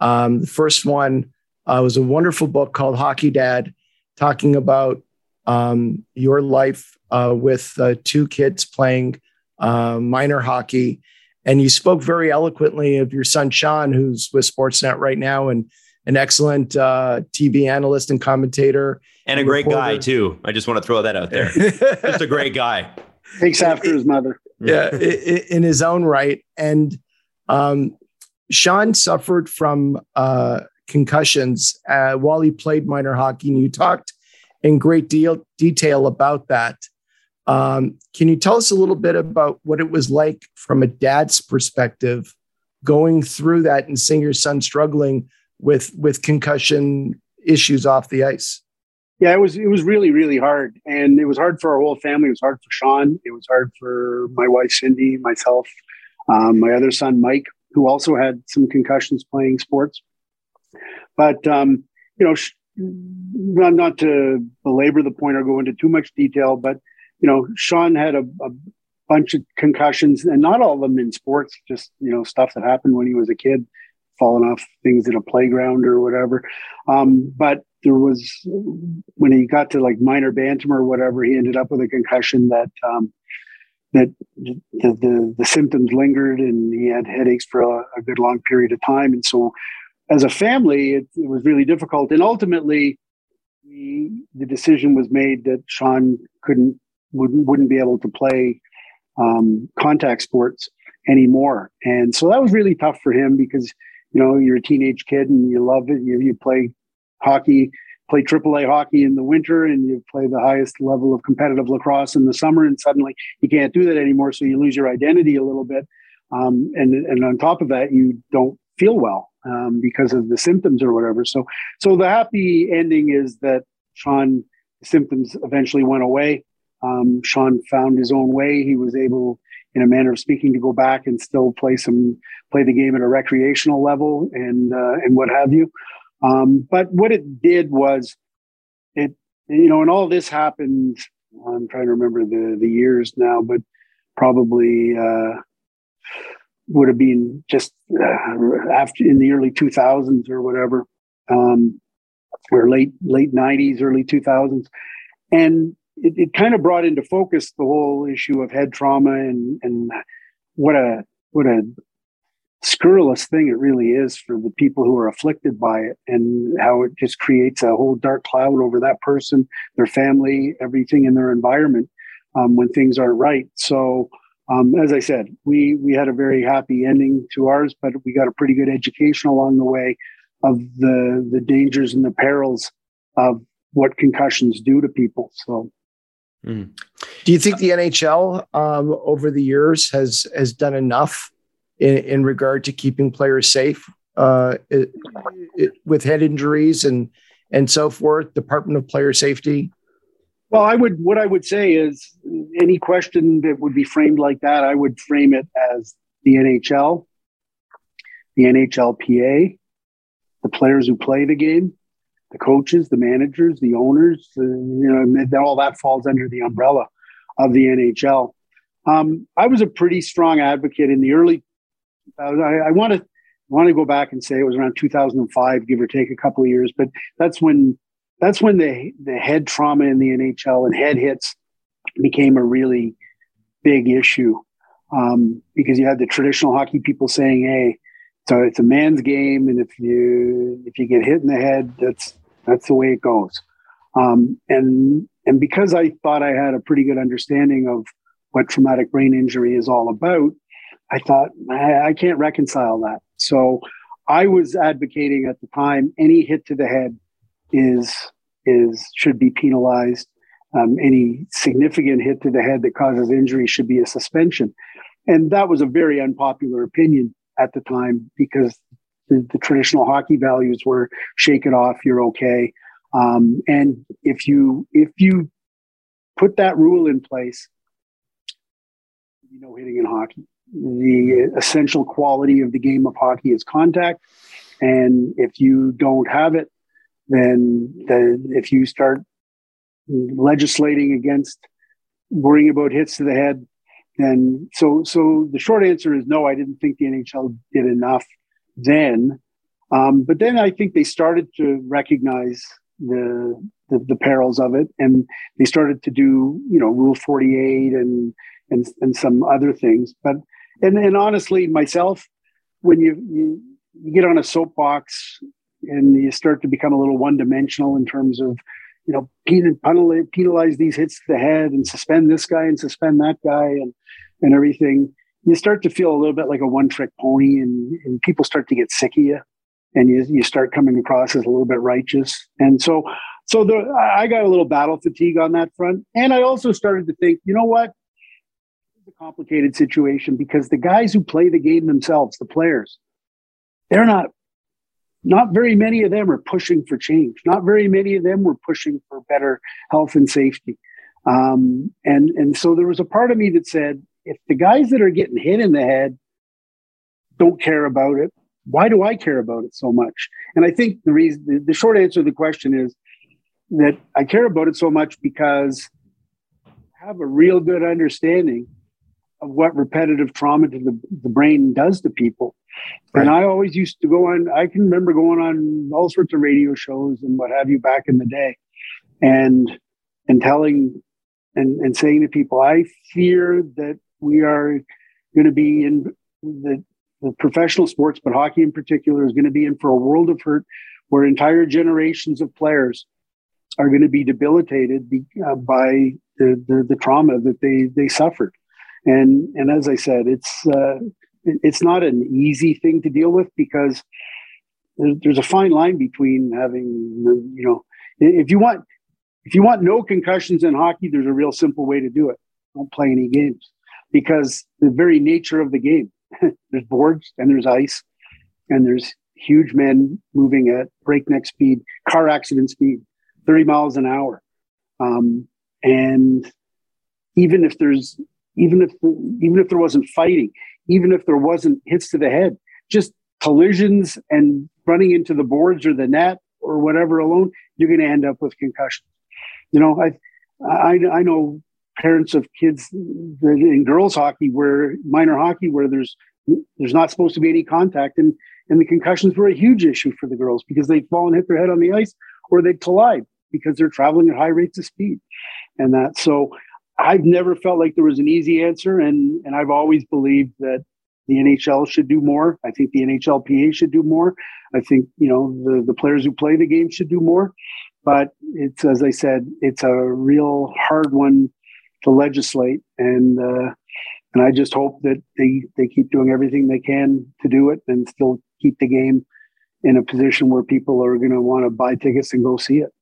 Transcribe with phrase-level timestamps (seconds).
[0.00, 1.32] Um, the first one
[1.66, 3.74] uh, was a wonderful book called Hockey Dad,
[4.16, 5.02] talking about
[5.46, 9.20] um, your life uh, with uh, two kids playing
[9.58, 11.00] uh, minor hockey.
[11.44, 15.70] And you spoke very eloquently of your son, Sean, who's with Sportsnet right now and
[16.06, 19.76] an excellent uh, TV analyst and commentator and a great reporter.
[19.76, 20.38] guy too.
[20.42, 21.50] I just want to throw that out there.
[21.54, 22.90] just a great guy.
[23.40, 24.40] Takes after his mother.
[24.60, 26.44] Yeah, in his own right.
[26.56, 26.98] And
[27.48, 27.96] um,
[28.50, 33.48] Sean suffered from uh, concussions uh, while he played minor hockey.
[33.48, 34.12] And you talked
[34.62, 36.76] in great deal detail about that.
[37.46, 40.86] Um, can you tell us a little bit about what it was like from a
[40.86, 42.34] dad's perspective,
[42.84, 45.30] going through that and seeing your son struggling
[45.60, 48.62] with with concussion issues off the ice?
[49.20, 51.96] Yeah, it was it was really really hard, and it was hard for our whole
[51.96, 52.28] family.
[52.28, 53.18] It was hard for Sean.
[53.24, 55.68] It was hard for my wife Cindy, myself,
[56.28, 60.02] um, my other son Mike, who also had some concussions playing sports.
[61.16, 61.82] But um,
[62.16, 62.34] you know,
[62.76, 66.78] not not to belabor the point or go into too much detail, but
[67.20, 68.50] you know, Sean had a, a
[69.08, 71.58] bunch of concussions, and not all of them in sports.
[71.66, 73.66] Just you know, stuff that happened when he was a kid,
[74.16, 76.44] falling off things at a playground or whatever.
[76.86, 78.30] Um, but there was
[79.14, 82.48] when he got to like minor bantam or whatever, he ended up with a concussion
[82.48, 83.12] that um,
[83.92, 88.40] that the, the, the symptoms lingered, and he had headaches for a, a, good long
[88.46, 89.12] period of time.
[89.12, 89.52] And so,
[90.10, 92.12] as a family, it, it was really difficult.
[92.12, 92.98] And ultimately,
[93.64, 96.78] the, the decision was made that Sean couldn't
[97.12, 98.60] wouldn't wouldn't be able to play
[99.18, 100.68] um, contact sports
[101.08, 101.70] anymore.
[101.84, 103.72] And so that was really tough for him because
[104.12, 106.02] you know you're a teenage kid and you love it.
[106.02, 106.70] You, you play
[107.22, 107.70] hockey,
[108.10, 112.14] play AAA hockey in the winter, and you play the highest level of competitive lacrosse
[112.14, 114.32] in the summer, and suddenly you can't do that anymore.
[114.32, 115.86] So you lose your identity a little bit.
[116.30, 120.38] Um, and and on top of that, you don't feel well um, because of the
[120.38, 121.24] symptoms or whatever.
[121.24, 121.44] So
[121.80, 123.62] so the happy ending is that
[123.94, 124.44] Sean
[124.82, 126.44] symptoms eventually went away.
[126.82, 128.62] Um, Sean found his own way.
[128.62, 129.40] He was able,
[129.74, 132.18] in a manner of speaking, to go back and still play some
[132.52, 135.70] play the game at a recreational level and uh, and what have you.
[136.22, 138.16] Um, but what it did was,
[138.94, 139.12] it
[139.48, 140.98] you know, and all this happened.
[141.46, 143.60] I'm trying to remember the the years now, but
[144.16, 145.40] probably uh,
[146.68, 150.84] would have been just uh, after in the early 2000s or whatever,
[151.30, 151.80] um,
[152.50, 154.66] or late late 90s, early 2000s,
[155.30, 159.60] and it, it kind of brought into focus the whole issue of head trauma and
[159.62, 159.90] and
[160.56, 161.62] what a what a
[162.62, 166.82] scurrilous thing it really is for the people who are afflicted by it and how
[166.82, 171.30] it just creates a whole dark cloud over that person their family everything in their
[171.30, 171.88] environment
[172.34, 173.46] um, when things aren't right.
[173.54, 174.08] So
[174.50, 178.14] um, as i said we we had a very happy ending to ours but we
[178.14, 179.96] got a pretty good education along the way
[180.42, 182.72] of the the dangers and the perils
[183.16, 183.42] of
[183.72, 185.30] what concussions do to people.
[185.34, 185.70] So.
[186.46, 186.70] Mm.
[187.24, 191.32] do you think the nhl um, over the years has has done enough
[191.78, 194.92] in, in regard to keeping players safe uh, it,
[195.56, 197.10] it, with head injuries and
[197.50, 198.34] and so forth.
[198.34, 199.70] Department of Player Safety.
[200.50, 201.02] Well, I would.
[201.02, 202.10] What I would say is,
[202.60, 207.06] any question that would be framed like that, I would frame it as the NHL,
[208.36, 209.58] the NHLPA,
[210.42, 211.74] the players who play the game,
[212.32, 214.30] the coaches, the managers, the owners.
[214.36, 216.86] Uh, you know, all that falls under the umbrella
[217.38, 218.32] of the NHL.
[218.86, 221.44] Um, I was a pretty strong advocate in the early
[222.18, 223.04] I, want to
[223.48, 226.44] want to go back and say it was around 2005, give or take a couple
[226.44, 226.88] of years, but
[227.18, 227.78] that's when
[228.20, 231.34] that's when the the head trauma in the NHL and head hits
[232.00, 232.94] became a really
[233.62, 234.36] big issue
[234.92, 237.78] um, because you had the traditional hockey people saying, "Hey,
[238.28, 241.74] so it's a man's game, and if you if you get hit in the head,
[241.78, 242.14] that's
[242.46, 243.40] that's the way it goes."
[243.94, 247.86] Um, and and because I thought I had a pretty good understanding of
[248.30, 250.32] what traumatic brain injury is all about,
[250.90, 253.00] I thought I, can't reconcile that.
[253.16, 253.60] So
[254.08, 256.98] I was advocating at the time any hit to the head
[257.52, 257.94] is
[258.46, 260.08] is should be penalized.
[260.54, 264.54] Um, any significant hit to the head that causes injury should be a suspension,
[265.06, 268.58] and that was a very unpopular opinion at the time because
[269.08, 272.52] the, the traditional hockey values were shake it off, you're okay.
[272.94, 275.30] Um, and if you if you
[276.18, 277.46] put that rule in place,
[279.30, 284.00] you know hitting in hockey the essential quality of the game of hockey is contact.
[284.60, 286.50] And if you don't have it,
[287.08, 289.00] then the, if you start
[289.88, 291.38] legislating against
[292.10, 293.46] worrying about hits to the head,
[293.98, 296.26] then so so the short answer is no.
[296.26, 298.06] I didn't think the NHL did enough
[298.56, 299.18] then,
[299.72, 302.42] um, but then I think they started to recognize
[302.78, 303.34] the,
[303.70, 305.06] the the perils of it, and
[305.38, 308.14] they started to do you know Rule Forty Eight and
[308.50, 309.94] and and some other things.
[310.02, 310.16] But
[310.62, 312.06] and and honestly, myself,
[312.60, 313.42] when you, you
[313.80, 315.18] you get on a soapbox
[315.62, 318.38] and you start to become a little one dimensional in terms of
[318.86, 323.00] you know penalize, penalize these hits to the head and suspend this guy and suspend
[323.00, 323.74] that guy and
[324.22, 324.92] and everything
[325.24, 328.24] you start to feel a little bit like a one trick pony and, and people
[328.24, 329.20] start to get sick of you
[329.74, 332.82] and you, you start coming across as a little bit righteous and so
[333.28, 335.84] so the, I got a little battle fatigue on that front.
[335.94, 337.72] And I also started to think, you know what?
[338.88, 342.78] A complicated situation because the guys who play the game themselves, the players,
[343.68, 344.06] they're not,
[345.04, 347.16] not very many of them are pushing for change.
[347.26, 350.56] Not very many of them were pushing for better health and safety.
[351.04, 354.70] Um, and, and so there was a part of me that said, if the guys
[354.70, 355.98] that are getting hit in the head
[357.18, 358.10] don't care about it,
[358.46, 360.08] why do I care about it so much?
[360.34, 362.74] And I think the reason, the short answer to the question is
[363.50, 365.68] that I care about it so much because
[366.46, 368.46] I have a real good understanding
[369.20, 372.34] of what repetitive trauma to the, the brain does to people.
[372.94, 373.02] Right.
[373.02, 376.20] And I always used to go on, I can remember going on all sorts of
[376.20, 378.36] radio shows and what have you back in the day
[379.00, 379.50] and
[380.08, 380.82] and telling
[381.34, 384.60] and, and saying to people, I fear that we are
[385.14, 386.64] going to be in the,
[387.02, 390.10] the professional sports, but hockey in particular is going to be in for a world
[390.10, 390.44] of hurt
[390.88, 392.86] where entire generations of players
[393.58, 397.88] are going to be debilitated be, uh, by the, the, the trauma that they they
[397.88, 398.34] suffered,
[398.88, 400.78] and and as I said, it's uh,
[401.24, 403.82] it's not an easy thing to deal with because
[404.76, 407.02] there's, a fine line between having
[407.34, 407.64] you know
[407.98, 408.64] if you want
[409.24, 412.16] if you want no concussions in hockey, there's a real simple way to do it.
[412.54, 413.50] Don't play any games
[413.92, 415.92] because the very nature of the game,
[416.50, 417.82] there's boards and there's ice
[418.48, 422.80] and there's huge men moving at breakneck speed, car accident speed.
[423.26, 424.22] 30 miles an hour.
[424.80, 425.28] Um,
[425.62, 426.30] and
[427.14, 428.00] even if there's,
[428.38, 428.70] even if,
[429.20, 430.30] even if there wasn't fighting,
[430.68, 432.36] even if there wasn't hits to the head,
[432.70, 437.80] just collisions and running into the boards or the net or whatever alone, you're going
[437.80, 438.88] to end up with concussions.
[439.52, 439.92] You know, I,
[440.46, 441.42] I, I know
[441.78, 445.96] parents of kids in girls hockey where minor hockey where there's
[446.58, 448.12] there's not supposed to be any contact and
[448.50, 451.28] and the concussions were a huge issue for the girls because they'd fall and hit
[451.28, 451.94] their head on the ice
[452.30, 454.98] or they'd collide because they're traveling at high rates of speed
[455.58, 455.98] and that.
[455.98, 456.30] So
[456.78, 458.78] I've never felt like there was an easy answer.
[458.78, 460.64] And, and I've always believed that
[461.08, 462.38] the NHL should do more.
[462.44, 464.14] I think the NHLPA should do more.
[464.54, 467.32] I think, you know, the, the players who play the game should do more.
[467.84, 471.30] But it's, as I said, it's a real hard one
[471.84, 472.60] to legislate.
[472.76, 473.54] And, uh,
[474.14, 477.60] and I just hope that they, they keep doing everything they can to do it
[477.66, 479.04] and still keep the game
[479.64, 482.58] in a position where people are going to want to buy tickets and go see
[482.58, 482.72] it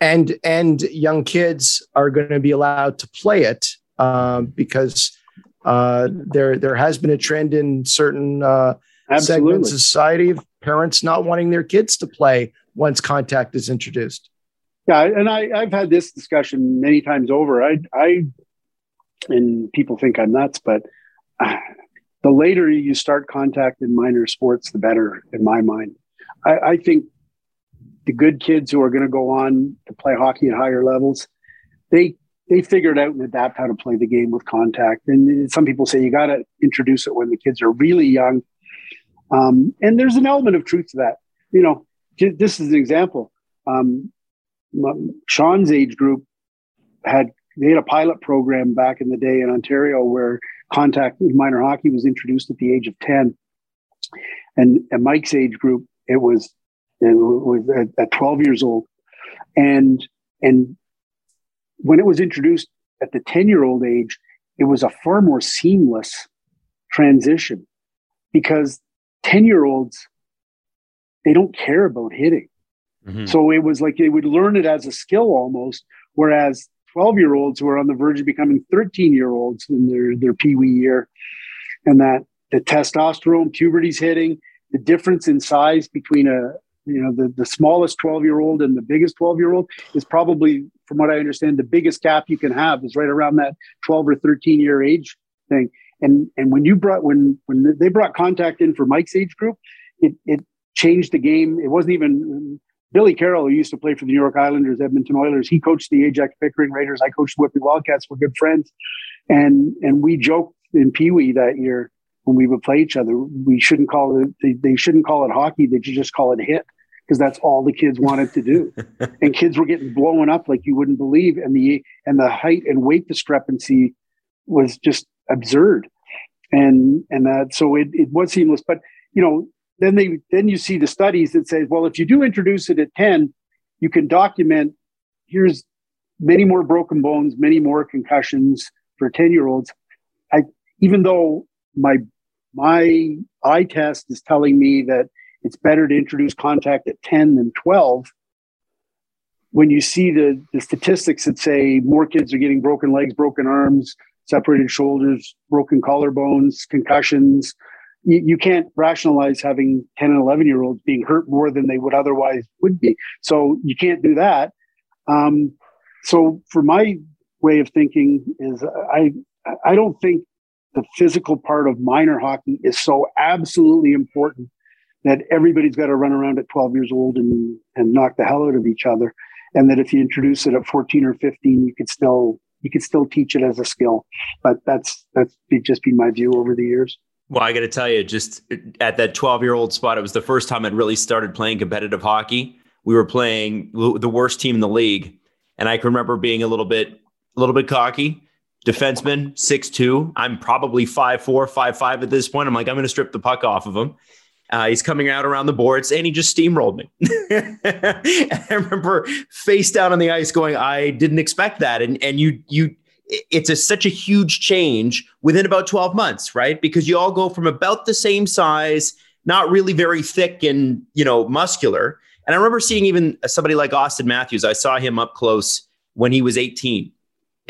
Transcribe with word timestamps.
and 0.00 0.36
and 0.42 0.82
young 0.82 1.24
kids 1.24 1.86
are 1.94 2.10
going 2.10 2.28
to 2.28 2.40
be 2.40 2.50
allowed 2.50 2.98
to 2.98 3.08
play 3.08 3.42
it 3.42 3.66
uh, 3.98 4.42
because 4.42 5.16
uh, 5.64 6.08
there 6.10 6.56
there 6.58 6.74
has 6.74 6.98
been 6.98 7.10
a 7.10 7.18
trend 7.18 7.54
in 7.54 7.84
certain 7.84 8.42
uh, 8.42 8.74
segments 9.18 9.72
of 9.72 9.80
society 9.80 10.30
of 10.30 10.44
parents 10.60 11.02
not 11.02 11.24
wanting 11.24 11.50
their 11.50 11.62
kids 11.62 11.96
to 11.98 12.06
play 12.06 12.52
once 12.74 13.00
contact 13.00 13.54
is 13.54 13.68
introduced. 13.68 14.30
Yeah, 14.86 15.02
and 15.02 15.28
I, 15.28 15.50
I've 15.54 15.72
had 15.72 15.90
this 15.90 16.12
discussion 16.12 16.80
many 16.80 17.00
times 17.00 17.30
over. 17.30 17.62
I, 17.62 17.78
I, 17.94 18.24
and 19.28 19.70
people 19.72 19.96
think 19.96 20.18
I'm 20.18 20.32
nuts, 20.32 20.58
but 20.58 20.82
uh, 21.38 21.56
the 22.22 22.30
later 22.30 22.70
you 22.70 22.94
start 22.94 23.26
contact 23.26 23.82
in 23.82 23.94
minor 23.94 24.26
sports, 24.26 24.70
the 24.70 24.78
better 24.78 25.22
in 25.32 25.44
my 25.44 25.60
mind. 25.60 25.96
I, 26.44 26.58
I 26.58 26.76
think 26.76 27.04
the 28.10 28.16
good 28.16 28.40
kids 28.40 28.72
who 28.72 28.82
are 28.82 28.90
going 28.90 29.04
to 29.04 29.08
go 29.08 29.30
on 29.30 29.76
to 29.86 29.92
play 29.92 30.14
hockey 30.18 30.48
at 30.48 30.54
higher 30.56 30.84
levels, 30.84 31.28
they 31.92 32.16
they 32.48 32.60
figured 32.60 32.98
out 32.98 33.12
and 33.12 33.22
adapt 33.22 33.56
how 33.56 33.68
to 33.68 33.74
play 33.74 33.94
the 33.94 34.08
game 34.08 34.32
with 34.32 34.44
contact. 34.44 35.02
And 35.06 35.48
some 35.52 35.64
people 35.64 35.86
say 35.86 36.02
you 36.02 36.10
got 36.10 36.26
to 36.26 36.42
introduce 36.60 37.06
it 37.06 37.14
when 37.14 37.30
the 37.30 37.36
kids 37.36 37.62
are 37.62 37.70
really 37.70 38.06
young. 38.06 38.42
Um, 39.30 39.72
and 39.80 39.96
there's 39.96 40.16
an 40.16 40.26
element 40.26 40.56
of 40.56 40.64
truth 40.64 40.88
to 40.88 40.96
that. 40.96 41.18
You 41.52 41.62
know, 41.62 41.86
this 42.18 42.58
is 42.58 42.70
an 42.70 42.74
example. 42.74 43.30
Um, 43.68 44.12
Sean's 45.28 45.70
age 45.70 45.94
group 45.94 46.24
had 47.04 47.28
they 47.56 47.68
had 47.68 47.78
a 47.78 47.82
pilot 47.82 48.20
program 48.20 48.74
back 48.74 49.00
in 49.00 49.08
the 49.10 49.16
day 49.16 49.40
in 49.40 49.50
Ontario 49.50 50.02
where 50.02 50.40
contact 50.72 51.18
minor 51.20 51.62
hockey 51.62 51.90
was 51.90 52.04
introduced 52.04 52.50
at 52.50 52.56
the 52.56 52.74
age 52.74 52.88
of 52.88 52.98
10. 52.98 53.36
And, 54.56 54.80
and 54.90 55.04
Mike's 55.04 55.34
age 55.34 55.52
group, 55.52 55.84
it 56.08 56.20
was 56.20 56.52
was 57.08 57.68
at, 57.70 57.88
at 58.02 58.10
12 58.10 58.42
years 58.42 58.62
old. 58.62 58.84
And, 59.56 60.06
and 60.42 60.76
when 61.78 61.98
it 61.98 62.06
was 62.06 62.20
introduced 62.20 62.68
at 63.02 63.12
the 63.12 63.20
10 63.20 63.48
year 63.48 63.64
old 63.64 63.84
age, 63.84 64.18
it 64.58 64.64
was 64.64 64.82
a 64.82 64.90
far 64.90 65.22
more 65.22 65.40
seamless 65.40 66.28
transition 66.92 67.66
because 68.32 68.80
10 69.22 69.44
year 69.44 69.64
olds, 69.64 70.06
they 71.24 71.32
don't 71.32 71.56
care 71.56 71.84
about 71.84 72.12
hitting. 72.12 72.48
Mm-hmm. 73.06 73.26
So 73.26 73.50
it 73.50 73.62
was 73.62 73.80
like 73.80 73.96
they 73.96 74.08
would 74.08 74.24
learn 74.24 74.56
it 74.56 74.66
as 74.66 74.86
a 74.86 74.92
skill 74.92 75.34
almost, 75.34 75.84
whereas 76.14 76.68
12 76.92 77.18
year 77.18 77.34
olds 77.34 77.60
who 77.60 77.68
are 77.68 77.78
on 77.78 77.86
the 77.86 77.94
verge 77.94 78.20
of 78.20 78.26
becoming 78.26 78.64
13 78.70 79.12
year 79.12 79.30
olds 79.30 79.66
in 79.68 79.88
their, 79.88 80.16
their 80.16 80.34
pee 80.34 80.54
wee 80.54 80.68
year, 80.68 81.08
and 81.86 82.00
that 82.00 82.24
the 82.52 82.60
testosterone, 82.60 83.52
puberty's 83.52 83.98
hitting, 83.98 84.38
the 84.72 84.78
difference 84.78 85.28
in 85.28 85.40
size 85.40 85.88
between 85.88 86.26
a, 86.26 86.52
you 86.86 87.00
know 87.00 87.12
the, 87.12 87.32
the 87.36 87.46
smallest 87.46 87.98
12 87.98 88.24
year 88.24 88.40
old 88.40 88.62
and 88.62 88.76
the 88.76 88.82
biggest 88.82 89.16
12 89.16 89.38
year 89.38 89.52
old 89.52 89.68
is 89.94 90.04
probably 90.04 90.64
from 90.86 90.96
what 90.96 91.10
i 91.10 91.18
understand 91.18 91.58
the 91.58 91.62
biggest 91.62 92.02
gap 92.02 92.24
you 92.28 92.38
can 92.38 92.52
have 92.52 92.84
is 92.84 92.96
right 92.96 93.08
around 93.08 93.36
that 93.36 93.54
12 93.84 94.08
or 94.08 94.14
13 94.16 94.60
year 94.60 94.82
age 94.82 95.16
thing. 95.50 95.68
And 96.00 96.28
and 96.38 96.50
when 96.50 96.64
you 96.64 96.76
brought 96.76 97.04
when 97.04 97.38
when 97.44 97.76
they 97.78 97.88
brought 97.88 98.14
contact 98.14 98.62
in 98.62 98.74
for 98.74 98.86
mike's 98.86 99.14
age 99.14 99.36
group 99.36 99.58
it 99.98 100.14
it 100.24 100.40
changed 100.74 101.12
the 101.12 101.18
game. 101.18 101.58
It 101.62 101.68
wasn't 101.68 101.92
even 101.92 102.58
billy 102.92 103.14
carroll 103.14 103.44
who 103.44 103.50
used 103.50 103.70
to 103.70 103.76
play 103.76 103.94
for 103.94 104.06
the 104.06 104.12
new 104.12 104.18
york 104.18 104.36
islanders 104.36 104.80
edmonton 104.80 105.14
oilers 105.14 105.48
he 105.48 105.60
coached 105.60 105.90
the 105.90 106.06
ajax 106.06 106.34
pickering 106.40 106.70
raiders. 106.70 107.02
I 107.02 107.10
coached 107.10 107.36
the 107.36 107.42
whitby 107.42 107.60
wildcats. 107.60 108.06
We're 108.08 108.16
good 108.16 108.36
friends. 108.38 108.72
And 109.28 109.74
and 109.82 110.02
we 110.02 110.16
joked 110.16 110.54
in 110.72 110.90
pee-wee 110.90 111.32
that 111.32 111.58
year 111.58 111.90
when 112.24 112.36
we 112.36 112.46
would 112.46 112.62
play 112.62 112.78
each 112.78 112.96
other. 112.96 113.16
We 113.16 113.60
shouldn't 113.60 113.90
call 113.90 114.20
it, 114.22 114.28
they, 114.42 114.52
they 114.52 114.76
shouldn't 114.76 115.06
call 115.06 115.24
it 115.24 115.32
hockey. 115.32 115.66
They 115.66 115.80
should 115.82 115.94
just 115.94 116.12
call 116.12 116.32
it 116.32 116.40
hit 116.40 116.66
because 117.06 117.18
that's 117.18 117.38
all 117.40 117.64
the 117.64 117.72
kids 117.72 117.98
wanted 117.98 118.32
to 118.34 118.42
do. 118.42 118.72
and 119.22 119.34
kids 119.34 119.58
were 119.58 119.66
getting 119.66 119.94
blown 119.94 120.28
up 120.28 120.48
like 120.48 120.60
you 120.64 120.76
wouldn't 120.76 120.98
believe. 120.98 121.38
And 121.38 121.54
the, 121.54 121.82
and 122.06 122.18
the 122.18 122.30
height 122.30 122.62
and 122.66 122.82
weight 122.82 123.08
discrepancy 123.08 123.94
was 124.46 124.78
just 124.78 125.06
absurd. 125.28 125.88
And, 126.52 127.04
and 127.10 127.26
that, 127.26 127.54
so 127.54 127.76
it, 127.76 127.88
it 127.92 128.08
was 128.10 128.32
seamless, 128.32 128.62
but 128.66 128.78
you 129.12 129.22
know, 129.22 129.48
then 129.78 129.94
they, 129.94 130.18
then 130.30 130.48
you 130.48 130.56
see 130.56 130.78
the 130.78 130.86
studies 130.86 131.32
that 131.32 131.48
say, 131.48 131.64
well, 131.64 131.86
if 131.86 131.98
you 131.98 132.04
do 132.04 132.22
introduce 132.22 132.68
it 132.68 132.78
at 132.78 132.94
10, 132.96 133.32
you 133.78 133.88
can 133.88 134.08
document 134.08 134.74
here's 135.30 135.64
many 136.18 136.44
more 136.44 136.62
broken 136.62 137.00
bones, 137.00 137.34
many 137.38 137.60
more 137.60 137.84
concussions 137.84 138.70
for 138.98 139.08
10 139.08 139.32
year 139.32 139.46
olds. 139.46 139.72
I, 140.32 140.42
even 140.80 141.02
though 141.02 141.46
my 141.76 141.96
my 142.54 143.16
eye 143.44 143.64
test 143.64 144.06
is 144.10 144.20
telling 144.22 144.58
me 144.58 144.82
that 144.82 145.06
it's 145.42 145.56
better 145.56 145.86
to 145.86 145.96
introduce 145.96 146.34
contact 146.34 146.88
at 146.88 147.00
10 147.02 147.36
than 147.36 147.52
12 147.62 148.06
when 149.52 149.70
you 149.70 149.80
see 149.80 150.10
the, 150.12 150.40
the 150.52 150.60
statistics 150.60 151.24
that 151.24 151.38
say 151.38 151.80
more 151.84 152.06
kids 152.06 152.32
are 152.32 152.38
getting 152.38 152.60
broken 152.60 152.92
legs, 152.92 153.14
broken 153.14 153.46
arms, 153.46 153.96
separated 154.26 154.70
shoulders, 154.70 155.34
broken 155.48 155.80
collarbones, 155.80 156.68
concussions, 156.68 157.54
you, 158.04 158.22
you 158.24 158.36
can't 158.36 158.68
rationalize 158.76 159.40
having 159.40 159.84
10 159.98 160.10
and 160.10 160.20
11 160.20 160.46
year 160.46 160.62
olds 160.62 160.80
being 160.82 161.02
hurt 161.02 161.28
more 161.28 161.50
than 161.50 161.66
they 161.66 161.78
would 161.78 161.94
otherwise 161.94 162.46
would 162.62 162.78
be. 162.80 162.96
So 163.22 163.58
you 163.64 163.74
can't 163.76 164.02
do 164.02 164.14
that. 164.14 164.52
Um, 165.08 165.52
so 166.04 166.40
for 166.48 166.62
my 166.62 166.96
way 167.42 167.58
of 167.58 167.68
thinking 167.70 168.24
is 168.38 168.62
I, 168.92 169.12
I 169.64 169.74
don't 169.74 170.00
think 170.00 170.22
the 170.74 170.84
physical 170.96 171.36
part 171.36 171.68
of 171.68 171.80
minor 171.80 172.18
hockey 172.18 172.60
is 172.62 172.78
so 172.78 173.06
absolutely 173.18 173.92
important 173.92 174.48
that 175.04 175.20
everybody's 175.30 175.76
got 175.76 175.86
to 175.86 175.96
run 175.96 176.12
around 176.12 176.38
at 176.38 176.48
12 176.50 176.74
years 176.74 176.90
old 176.92 177.16
and, 177.16 177.58
and 177.76 177.92
knock 177.92 178.16
the 178.16 178.24
hell 178.24 178.44
out 178.44 178.54
of 178.54 178.66
each 178.66 178.84
other. 178.86 179.14
And 179.54 179.70
that 179.70 179.78
if 179.78 179.92
you 179.92 180.00
introduce 180.00 180.46
it 180.46 180.54
at 180.54 180.66
14 180.66 181.04
or 181.04 181.14
15, 181.14 181.66
you 181.66 181.74
could 181.76 181.88
still 181.88 182.38
you 182.62 182.70
could 182.70 182.82
still 182.82 183.06
teach 183.06 183.34
it 183.34 183.42
as 183.42 183.58
a 183.58 183.64
skill. 183.64 184.04
But 184.42 184.58
that's 184.66 185.04
that's 185.14 185.34
just 185.62 185.82
been 185.82 185.96
my 185.96 186.10
view 186.10 186.32
over 186.36 186.54
the 186.54 186.62
years. 186.62 186.98
Well, 187.30 187.42
I 187.42 187.52
got 187.52 187.60
to 187.60 187.68
tell 187.68 187.88
you, 187.88 188.04
just 188.04 188.42
at 188.80 188.96
that 188.96 189.14
12 189.14 189.42
year 189.42 189.54
old 189.54 189.72
spot, 189.72 189.98
it 189.98 190.02
was 190.02 190.12
the 190.12 190.20
first 190.20 190.48
time 190.48 190.64
I'd 190.64 190.74
really 190.74 190.96
started 190.96 191.34
playing 191.34 191.58
competitive 191.58 192.02
hockey. 192.02 192.56
We 192.84 192.94
were 192.94 193.04
playing 193.04 193.70
the 193.72 194.08
worst 194.08 194.40
team 194.40 194.56
in 194.56 194.60
the 194.60 194.68
league, 194.68 195.18
and 195.56 195.68
I 195.68 195.78
can 195.78 195.86
remember 195.86 196.16
being 196.16 196.42
a 196.42 196.46
little 196.46 196.64
bit, 196.64 196.88
a 196.88 197.40
little 197.40 197.54
bit 197.54 197.68
cocky. 197.68 198.22
Defenseman, 198.66 199.38
six 199.38 199.70
two. 199.70 200.12
I'm 200.16 200.38
probably 200.38 200.84
five 200.84 201.22
four, 201.22 201.46
five 201.46 201.78
five 201.78 202.02
at 202.02 202.10
this 202.10 202.28
point. 202.28 202.46
I'm 202.46 202.54
like, 202.54 202.68
I'm 202.68 202.74
going 202.74 202.84
to 202.84 202.88
strip 202.88 203.12
the 203.12 203.18
puck 203.18 203.42
off 203.44 203.66
of 203.66 203.74
him. 203.76 203.94
Uh, 204.50 204.68
he's 204.68 204.82
coming 204.82 205.08
out 205.08 205.24
around 205.24 205.46
the 205.46 205.52
boards 205.52 205.92
and 205.92 206.04
he 206.04 206.10
just 206.10 206.36
steamrolled 206.36 206.76
me. 206.76 206.90
I 208.50 208.54
remember 208.54 209.06
face 209.30 209.70
down 209.70 209.92
on 209.92 210.00
the 210.00 210.10
ice 210.10 210.32
going, 210.32 210.56
I 210.56 210.90
didn't 210.90 211.20
expect 211.20 211.60
that. 211.60 211.82
And, 211.82 212.02
and 212.02 212.18
you, 212.18 212.42
you, 212.48 212.74
it's 213.30 213.48
a, 213.48 213.54
such 213.54 213.86
a 213.86 213.88
huge 213.88 214.40
change 214.40 215.08
within 215.22 215.46
about 215.46 215.68
12 215.68 215.94
months, 215.94 216.34
right? 216.34 216.60
Because 216.60 216.88
you 216.88 216.98
all 216.98 217.12
go 217.12 217.28
from 217.28 217.46
about 217.46 217.86
the 217.86 217.94
same 217.94 218.26
size, 218.26 218.92
not 219.24 219.48
really 219.50 219.72
very 219.72 220.02
thick 220.02 220.42
and, 220.42 220.82
you 220.94 221.04
know, 221.04 221.28
muscular. 221.28 222.00
And 222.26 222.34
I 222.34 222.36
remember 222.36 222.60
seeing 222.60 222.86
even 222.86 223.18
somebody 223.26 223.54
like 223.54 223.72
Austin 223.72 224.06
Matthews. 224.06 224.44
I 224.44 224.52
saw 224.52 224.78
him 224.78 224.98
up 224.98 225.14
close 225.14 225.66
when 225.94 226.10
he 226.10 226.22
was 226.22 226.36
18. 226.36 226.90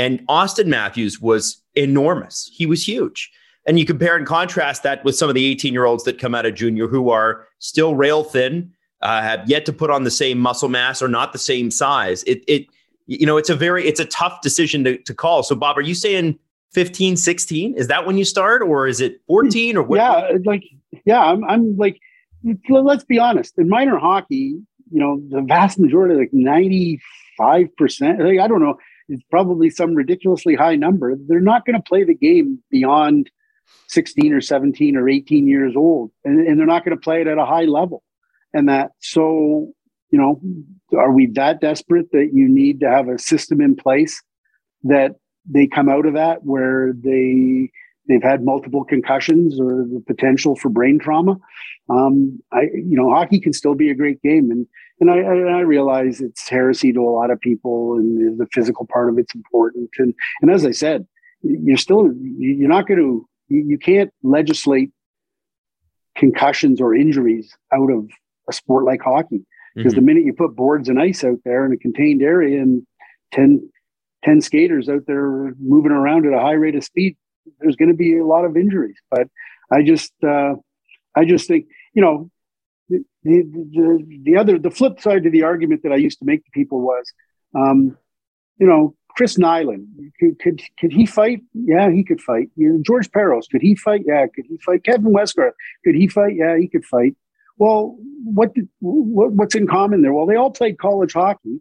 And 0.01 0.25
Austin 0.31 0.71
Matthews 0.71 1.21
was 1.21 1.63
enormous. 1.75 2.51
He 2.55 2.65
was 2.65 2.89
huge. 2.89 3.31
And 3.67 3.79
you 3.79 3.85
compare 3.85 4.17
and 4.17 4.27
contrast 4.27 4.83
that 4.83 5.05
with 5.05 5.15
some 5.15 5.29
of 5.29 5.35
the 5.35 5.45
18 5.45 5.75
year 5.75 5.85
olds 5.85 6.05
that 6.05 6.19
come 6.19 6.35
out 6.35 6.47
of 6.47 6.55
junior 6.55 6.89
who 6.89 7.11
are 7.11 7.47
still 7.59 7.95
rail 7.95 8.25
thin, 8.25 8.73
uh, 9.03 9.21
have 9.21 9.47
yet 9.47 9.67
to 9.67 9.75
put 9.75 9.91
on 9.91 10.05
the 10.05 10.11
same 10.11 10.39
muscle 10.39 10.71
mass 10.71 11.03
or 11.03 11.09
not 11.09 11.35
the 11.35 11.39
same 11.39 11.71
size. 11.71 12.23
It, 12.23 12.43
it, 12.49 12.67
you 13.05 13.27
know, 13.27 13.37
it's 13.37 13.51
a 13.51 13.55
very, 13.55 13.87
it's 13.87 14.01
a 14.01 14.07
tough 14.07 14.41
decision 14.41 14.85
to, 14.85 14.97
to 15.03 15.13
call. 15.13 15.43
So, 15.43 15.55
Bob, 15.55 15.77
are 15.77 15.83
you 15.83 15.95
saying 15.95 16.39
15, 16.73 17.19
16? 17.19 17.75
Is 17.75 17.89
that 17.89 18.07
when 18.07 18.17
you 18.17 18.25
start, 18.25 18.63
or 18.63 18.87
is 18.87 19.03
it 19.03 19.21
14 19.27 19.77
or 19.77 19.83
what? 19.83 19.97
Yeah, 19.97 20.39
like, 20.47 20.65
yeah, 21.05 21.21
I'm, 21.21 21.45
I'm 21.45 21.77
like, 21.77 22.01
let's 22.71 23.05
be 23.05 23.19
honest. 23.19 23.59
In 23.59 23.69
minor 23.69 23.99
hockey, 23.99 24.57
you 24.91 24.99
know, 24.99 25.21
the 25.29 25.43
vast 25.43 25.79
majority, 25.79 26.15
like 26.15 26.33
95%, 26.33 27.01
like, 28.25 28.39
I 28.39 28.49
don't 28.49 28.63
know, 28.63 28.79
it's 29.11 29.25
probably 29.31 29.71
some 29.71 29.95
ridiculously 29.95 30.55
high 30.55 30.77
number. 30.77 31.17
They're 31.27 31.41
not 31.41 31.67
going 31.67 31.77
to 31.77 31.83
play 31.83 32.05
the 32.05 32.15
game 32.15 32.61
beyond 32.71 33.31
16 33.89 34.33
or 34.33 34.41
17 34.41 34.97
or 34.97 35.09
18 35.09 35.47
years 35.47 35.75
old 35.77 36.11
and, 36.25 36.47
and 36.47 36.59
they're 36.59 36.67
not 36.67 36.85
going 36.85 36.97
to 36.97 37.01
play 37.01 37.21
it 37.21 37.27
at 37.27 37.39
a 37.39 37.45
high 37.45 37.65
level 37.65 38.03
and 38.53 38.69
that 38.69 38.93
so 39.01 39.73
you 40.11 40.19
know 40.19 40.41
are 40.97 41.13
we 41.13 41.27
that 41.27 41.61
desperate 41.61 42.11
that 42.13 42.31
you 42.33 42.49
need 42.49 42.81
to 42.81 42.91
have 42.91 43.09
a 43.09 43.19
system 43.19 43.61
in 43.61 43.77
place 43.77 44.23
that 44.83 45.17
they 45.49 45.67
come 45.67 45.89
out 45.89 46.07
of 46.07 46.15
that 46.15 46.45
where 46.45 46.93
they 46.93 47.71
they've 48.09 48.23
had 48.23 48.45
multiple 48.45 48.85
concussions 48.85 49.61
or 49.61 49.85
the 49.85 50.03
potential 50.07 50.57
for 50.57 50.69
brain 50.69 50.99
trauma 50.99 51.37
um, 51.89 52.41
i 52.53 52.63
you 52.75 52.97
know 52.97 53.11
hockey 53.11 53.41
can 53.41 53.53
still 53.53 53.75
be 53.75 53.91
a 53.91 53.95
great 53.95 54.21
game 54.23 54.51
and 54.51 54.67
and 55.01 55.11
I, 55.11 55.19
I 55.19 55.61
realize 55.61 56.21
it's 56.21 56.49
heresy 56.49 56.93
to 56.93 57.01
a 57.01 57.11
lot 57.11 57.31
of 57.31 57.41
people 57.41 57.95
and 57.95 58.39
the 58.39 58.47
physical 58.53 58.87
part 58.87 59.09
of 59.09 59.19
it's 59.19 59.35
important. 59.35 59.91
And 59.99 60.15
and 60.43 60.51
as 60.51 60.65
i 60.65 60.71
said 60.71 61.07
you're 61.43 61.77
still 61.77 62.11
you're 62.39 62.69
not 62.69 62.87
going 62.87 63.01
to 63.01 63.29
you, 63.49 63.65
you 63.67 63.79
can't 63.79 64.13
legislate 64.23 64.91
concussions 66.17 66.81
or 66.81 66.95
injuries 66.95 67.57
out 67.73 67.91
of 67.91 68.09
a 68.49 68.53
sport 68.53 68.85
like 68.85 69.01
hockey. 69.03 69.45
Because 69.75 69.93
mm-hmm. 69.93 70.01
the 70.01 70.07
minute 70.07 70.25
you 70.25 70.33
put 70.33 70.57
boards 70.57 70.89
and 70.89 71.01
ice 71.01 71.23
out 71.23 71.39
there 71.45 71.65
in 71.65 71.73
a 71.73 71.77
contained 71.77 72.23
area 72.23 72.61
and 72.61 72.85
10, 73.33 73.71
10 74.25 74.41
skaters 74.41 74.89
out 74.89 75.07
there 75.07 75.55
moving 75.61 75.93
around 75.93 76.27
at 76.27 76.33
a 76.33 76.41
high 76.41 76.53
rate 76.53 76.75
of 76.75 76.83
speed 76.83 77.17
there's 77.61 77.77
going 77.77 77.89
to 77.89 77.97
be 77.97 78.19
a 78.19 78.25
lot 78.25 78.45
of 78.45 78.57
injuries. 78.57 78.99
But 79.11 79.29
i 79.73 79.83
just 79.83 80.13
uh, 80.23 80.55
i 81.17 81.25
just 81.25 81.47
think 81.47 81.67
you 81.95 82.03
know 82.03 82.31
the, 82.91 83.05
the, 83.23 84.21
the 84.25 84.37
other 84.37 84.59
the 84.59 84.71
flip 84.71 85.01
side 85.01 85.23
to 85.23 85.31
the 85.31 85.43
argument 85.43 85.83
that 85.83 85.93
i 85.93 85.97
used 85.97 86.19
to 86.19 86.25
make 86.25 86.45
to 86.45 86.51
people 86.53 86.81
was 86.81 87.13
um, 87.55 87.97
you 88.59 88.67
know 88.67 88.95
Chris 89.17 89.37
Nilan, 89.37 89.87
could, 90.19 90.39
could, 90.39 90.63
could 90.79 90.93
he 90.93 91.05
fight? 91.05 91.43
Yeah, 91.53 91.91
he 91.91 92.05
could 92.05 92.21
fight. 92.21 92.49
You 92.57 92.73
know, 92.73 92.83
George 92.83 93.11
Parros, 93.11 93.49
could 93.51 93.63
he 93.63 93.75
fight? 93.75 94.03
Yeah, 94.07 94.27
could 94.35 94.47
he 94.49 94.57
fight? 94.65 94.85
Kevin 94.85 95.13
Westgarth, 95.13 95.53
could 95.85 95.95
he 95.95 96.09
fight? 96.09 96.37
Yeah, 96.37 96.57
he 96.57 96.69
could 96.69 96.85
fight. 96.85 97.17
Well, 97.59 97.97
what, 98.25 98.55
did, 98.55 98.69
what 98.79 99.33
what's 99.33 99.55
in 99.55 99.67
common 99.67 100.03
there? 100.03 100.13
Well, 100.13 100.27
they 100.27 100.37
all 100.37 100.51
played 100.51 100.79
college 100.79 101.13
hockey, 101.13 101.61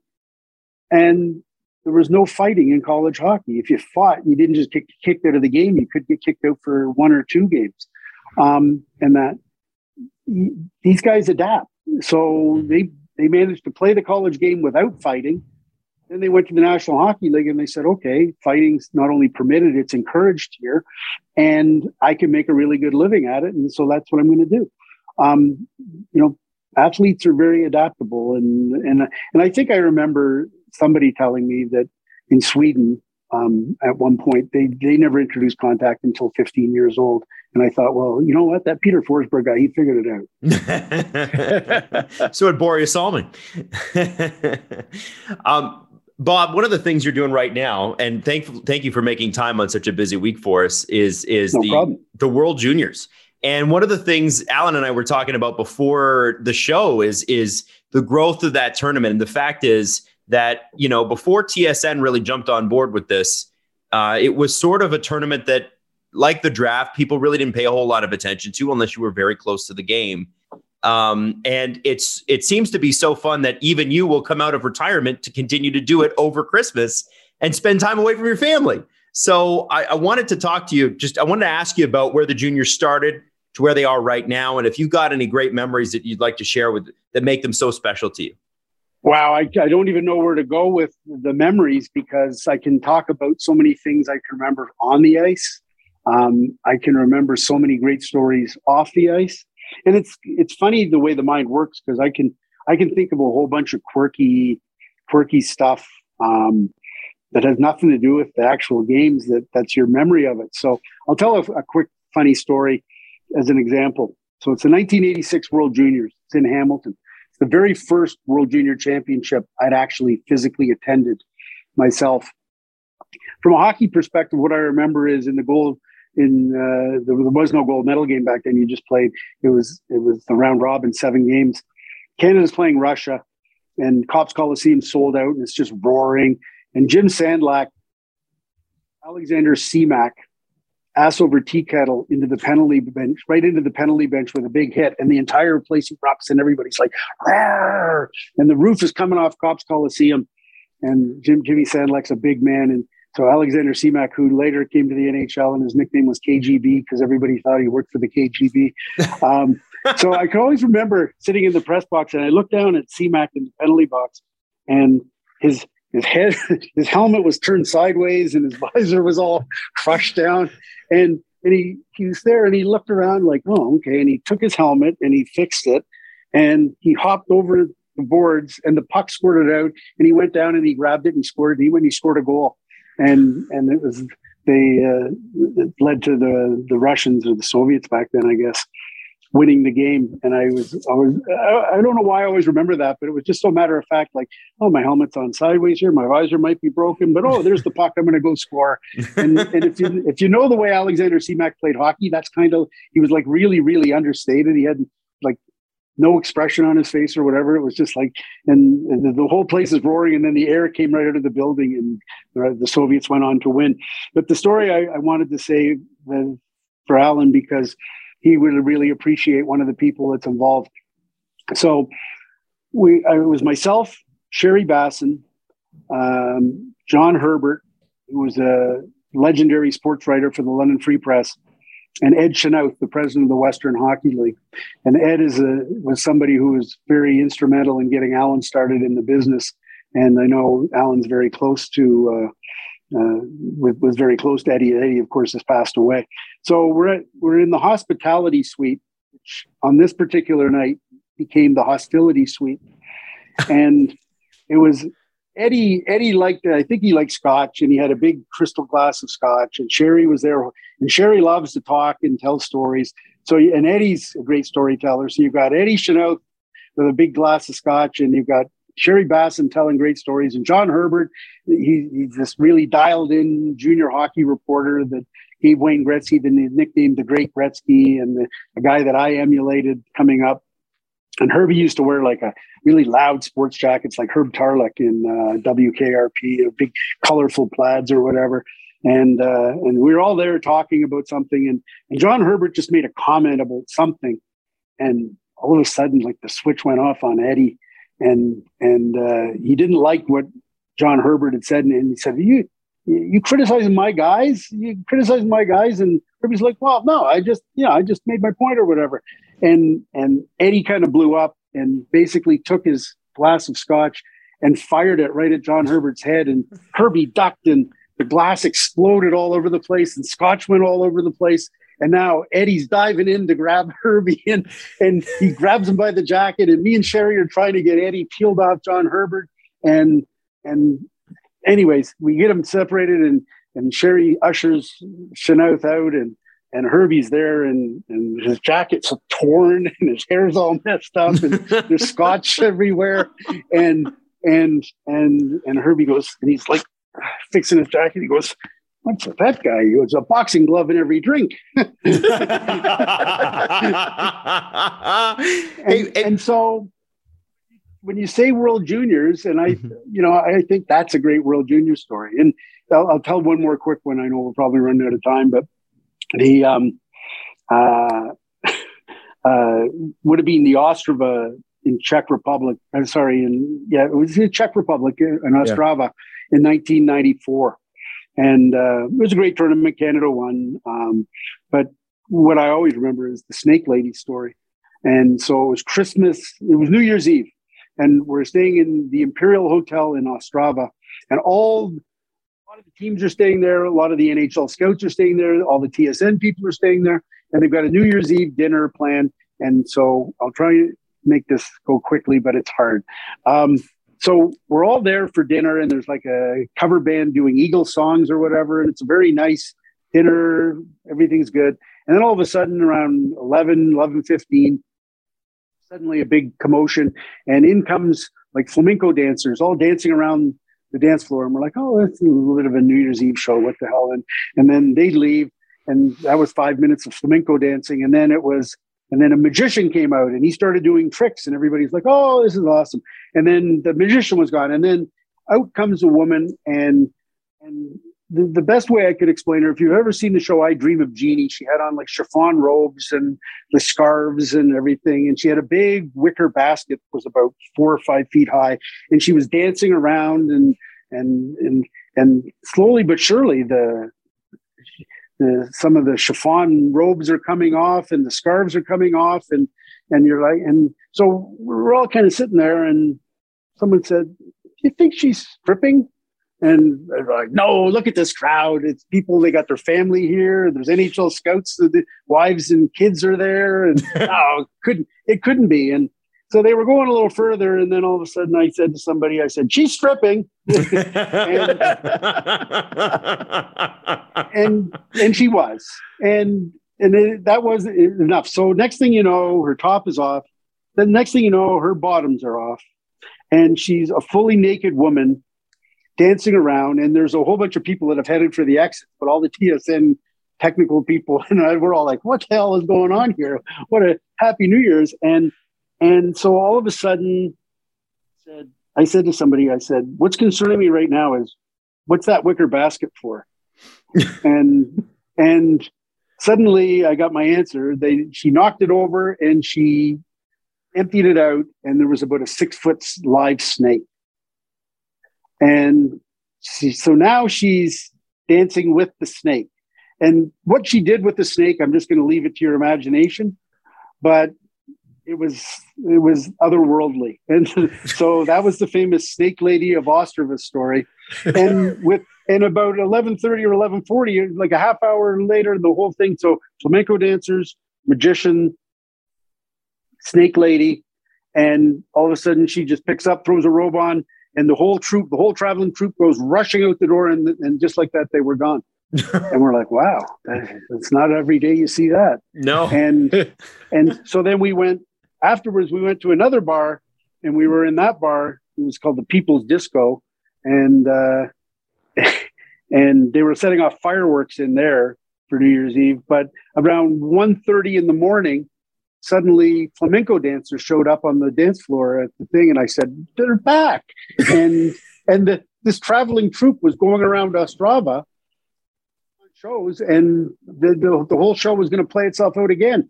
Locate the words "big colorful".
286.58-287.50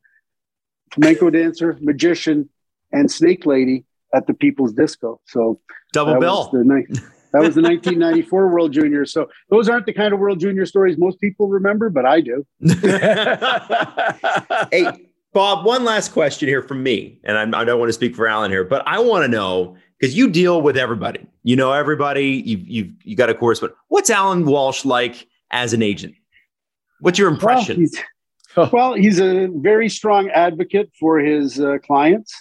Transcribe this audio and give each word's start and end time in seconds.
Flamenco 0.92 1.30
dancer, 1.30 1.78
magician, 1.82 2.50
and 2.92 3.12
snake 3.12 3.46
lady 3.46 3.86
at 4.14 4.26
the 4.26 4.34
People's 4.34 4.74
Disco. 4.74 5.22
So 5.26 5.60
double 5.94 6.20
bill. 6.20 6.50
the 6.52 6.64
night. 6.64 6.88
That 7.32 7.42
was 7.44 7.54
the 7.54 7.62
1994 7.62 8.48
World 8.54 8.74
Junior. 8.74 9.06
So 9.06 9.30
those 9.52 9.70
aren't 9.70 9.86
the 9.86 9.94
kind 9.94 10.14
of 10.14 10.20
World 10.20 10.40
Junior 10.40 10.66
stories 10.66 10.98
most 10.98 11.22
people 11.22 11.48
remember, 11.48 11.92
but 11.92 12.06
I 12.06 12.22
do. 12.22 12.44
hey, 14.72 15.09
Bob, 15.32 15.64
one 15.66 15.84
last 15.84 16.12
question 16.12 16.50
here 16.50 16.64
from 16.64 16.82
me, 16.82 17.20
and 17.24 17.38
I'm, 17.38 17.54
I 17.54 17.60
do 17.64 17.72
not 17.72 17.80
want 17.80 17.90
to 17.90 17.94
speak 17.94 18.16
for 18.16 18.28
Allan 18.28 18.50
here, 18.50 18.64
but 18.64 18.82
I 18.88 19.00
want 19.00 19.24
to 19.24 19.28
know 19.28 19.76
because 20.00 20.18
you 20.18 20.30
deal 20.30 20.62
with 20.62 20.76
everybody. 20.76 21.26
You 21.44 21.56
know 21.56 21.72
everybody. 21.72 22.42
You've 22.46 22.68
you've 22.68 22.94
you 23.04 23.16
got 23.16 23.30
a 23.30 23.36
course, 23.36 23.60
but 23.60 23.76
what's 23.90 24.10
Allan 24.10 24.46
Walsh 24.46 24.86
like 24.86 25.28
as 25.52 25.74
an 25.74 25.84
agent? 25.84 26.16
What's 27.00 27.20
your 27.20 27.30
impression? 27.30 27.78
Well, 28.56 28.66
he's, 28.66 28.74
well, 28.74 28.94
he's 28.96 29.20
a 29.20 29.48
very 29.54 29.88
strong 29.88 30.30
advocate 30.32 30.92
for 31.00 31.20
his 31.20 31.60
uh, 31.60 31.78
clients, 31.86 32.34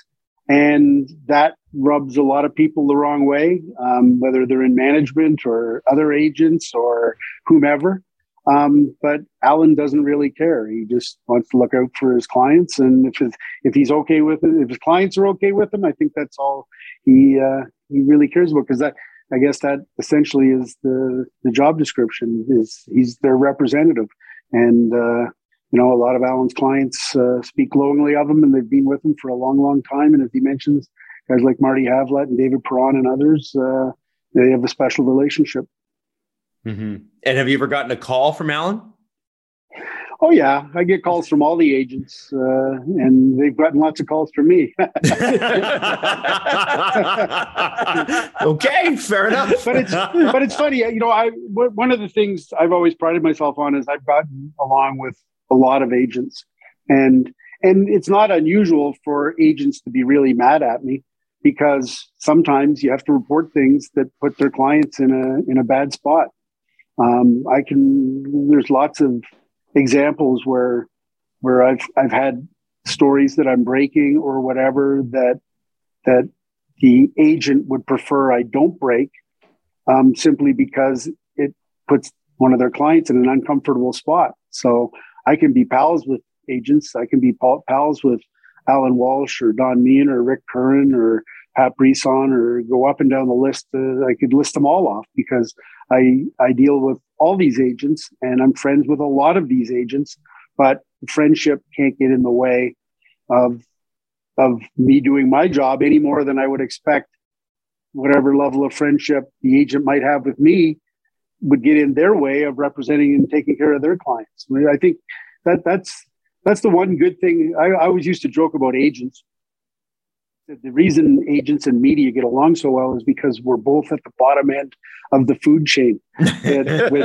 and 0.49 1.11
that 1.26 1.57
rubs 1.74 2.16
a 2.16 2.22
lot 2.22 2.47
of 2.47 2.55
people 2.55 2.86
the 2.86 2.97
wrong 2.97 3.26
way, 3.26 3.61
um, 3.78 4.18
whether 4.18 4.47
they're 4.47 4.64
in 4.64 4.74
management 4.74 5.45
or 5.45 5.82
other 5.91 6.12
agents 6.12 6.72
or 6.74 7.16
whomever. 7.47 8.03
Um, 8.51 8.96
but 9.03 9.20
Allan 9.42 9.74
doesn't 9.74 10.05
really 10.05 10.30
care. 10.30 10.68
He 10.68 10.84
just 10.88 11.18
wants 11.26 11.49
to 11.51 11.59
look 11.59 11.74
out 11.74 11.90
for 11.99 12.14
his 12.14 12.26
clients, 12.26 12.78
and 12.78 13.07
if 13.07 13.18
his, 13.18 13.34
if 13.64 13.74
he's 13.74 13.90
okay 13.90 14.22
with 14.22 14.42
it, 14.42 14.62
if 14.62 14.68
his 14.68 14.78
clients 14.78 15.18
are 15.18 15.26
okay 15.28 15.53
with 15.53 15.72
him, 15.74 15.84
I 15.84 15.92
think 15.92 16.12
that's 16.16 16.38
all 16.38 16.66
he 17.05 17.38
uh, 17.38 17.64
he 17.88 18.01
really 18.03 18.28
cares 18.28 18.53
about. 18.53 18.66
Because 18.66 18.80
that, 18.80 18.94
I 19.32 19.38
guess, 19.38 19.59
that 19.61 19.80
essentially 19.99 20.49
is 20.49 20.76
the 20.82 21.26
the 21.42 21.51
job 21.51 21.78
description. 21.78 22.46
Is 22.49 22.84
he's 22.86 23.18
their 23.18 23.36
representative, 23.36 24.09
and 24.53 24.94
uh, 24.94 25.30
you 25.70 25.78
know, 25.78 25.92
a 25.92 26.01
lot 26.03 26.16
of 26.16 26.22
Allan's 26.22 26.55
clients 26.55 27.14
uh, 27.14 27.42
speak 27.42 27.70
glowingly 27.70 28.14
of 28.16 28.30
him, 28.30 28.42
and 28.42 28.55
they've 28.55 28.68
been 28.68 28.86
with 28.86 29.05
him 29.05 29.14
for 29.20 29.28
a 29.28 29.34
long, 29.34 29.59
long 29.59 29.82
time. 29.82 30.14
And 30.14 30.22
as 30.22 30.30
he 30.32 30.40
mentions, 30.40 30.88
guys 31.28 31.42
like 31.42 31.61
Marty 31.61 31.84
Havlat 31.84 32.24
and 32.24 32.38
David 32.38 32.64
Perron 32.64 32.96
and 32.96 33.07
others, 33.07 33.55
uh, 33.55 33.90
they 34.34 34.51
have 34.51 34.64
a 34.64 34.68
special 34.68 35.05
relationship. 35.05 35.66
Mm-hmm. 36.68 36.96
And 37.22 37.38
have 37.38 37.48
you 37.48 37.56
ever 37.56 37.66
gotten 37.66 37.90
a 37.90 37.96
call 37.96 38.32
from 38.32 38.50
Allan? 38.50 38.82
Oh 40.20 40.30
yeah, 40.30 40.66
I 40.74 40.82
get 40.82 41.04
calls 41.04 41.28
from 41.28 41.42
all 41.42 41.56
the 41.56 41.74
agents, 41.74 42.30
uh, 42.32 42.72
and 42.72 43.40
they've 43.40 43.56
gotten 43.56 43.78
lots 43.78 44.00
of 44.00 44.08
calls 44.08 44.32
from 44.34 44.48
me. 44.48 44.74
okay, 48.42 48.96
fair 48.96 49.28
enough. 49.28 49.64
but 49.64 49.76
it's 49.76 49.92
but 49.92 50.42
it's 50.42 50.56
funny, 50.56 50.78
you 50.78 50.98
know. 50.98 51.10
I 51.10 51.28
one 51.28 51.92
of 51.92 52.00
the 52.00 52.08
things 52.08 52.48
I've 52.58 52.72
always 52.72 52.96
prided 52.96 53.22
myself 53.22 53.58
on 53.58 53.76
is 53.76 53.86
I've 53.86 54.04
gotten 54.04 54.52
along 54.60 54.98
with 54.98 55.16
a 55.52 55.54
lot 55.54 55.82
of 55.82 55.92
agents, 55.92 56.44
and 56.88 57.32
and 57.62 57.88
it's 57.88 58.08
not 58.08 58.32
unusual 58.32 58.96
for 59.04 59.40
agents 59.40 59.80
to 59.82 59.90
be 59.90 60.02
really 60.02 60.32
mad 60.32 60.64
at 60.64 60.84
me 60.84 61.04
because 61.44 62.10
sometimes 62.18 62.82
you 62.82 62.90
have 62.90 63.04
to 63.04 63.12
report 63.12 63.52
things 63.52 63.88
that 63.94 64.10
put 64.20 64.36
their 64.38 64.50
clients 64.50 64.98
in 64.98 65.12
a 65.12 65.48
in 65.48 65.58
a 65.58 65.64
bad 65.64 65.92
spot 65.92 66.30
um, 66.99 67.44
I 67.49 67.62
can. 67.62 68.49
There's 68.51 68.70
lots 68.70 69.01
of 69.01 69.22
examples 69.74 70.44
where 70.44 70.88
where 71.40 71.62
I've 71.62 71.86
I've 71.96 72.12
had 72.12 72.46
stories 72.86 73.36
that 73.36 73.46
I'm 73.46 73.64
breaking 73.64 74.18
or 74.18 74.40
whatever 74.40 75.03
that 75.11 75.40
that 76.05 76.28
the 76.80 77.11
agent 77.18 77.66
would 77.66 77.86
prefer 77.86 78.32
I 78.32 78.42
don't 78.42 78.78
break, 78.78 79.11
um, 79.86 80.14
simply 80.14 80.53
because 80.53 81.09
it 81.36 81.55
puts 81.88 82.11
one 82.36 82.53
of 82.53 82.59
their 82.59 82.70
clients 82.70 83.11
in 83.11 83.16
an 83.16 83.28
uncomfortable 83.28 83.92
spot. 83.92 84.32
So 84.51 84.92
I 85.26 85.36
can 85.36 85.53
be 85.53 85.64
pals 85.64 86.07
with 86.07 86.20
agents. 86.49 86.94
I 86.96 87.07
can 87.07 87.20
be 87.20 87.34
pals 87.68 88.03
with 88.03 88.20
Allan 88.68 88.96
Walsh 88.96 89.42
or 89.42 89.53
Don 89.53 89.82
Meehan 89.82 90.09
or 90.09 90.22
Rick 90.22 90.40
Curran 90.51 90.94
or 90.94 91.24
Pat 91.57 91.76
Brisson 91.76 92.32
or 92.32 92.62
go 92.62 92.86
up 92.86 93.01
and 93.01 93.11
down 93.11 93.26
the 93.26 93.34
list. 93.34 93.66
Uh, 93.74 94.05
I 94.07 94.14
could 94.18 94.32
list 94.32 94.55
them 94.55 94.66
all 94.66 94.86
off 94.86 95.07
because 95.16 95.55
I 95.91 96.24
I 96.39 96.53
deal 96.53 96.78
with 96.80 96.99
all 97.18 97.36
these 97.36 97.61
agents 97.61 98.11
and 98.22 98.43
I'm 98.43 98.53
friends 98.53 98.86
with 98.86 99.01
a 99.01 99.07
lot 99.07 99.36
of 99.36 99.49
these 99.49 99.70
agents, 99.70 100.16
but 100.57 100.80
friendship 101.09 101.62
can't 101.76 101.99
get 101.99 102.11
in 102.11 102.22
the 102.22 102.30
way 102.30 102.74
of 103.30 103.62
of 104.36 104.61
me 104.76 105.01
doing 105.01 105.28
my 105.28 105.49
job 105.49 105.82
any 105.82 105.99
more 105.99 106.24
than 106.24 106.39
I 106.39 106.47
would 106.47 106.61
expect 106.61 107.09
whatever 107.93 108.36
level 108.36 108.64
of 108.64 108.72
friendship 108.72 109.24
the 109.43 109.61
agent 109.61 109.84
might 109.84 110.03
have 110.03 110.24
with 110.24 110.39
me 110.39 110.78
would 111.41 111.62
get 111.62 111.76
in 111.76 111.95
their 111.95 112.14
way 112.14 112.43
of 112.43 112.59
representing 112.59 113.14
and 113.14 113.30
taking 113.30 113.57
care 113.57 113.72
of 113.72 113.82
their 113.82 113.97
clients. 113.97 114.47
I, 114.51 114.55
mean, 114.55 114.68
I 114.68 114.76
think 114.76 114.99
that 115.45 115.64
that's 115.64 116.05
that's 116.45 116.61
the 116.61 116.70
one 116.70 116.97
good 116.97 117.18
thing. 117.20 117.55
I, 117.59 117.70
I 117.70 117.86
always 117.86 118.07
used 118.07 118.22
to 118.22 118.28
joke 118.28 118.55
about 118.55 118.76
agents 118.76 119.24
the 120.49 120.70
reason 120.70 121.24
agents 121.28 121.66
and 121.66 121.80
media 121.80 122.11
get 122.11 122.24
along 122.24 122.57
so 122.57 122.70
well 122.70 122.96
is 122.96 123.03
because 123.03 123.40
we're 123.42 123.57
both 123.57 123.92
at 123.92 124.03
the 124.05 124.11
bottom 124.18 124.51
end 124.51 124.74
of 125.12 125.26
the 125.26 125.34
food 125.36 125.66
chain. 125.66 126.01
that, 126.18 126.88
when, 126.90 127.03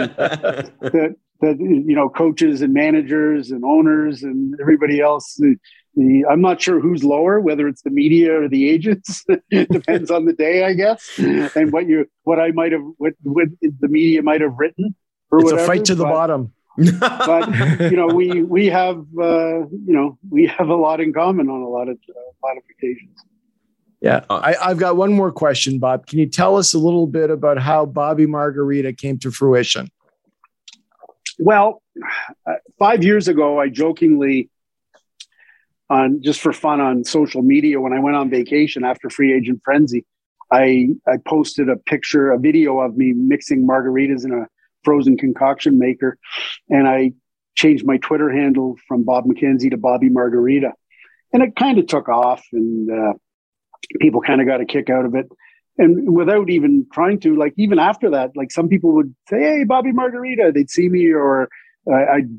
that, 0.91 1.15
that, 1.41 1.59
you 1.59 1.95
know, 1.95 2.09
coaches 2.09 2.61
and 2.61 2.73
managers 2.73 3.51
and 3.51 3.65
owners 3.65 4.23
and 4.23 4.55
everybody 4.61 5.01
else. 5.01 5.35
The, 5.37 5.55
the, 5.95 6.25
I'm 6.29 6.41
not 6.41 6.61
sure 6.61 6.79
who's 6.79 7.03
lower, 7.03 7.39
whether 7.39 7.67
it's 7.67 7.81
the 7.81 7.89
media 7.89 8.41
or 8.41 8.47
the 8.47 8.69
agents. 8.69 9.25
it 9.27 9.69
depends 9.71 10.09
on 10.09 10.25
the 10.25 10.33
day, 10.33 10.63
I 10.63 10.73
guess, 10.73 11.07
and 11.17 11.71
what 11.71 11.87
you, 11.87 12.05
what 12.23 12.39
I 12.39 12.51
might 12.51 12.71
have, 12.71 12.81
what, 12.97 13.13
what 13.23 13.49
the 13.61 13.87
media 13.87 14.23
might 14.23 14.41
have 14.41 14.53
written. 14.57 14.95
Or 15.31 15.39
it's 15.39 15.51
whatever. 15.51 15.63
a 15.63 15.67
fight 15.67 15.85
to 15.85 15.95
the 15.95 16.03
but, 16.03 16.11
bottom. 16.11 16.53
but 16.99 17.91
you 17.91 17.97
know, 17.97 18.07
we 18.07 18.41
we 18.41 18.65
have 18.65 18.97
uh, 19.21 19.59
you 19.59 19.93
know 19.93 20.17
we 20.31 20.47
have 20.47 20.69
a 20.69 20.75
lot 20.75 21.01
in 21.01 21.13
common 21.13 21.47
on 21.47 21.61
a 21.61 21.67
lot 21.67 21.87
of 21.87 21.97
uh, 22.09 22.13
a 22.13 22.41
lot 22.43 22.57
of 22.57 22.63
occasions. 22.71 23.23
Yeah. 24.03 24.25
Uh, 24.29 24.53
I, 24.61 24.67
have 24.67 24.77
got 24.77 24.97
one 24.97 25.13
more 25.13 25.31
question, 25.31 25.79
Bob. 25.79 26.07
Can 26.07 26.19
you 26.19 26.27
tell 26.27 26.57
us 26.57 26.73
a 26.73 26.77
little 26.77 27.07
bit 27.07 27.29
about 27.29 27.57
how 27.57 27.85
Bobby 27.85 28.25
Margarita 28.25 28.91
came 28.91 29.17
to 29.19 29.31
fruition? 29.31 29.89
Well, 31.39 31.81
uh, 32.45 32.55
five 32.77 33.01
years 33.01 33.29
ago, 33.29 33.61
I 33.61 33.69
jokingly, 33.69 34.49
on 35.89 36.21
just 36.21 36.41
for 36.41 36.51
fun 36.51 36.81
on 36.81 37.05
social 37.05 37.43
media, 37.43 37.79
when 37.79 37.93
I 37.93 37.99
went 38.01 38.17
on 38.17 38.29
vacation 38.29 38.83
after 38.83 39.09
Free 39.09 39.33
Agent 39.33 39.61
Frenzy, 39.63 40.05
I, 40.51 40.89
I 41.07 41.15
posted 41.25 41.69
a 41.69 41.77
picture, 41.77 42.29
a 42.31 42.37
video 42.37 42.81
of 42.81 42.97
me 42.97 43.13
mixing 43.13 43.65
margaritas 43.65 44.25
in 44.25 44.33
a 44.33 44.47
frozen 44.83 45.15
concoction 45.15 45.79
maker. 45.79 46.17
And 46.69 46.89
I 46.89 47.13
changed 47.55 47.85
my 47.85 47.95
Twitter 47.99 48.29
handle 48.29 48.75
from 48.85 49.03
Bob 49.03 49.23
McKenzie 49.23 49.71
to 49.71 49.77
Bobby 49.77 50.09
Margarita. 50.09 50.73
And 51.31 51.41
it 51.41 51.55
kind 51.55 51.79
of 51.79 51.87
took 51.87 52.09
off. 52.09 52.43
And 52.51 52.91
uh, 52.91 53.13
people 53.99 54.21
kind 54.21 54.41
of 54.41 54.47
got 54.47 54.61
a 54.61 54.65
kick 54.65 54.89
out 54.89 55.05
of 55.05 55.15
it. 55.15 55.27
And 55.77 56.13
without 56.13 56.49
even 56.49 56.85
trying 56.93 57.19
to, 57.21 57.35
like, 57.35 57.53
even 57.57 57.79
after 57.79 58.09
that, 58.11 58.31
like 58.35 58.51
some 58.51 58.67
people 58.67 58.93
would 58.93 59.13
say, 59.27 59.39
Hey, 59.39 59.63
Bobby 59.63 59.91
Margarita, 59.91 60.51
they'd 60.53 60.69
see 60.69 60.87
me, 60.89 61.11
or 61.11 61.49
uh, 61.91 61.95
I'd, 61.95 62.29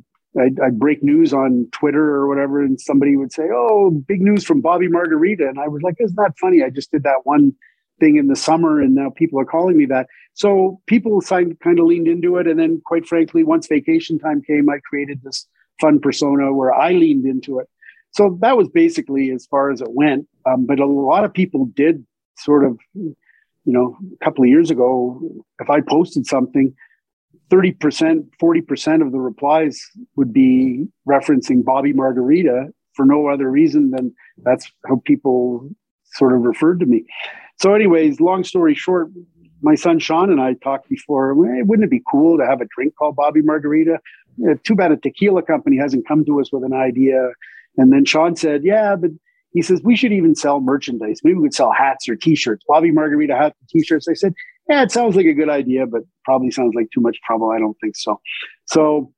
I'd, 0.40 0.60
I'd, 0.60 0.78
break 0.78 1.02
news 1.02 1.32
on 1.32 1.68
Twitter 1.72 2.14
or 2.14 2.28
whatever, 2.28 2.62
and 2.62 2.80
somebody 2.80 3.16
would 3.16 3.32
say, 3.32 3.44
Oh, 3.52 3.90
big 3.90 4.20
news 4.20 4.44
from 4.44 4.60
Bobby 4.60 4.88
Margarita. 4.88 5.48
And 5.48 5.58
I 5.58 5.66
was 5.66 5.82
like, 5.82 5.96
Isn't 5.98 6.16
that 6.16 6.38
funny? 6.40 6.62
I 6.62 6.70
just 6.70 6.92
did 6.92 7.02
that 7.02 7.20
one 7.24 7.54
thing 7.98 8.16
in 8.16 8.28
the 8.28 8.36
summer, 8.36 8.80
and 8.80 8.94
now 8.94 9.10
people 9.10 9.40
are 9.40 9.44
calling 9.44 9.76
me 9.76 9.86
that. 9.86 10.06
So 10.34 10.80
people 10.86 11.20
kind 11.20 11.56
of 11.78 11.86
leaned 11.86 12.08
into 12.08 12.36
it. 12.36 12.46
And 12.46 12.58
then, 12.58 12.82
quite 12.84 13.06
frankly, 13.06 13.42
once 13.42 13.66
vacation 13.66 14.18
time 14.18 14.42
came, 14.42 14.68
I 14.68 14.78
created 14.88 15.22
this 15.22 15.46
fun 15.80 16.00
persona 16.00 16.52
where 16.52 16.72
I 16.72 16.92
leaned 16.92 17.26
into 17.26 17.58
it. 17.58 17.68
So 18.14 18.38
that 18.40 18.56
was 18.56 18.68
basically 18.68 19.30
as 19.30 19.46
far 19.46 19.70
as 19.70 19.80
it 19.80 19.90
went. 19.90 20.26
Um, 20.46 20.66
but 20.66 20.78
a 20.78 20.86
lot 20.86 21.24
of 21.24 21.34
people 21.34 21.66
did 21.66 22.06
sort 22.38 22.64
of, 22.64 22.78
you 22.94 23.16
know, 23.64 23.96
a 24.20 24.24
couple 24.24 24.44
of 24.44 24.50
years 24.50 24.70
ago, 24.70 25.20
if 25.60 25.68
I 25.68 25.80
posted 25.80 26.26
something, 26.26 26.74
30%, 27.50 28.26
40% 28.40 29.02
of 29.04 29.12
the 29.12 29.18
replies 29.18 29.80
would 30.16 30.32
be 30.32 30.86
referencing 31.08 31.64
Bobby 31.64 31.92
Margarita 31.92 32.68
for 32.94 33.04
no 33.04 33.26
other 33.26 33.50
reason 33.50 33.90
than 33.90 34.14
that's 34.44 34.70
how 34.86 35.02
people 35.04 35.68
sort 36.04 36.32
of 36.32 36.42
referred 36.42 36.78
to 36.80 36.86
me. 36.86 37.04
So, 37.60 37.74
anyways, 37.74 38.20
long 38.20 38.44
story 38.44 38.74
short, 38.74 39.10
my 39.60 39.74
son 39.74 39.98
Sean 39.98 40.30
and 40.30 40.40
I 40.40 40.54
talked 40.54 40.88
before. 40.88 41.34
Hey, 41.46 41.62
wouldn't 41.62 41.86
it 41.86 41.90
be 41.90 42.02
cool 42.10 42.38
to 42.38 42.46
have 42.46 42.60
a 42.60 42.66
drink 42.76 42.94
called 42.96 43.16
Bobby 43.16 43.42
Margarita? 43.42 43.98
too 44.64 44.74
bad 44.74 44.90
a 44.90 44.96
tequila 44.96 45.42
company 45.42 45.76
hasn't 45.76 46.08
come 46.08 46.24
to 46.24 46.40
us 46.40 46.50
with 46.52 46.64
an 46.64 46.72
idea 46.72 47.30
and 47.76 47.92
then 47.92 48.04
Sean 48.04 48.36
said, 48.36 48.64
Yeah, 48.64 48.96
but 48.96 49.10
he 49.52 49.62
says, 49.62 49.80
we 49.84 49.96
should 49.96 50.12
even 50.12 50.34
sell 50.34 50.60
merchandise. 50.60 51.20
Maybe 51.22 51.38
we 51.38 51.44
could 51.44 51.54
sell 51.54 51.72
hats 51.72 52.08
or 52.08 52.16
t 52.16 52.34
shirts. 52.34 52.64
Bobby 52.68 52.90
Margarita 52.90 53.36
hats 53.36 53.56
and 53.60 53.68
t 53.68 53.84
shirts. 53.84 54.08
I 54.08 54.14
said, 54.14 54.34
Yeah, 54.68 54.82
it 54.82 54.90
sounds 54.90 55.16
like 55.16 55.26
a 55.26 55.34
good 55.34 55.48
idea, 55.48 55.86
but 55.86 56.02
probably 56.24 56.50
sounds 56.50 56.74
like 56.74 56.88
too 56.92 57.00
much 57.00 57.18
trouble. 57.26 57.50
I 57.50 57.58
don't 57.58 57.76
think 57.80 57.96
so. 57.96 58.20
So 58.66 59.12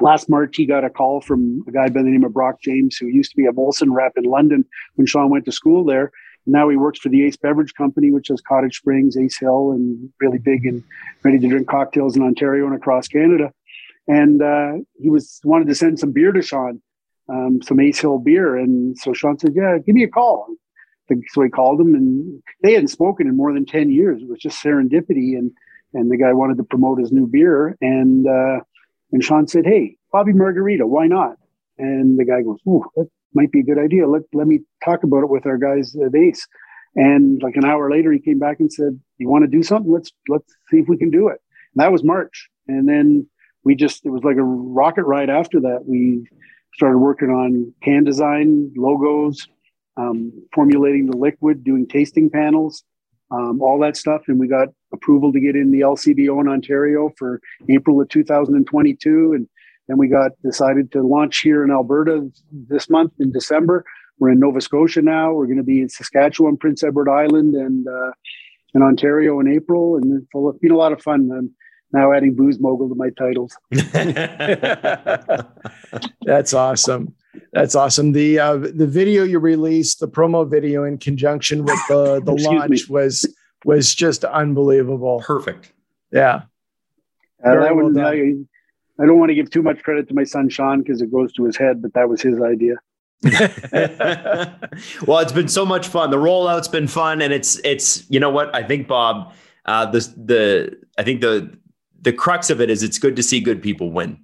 last 0.00 0.28
March, 0.28 0.56
he 0.56 0.66
got 0.66 0.84
a 0.84 0.90
call 0.90 1.20
from 1.20 1.62
a 1.66 1.72
guy 1.72 1.88
by 1.88 2.02
the 2.02 2.10
name 2.10 2.24
of 2.24 2.32
Brock 2.32 2.60
James, 2.62 2.96
who 2.96 3.06
used 3.06 3.30
to 3.30 3.36
be 3.36 3.46
a 3.46 3.52
Molson 3.52 3.88
rep 3.90 4.12
in 4.16 4.24
London 4.24 4.64
when 4.96 5.06
Sean 5.06 5.30
went 5.30 5.44
to 5.46 5.52
school 5.52 5.84
there. 5.84 6.10
Now 6.46 6.68
he 6.68 6.76
works 6.76 6.98
for 6.98 7.10
the 7.10 7.24
Ace 7.24 7.36
Beverage 7.36 7.74
Company, 7.74 8.10
which 8.10 8.28
has 8.28 8.40
Cottage 8.40 8.78
Springs, 8.78 9.16
Ace 9.16 9.38
Hill, 9.38 9.72
and 9.72 10.10
really 10.20 10.38
big 10.38 10.64
and 10.66 10.82
ready 11.22 11.38
to 11.38 11.48
drink 11.48 11.68
cocktails 11.68 12.16
in 12.16 12.22
Ontario 12.22 12.66
and 12.66 12.74
across 12.74 13.08
Canada. 13.08 13.52
And 14.08 14.42
uh, 14.42 14.72
he 14.98 15.10
was 15.10 15.40
wanted 15.44 15.68
to 15.68 15.74
send 15.74 15.98
some 15.98 16.12
beer 16.12 16.32
to 16.32 16.42
Sean 16.42 16.82
um, 17.30 17.60
some 17.62 17.80
Ace 17.80 18.00
Hill 18.00 18.18
beer. 18.18 18.56
And 18.56 18.96
so 18.98 19.12
Sean 19.12 19.38
said, 19.38 19.52
Yeah, 19.54 19.78
give 19.78 19.94
me 19.94 20.04
a 20.04 20.08
call. 20.08 20.48
So 21.32 21.42
he 21.42 21.48
called 21.48 21.80
him, 21.80 21.94
and 21.94 22.40
they 22.62 22.74
hadn't 22.74 22.88
spoken 22.88 23.26
in 23.26 23.36
more 23.36 23.52
than 23.52 23.66
10 23.66 23.90
years. 23.90 24.22
It 24.22 24.28
was 24.28 24.38
just 24.38 24.62
serendipity. 24.62 25.36
And, 25.36 25.50
and 25.92 26.08
the 26.08 26.16
guy 26.16 26.32
wanted 26.32 26.56
to 26.58 26.62
promote 26.62 27.00
his 27.00 27.10
new 27.10 27.26
beer. 27.26 27.76
And, 27.80 28.28
uh, 28.28 28.60
and 29.10 29.24
Sean 29.24 29.48
said, 29.48 29.66
Hey, 29.66 29.96
Bobby 30.12 30.32
Margarita, 30.32 30.86
why 30.86 31.06
not? 31.06 31.36
And 31.78 32.18
the 32.18 32.24
guy 32.24 32.42
goes, 32.42 32.58
Ooh, 32.68 32.84
that 32.96 33.08
might 33.34 33.50
be 33.50 33.60
a 33.60 33.64
good 33.64 33.78
idea. 33.78 34.06
Let, 34.06 34.22
let 34.32 34.46
me 34.46 34.60
talk 34.84 35.02
about 35.02 35.22
it 35.22 35.30
with 35.30 35.46
our 35.46 35.58
guys 35.58 35.96
at 35.96 36.14
Ace. 36.14 36.46
And 36.96 37.40
like 37.42 37.56
an 37.56 37.64
hour 37.64 37.90
later, 37.90 38.12
he 38.12 38.18
came 38.18 38.38
back 38.38 38.58
and 38.58 38.72
said, 38.72 38.98
"You 39.18 39.28
want 39.28 39.42
to 39.42 39.48
do 39.48 39.62
something? 39.62 39.92
Let's 39.92 40.10
let's 40.28 40.52
see 40.70 40.78
if 40.78 40.88
we 40.88 40.96
can 40.96 41.10
do 41.10 41.28
it." 41.28 41.40
And 41.74 41.84
that 41.84 41.92
was 41.92 42.02
March, 42.02 42.48
and 42.66 42.88
then 42.88 43.28
we 43.62 43.76
just 43.76 44.04
it 44.04 44.10
was 44.10 44.24
like 44.24 44.36
a 44.36 44.42
rocket 44.42 45.04
ride 45.04 45.30
after 45.30 45.60
that. 45.60 45.84
We 45.86 46.26
started 46.80 46.96
working 46.96 47.28
on 47.28 47.74
can 47.82 48.04
design, 48.04 48.72
logos, 48.74 49.46
um, 49.98 50.32
formulating 50.54 51.10
the 51.10 51.16
liquid, 51.16 51.62
doing 51.62 51.86
tasting 51.86 52.30
panels, 52.30 52.84
um, 53.30 53.60
all 53.60 53.78
that 53.78 53.98
stuff. 53.98 54.22
And 54.28 54.40
we 54.40 54.48
got 54.48 54.68
approval 54.90 55.30
to 55.30 55.40
get 55.40 55.56
in 55.56 55.72
the 55.72 55.80
LCBO 55.80 56.40
in 56.40 56.48
Ontario 56.48 57.12
for 57.18 57.38
April 57.68 58.00
of 58.00 58.08
2022. 58.08 59.34
And 59.34 59.46
then 59.88 59.98
we 59.98 60.08
got 60.08 60.30
decided 60.42 60.90
to 60.92 61.02
launch 61.02 61.40
here 61.40 61.62
in 61.62 61.70
Alberta 61.70 62.30
this 62.50 62.88
month 62.88 63.12
in 63.18 63.30
December. 63.30 63.84
We're 64.18 64.30
in 64.30 64.38
Nova 64.38 64.62
Scotia 64.62 65.02
now. 65.02 65.34
We're 65.34 65.46
going 65.52 65.58
to 65.58 65.62
be 65.62 65.82
in 65.82 65.90
Saskatchewan, 65.90 66.56
Prince 66.56 66.82
Edward 66.82 67.10
Island, 67.10 67.56
and 67.56 67.86
uh, 67.86 68.12
in 68.74 68.80
Ontario 68.80 69.38
in 69.38 69.52
April. 69.52 69.96
And 69.96 70.22
it's 70.22 70.58
been 70.60 70.70
a 70.70 70.78
lot 70.78 70.92
of 70.92 71.02
fun. 71.02 71.30
Um, 71.30 71.50
now 71.92 72.12
adding 72.12 72.34
booze 72.34 72.60
mogul 72.60 72.88
to 72.88 72.94
my 72.94 73.10
titles. 73.10 73.56
That's 76.22 76.54
awesome. 76.54 77.14
That's 77.52 77.74
awesome. 77.74 78.12
The 78.12 78.38
uh, 78.38 78.56
the 78.56 78.86
video 78.86 79.24
you 79.24 79.38
released, 79.38 80.00
the 80.00 80.08
promo 80.08 80.48
video 80.48 80.84
in 80.84 80.98
conjunction 80.98 81.64
with 81.64 81.78
the 81.88 82.20
the 82.24 82.32
launch 82.32 82.70
me. 82.70 82.80
was 82.88 83.34
was 83.64 83.94
just 83.94 84.24
unbelievable. 84.24 85.22
Perfect. 85.24 85.72
Yeah. 86.12 86.42
Uh, 87.44 87.54
that 87.54 87.74
well 87.74 87.98
I, 87.98 88.34
I 89.02 89.06
don't 89.06 89.18
want 89.18 89.30
to 89.30 89.34
give 89.34 89.50
too 89.50 89.62
much 89.62 89.82
credit 89.82 90.08
to 90.08 90.14
my 90.14 90.24
son 90.24 90.48
Sean 90.48 90.82
because 90.82 91.00
it 91.00 91.10
goes 91.10 91.32
to 91.34 91.44
his 91.44 91.56
head, 91.56 91.82
but 91.82 91.94
that 91.94 92.08
was 92.08 92.20
his 92.20 92.40
idea. 92.40 92.76
well, 95.06 95.18
it's 95.18 95.32
been 95.32 95.48
so 95.48 95.66
much 95.66 95.88
fun. 95.88 96.10
The 96.10 96.16
rollout's 96.16 96.68
been 96.68 96.88
fun, 96.88 97.20
and 97.20 97.32
it's 97.32 97.60
it's 97.64 98.08
you 98.10 98.20
know 98.20 98.30
what 98.30 98.54
I 98.54 98.62
think, 98.62 98.88
Bob. 98.88 99.34
Uh, 99.66 99.86
the 99.86 100.00
the 100.16 100.78
I 100.98 101.02
think 101.02 101.20
the 101.20 101.58
the 102.02 102.12
crux 102.12 102.50
of 102.50 102.60
it 102.60 102.70
is 102.70 102.82
it's 102.82 102.98
good 102.98 103.16
to 103.16 103.22
see 103.22 103.40
good 103.40 103.62
people 103.62 103.90
win. 103.90 104.18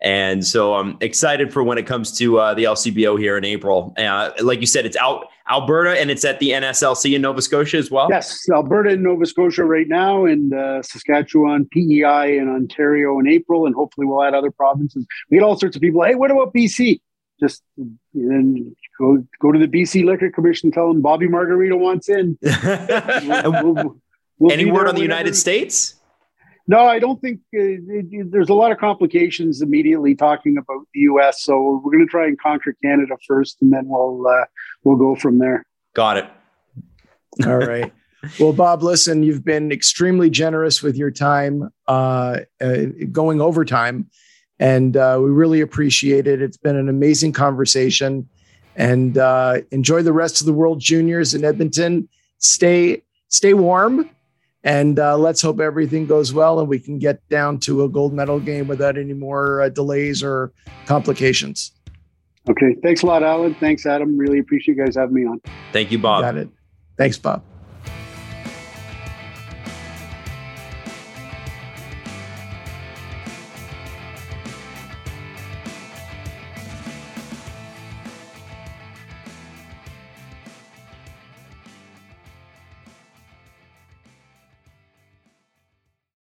And 0.00 0.46
so 0.46 0.74
I'm 0.74 0.96
excited 1.00 1.52
for 1.52 1.64
when 1.64 1.76
it 1.76 1.86
comes 1.86 2.16
to 2.18 2.38
uh, 2.38 2.54
the 2.54 2.64
LCBO 2.64 3.18
here 3.18 3.36
in 3.36 3.44
April. 3.44 3.94
Uh, 3.98 4.30
like 4.40 4.60
you 4.60 4.66
said, 4.66 4.86
it's 4.86 4.96
out 4.96 5.26
Alberta 5.50 5.98
and 6.00 6.10
it's 6.10 6.24
at 6.24 6.38
the 6.38 6.50
NSLC 6.50 7.16
in 7.16 7.22
Nova 7.22 7.42
Scotia 7.42 7.78
as 7.78 7.90
well. 7.90 8.08
Yes, 8.10 8.48
Alberta 8.50 8.90
and 8.90 9.02
Nova 9.02 9.26
Scotia 9.26 9.64
right 9.64 9.88
now, 9.88 10.26
and 10.26 10.52
uh, 10.54 10.82
Saskatchewan, 10.82 11.66
PEI, 11.72 12.38
and 12.38 12.48
Ontario 12.48 13.18
in 13.18 13.26
April, 13.26 13.66
and 13.66 13.74
hopefully 13.74 14.06
we'll 14.06 14.22
add 14.22 14.34
other 14.34 14.50
provinces. 14.50 15.06
We 15.30 15.38
get 15.38 15.44
all 15.44 15.58
sorts 15.58 15.74
of 15.74 15.82
people. 15.82 16.04
Hey, 16.04 16.14
what 16.14 16.30
about 16.30 16.54
BC? 16.54 17.00
Just 17.40 17.62
then 17.76 18.76
go 19.00 19.24
go 19.40 19.52
to 19.52 19.58
the 19.58 19.68
BC 19.68 20.04
Liquor 20.04 20.30
Commission, 20.30 20.70
tell 20.70 20.88
them 20.88 21.00
Bobby 21.00 21.28
Margarita 21.28 21.76
wants 21.76 22.08
in. 22.08 22.36
we'll, 22.42 23.52
we'll, 23.52 23.96
we'll 24.38 24.52
Any 24.52 24.70
word 24.70 24.86
on 24.86 24.96
the 24.96 25.02
United 25.02 25.34
States? 25.34 25.94
No, 26.70 26.84
I 26.84 26.98
don't 26.98 27.18
think 27.22 27.40
uh, 27.54 27.60
it, 27.60 28.06
it, 28.12 28.30
there's 28.30 28.50
a 28.50 28.54
lot 28.54 28.70
of 28.70 28.78
complications 28.78 29.62
immediately 29.62 30.14
talking 30.14 30.58
about 30.58 30.82
the 30.92 31.00
U.S. 31.00 31.42
So 31.42 31.80
we're 31.82 31.92
going 31.92 32.06
to 32.06 32.10
try 32.10 32.26
and 32.26 32.38
conquer 32.38 32.76
Canada 32.84 33.16
first, 33.26 33.62
and 33.62 33.72
then 33.72 33.88
we'll 33.88 34.26
uh, 34.28 34.44
we'll 34.84 34.96
go 34.96 35.16
from 35.16 35.38
there. 35.38 35.64
Got 35.94 36.18
it. 36.18 36.30
All 37.46 37.56
right. 37.56 37.90
Well, 38.38 38.52
Bob, 38.52 38.82
listen, 38.82 39.22
you've 39.22 39.44
been 39.44 39.72
extremely 39.72 40.28
generous 40.28 40.82
with 40.82 40.96
your 40.96 41.10
time, 41.10 41.70
uh, 41.86 42.40
uh, 42.60 42.76
going 43.12 43.40
overtime, 43.40 44.10
and 44.58 44.94
uh, 44.94 45.18
we 45.22 45.30
really 45.30 45.62
appreciate 45.62 46.26
it. 46.26 46.42
It's 46.42 46.58
been 46.58 46.76
an 46.76 46.90
amazing 46.90 47.32
conversation, 47.32 48.28
and 48.76 49.16
uh, 49.16 49.62
enjoy 49.70 50.02
the 50.02 50.12
rest 50.12 50.40
of 50.40 50.46
the 50.46 50.52
World 50.52 50.80
Juniors 50.80 51.32
in 51.32 51.44
Edmonton. 51.46 52.10
Stay 52.38 53.04
stay 53.28 53.54
warm, 53.54 54.10
and 54.68 54.98
uh, 54.98 55.16
let's 55.16 55.40
hope 55.40 55.60
everything 55.60 56.06
goes 56.06 56.34
well 56.34 56.60
and 56.60 56.68
we 56.68 56.78
can 56.78 56.98
get 56.98 57.26
down 57.30 57.58
to 57.58 57.84
a 57.84 57.88
gold 57.88 58.12
medal 58.12 58.38
game 58.38 58.68
without 58.68 58.98
any 58.98 59.14
more 59.14 59.62
uh, 59.62 59.70
delays 59.70 60.22
or 60.22 60.52
complications. 60.84 61.72
Okay. 62.50 62.76
Thanks 62.82 63.02
a 63.02 63.06
lot, 63.06 63.22
Allan. 63.22 63.54
Thanks, 63.54 63.86
Adam. 63.86 64.18
Really 64.18 64.38
appreciate 64.38 64.76
you 64.76 64.84
guys 64.84 64.94
having 64.94 65.14
me 65.14 65.24
on. 65.24 65.40
Thank 65.72 65.90
you, 65.90 65.98
Bob. 65.98 66.22
Got 66.22 66.36
it. 66.36 66.48
Thanks, 66.98 67.16
Bob. 67.16 67.42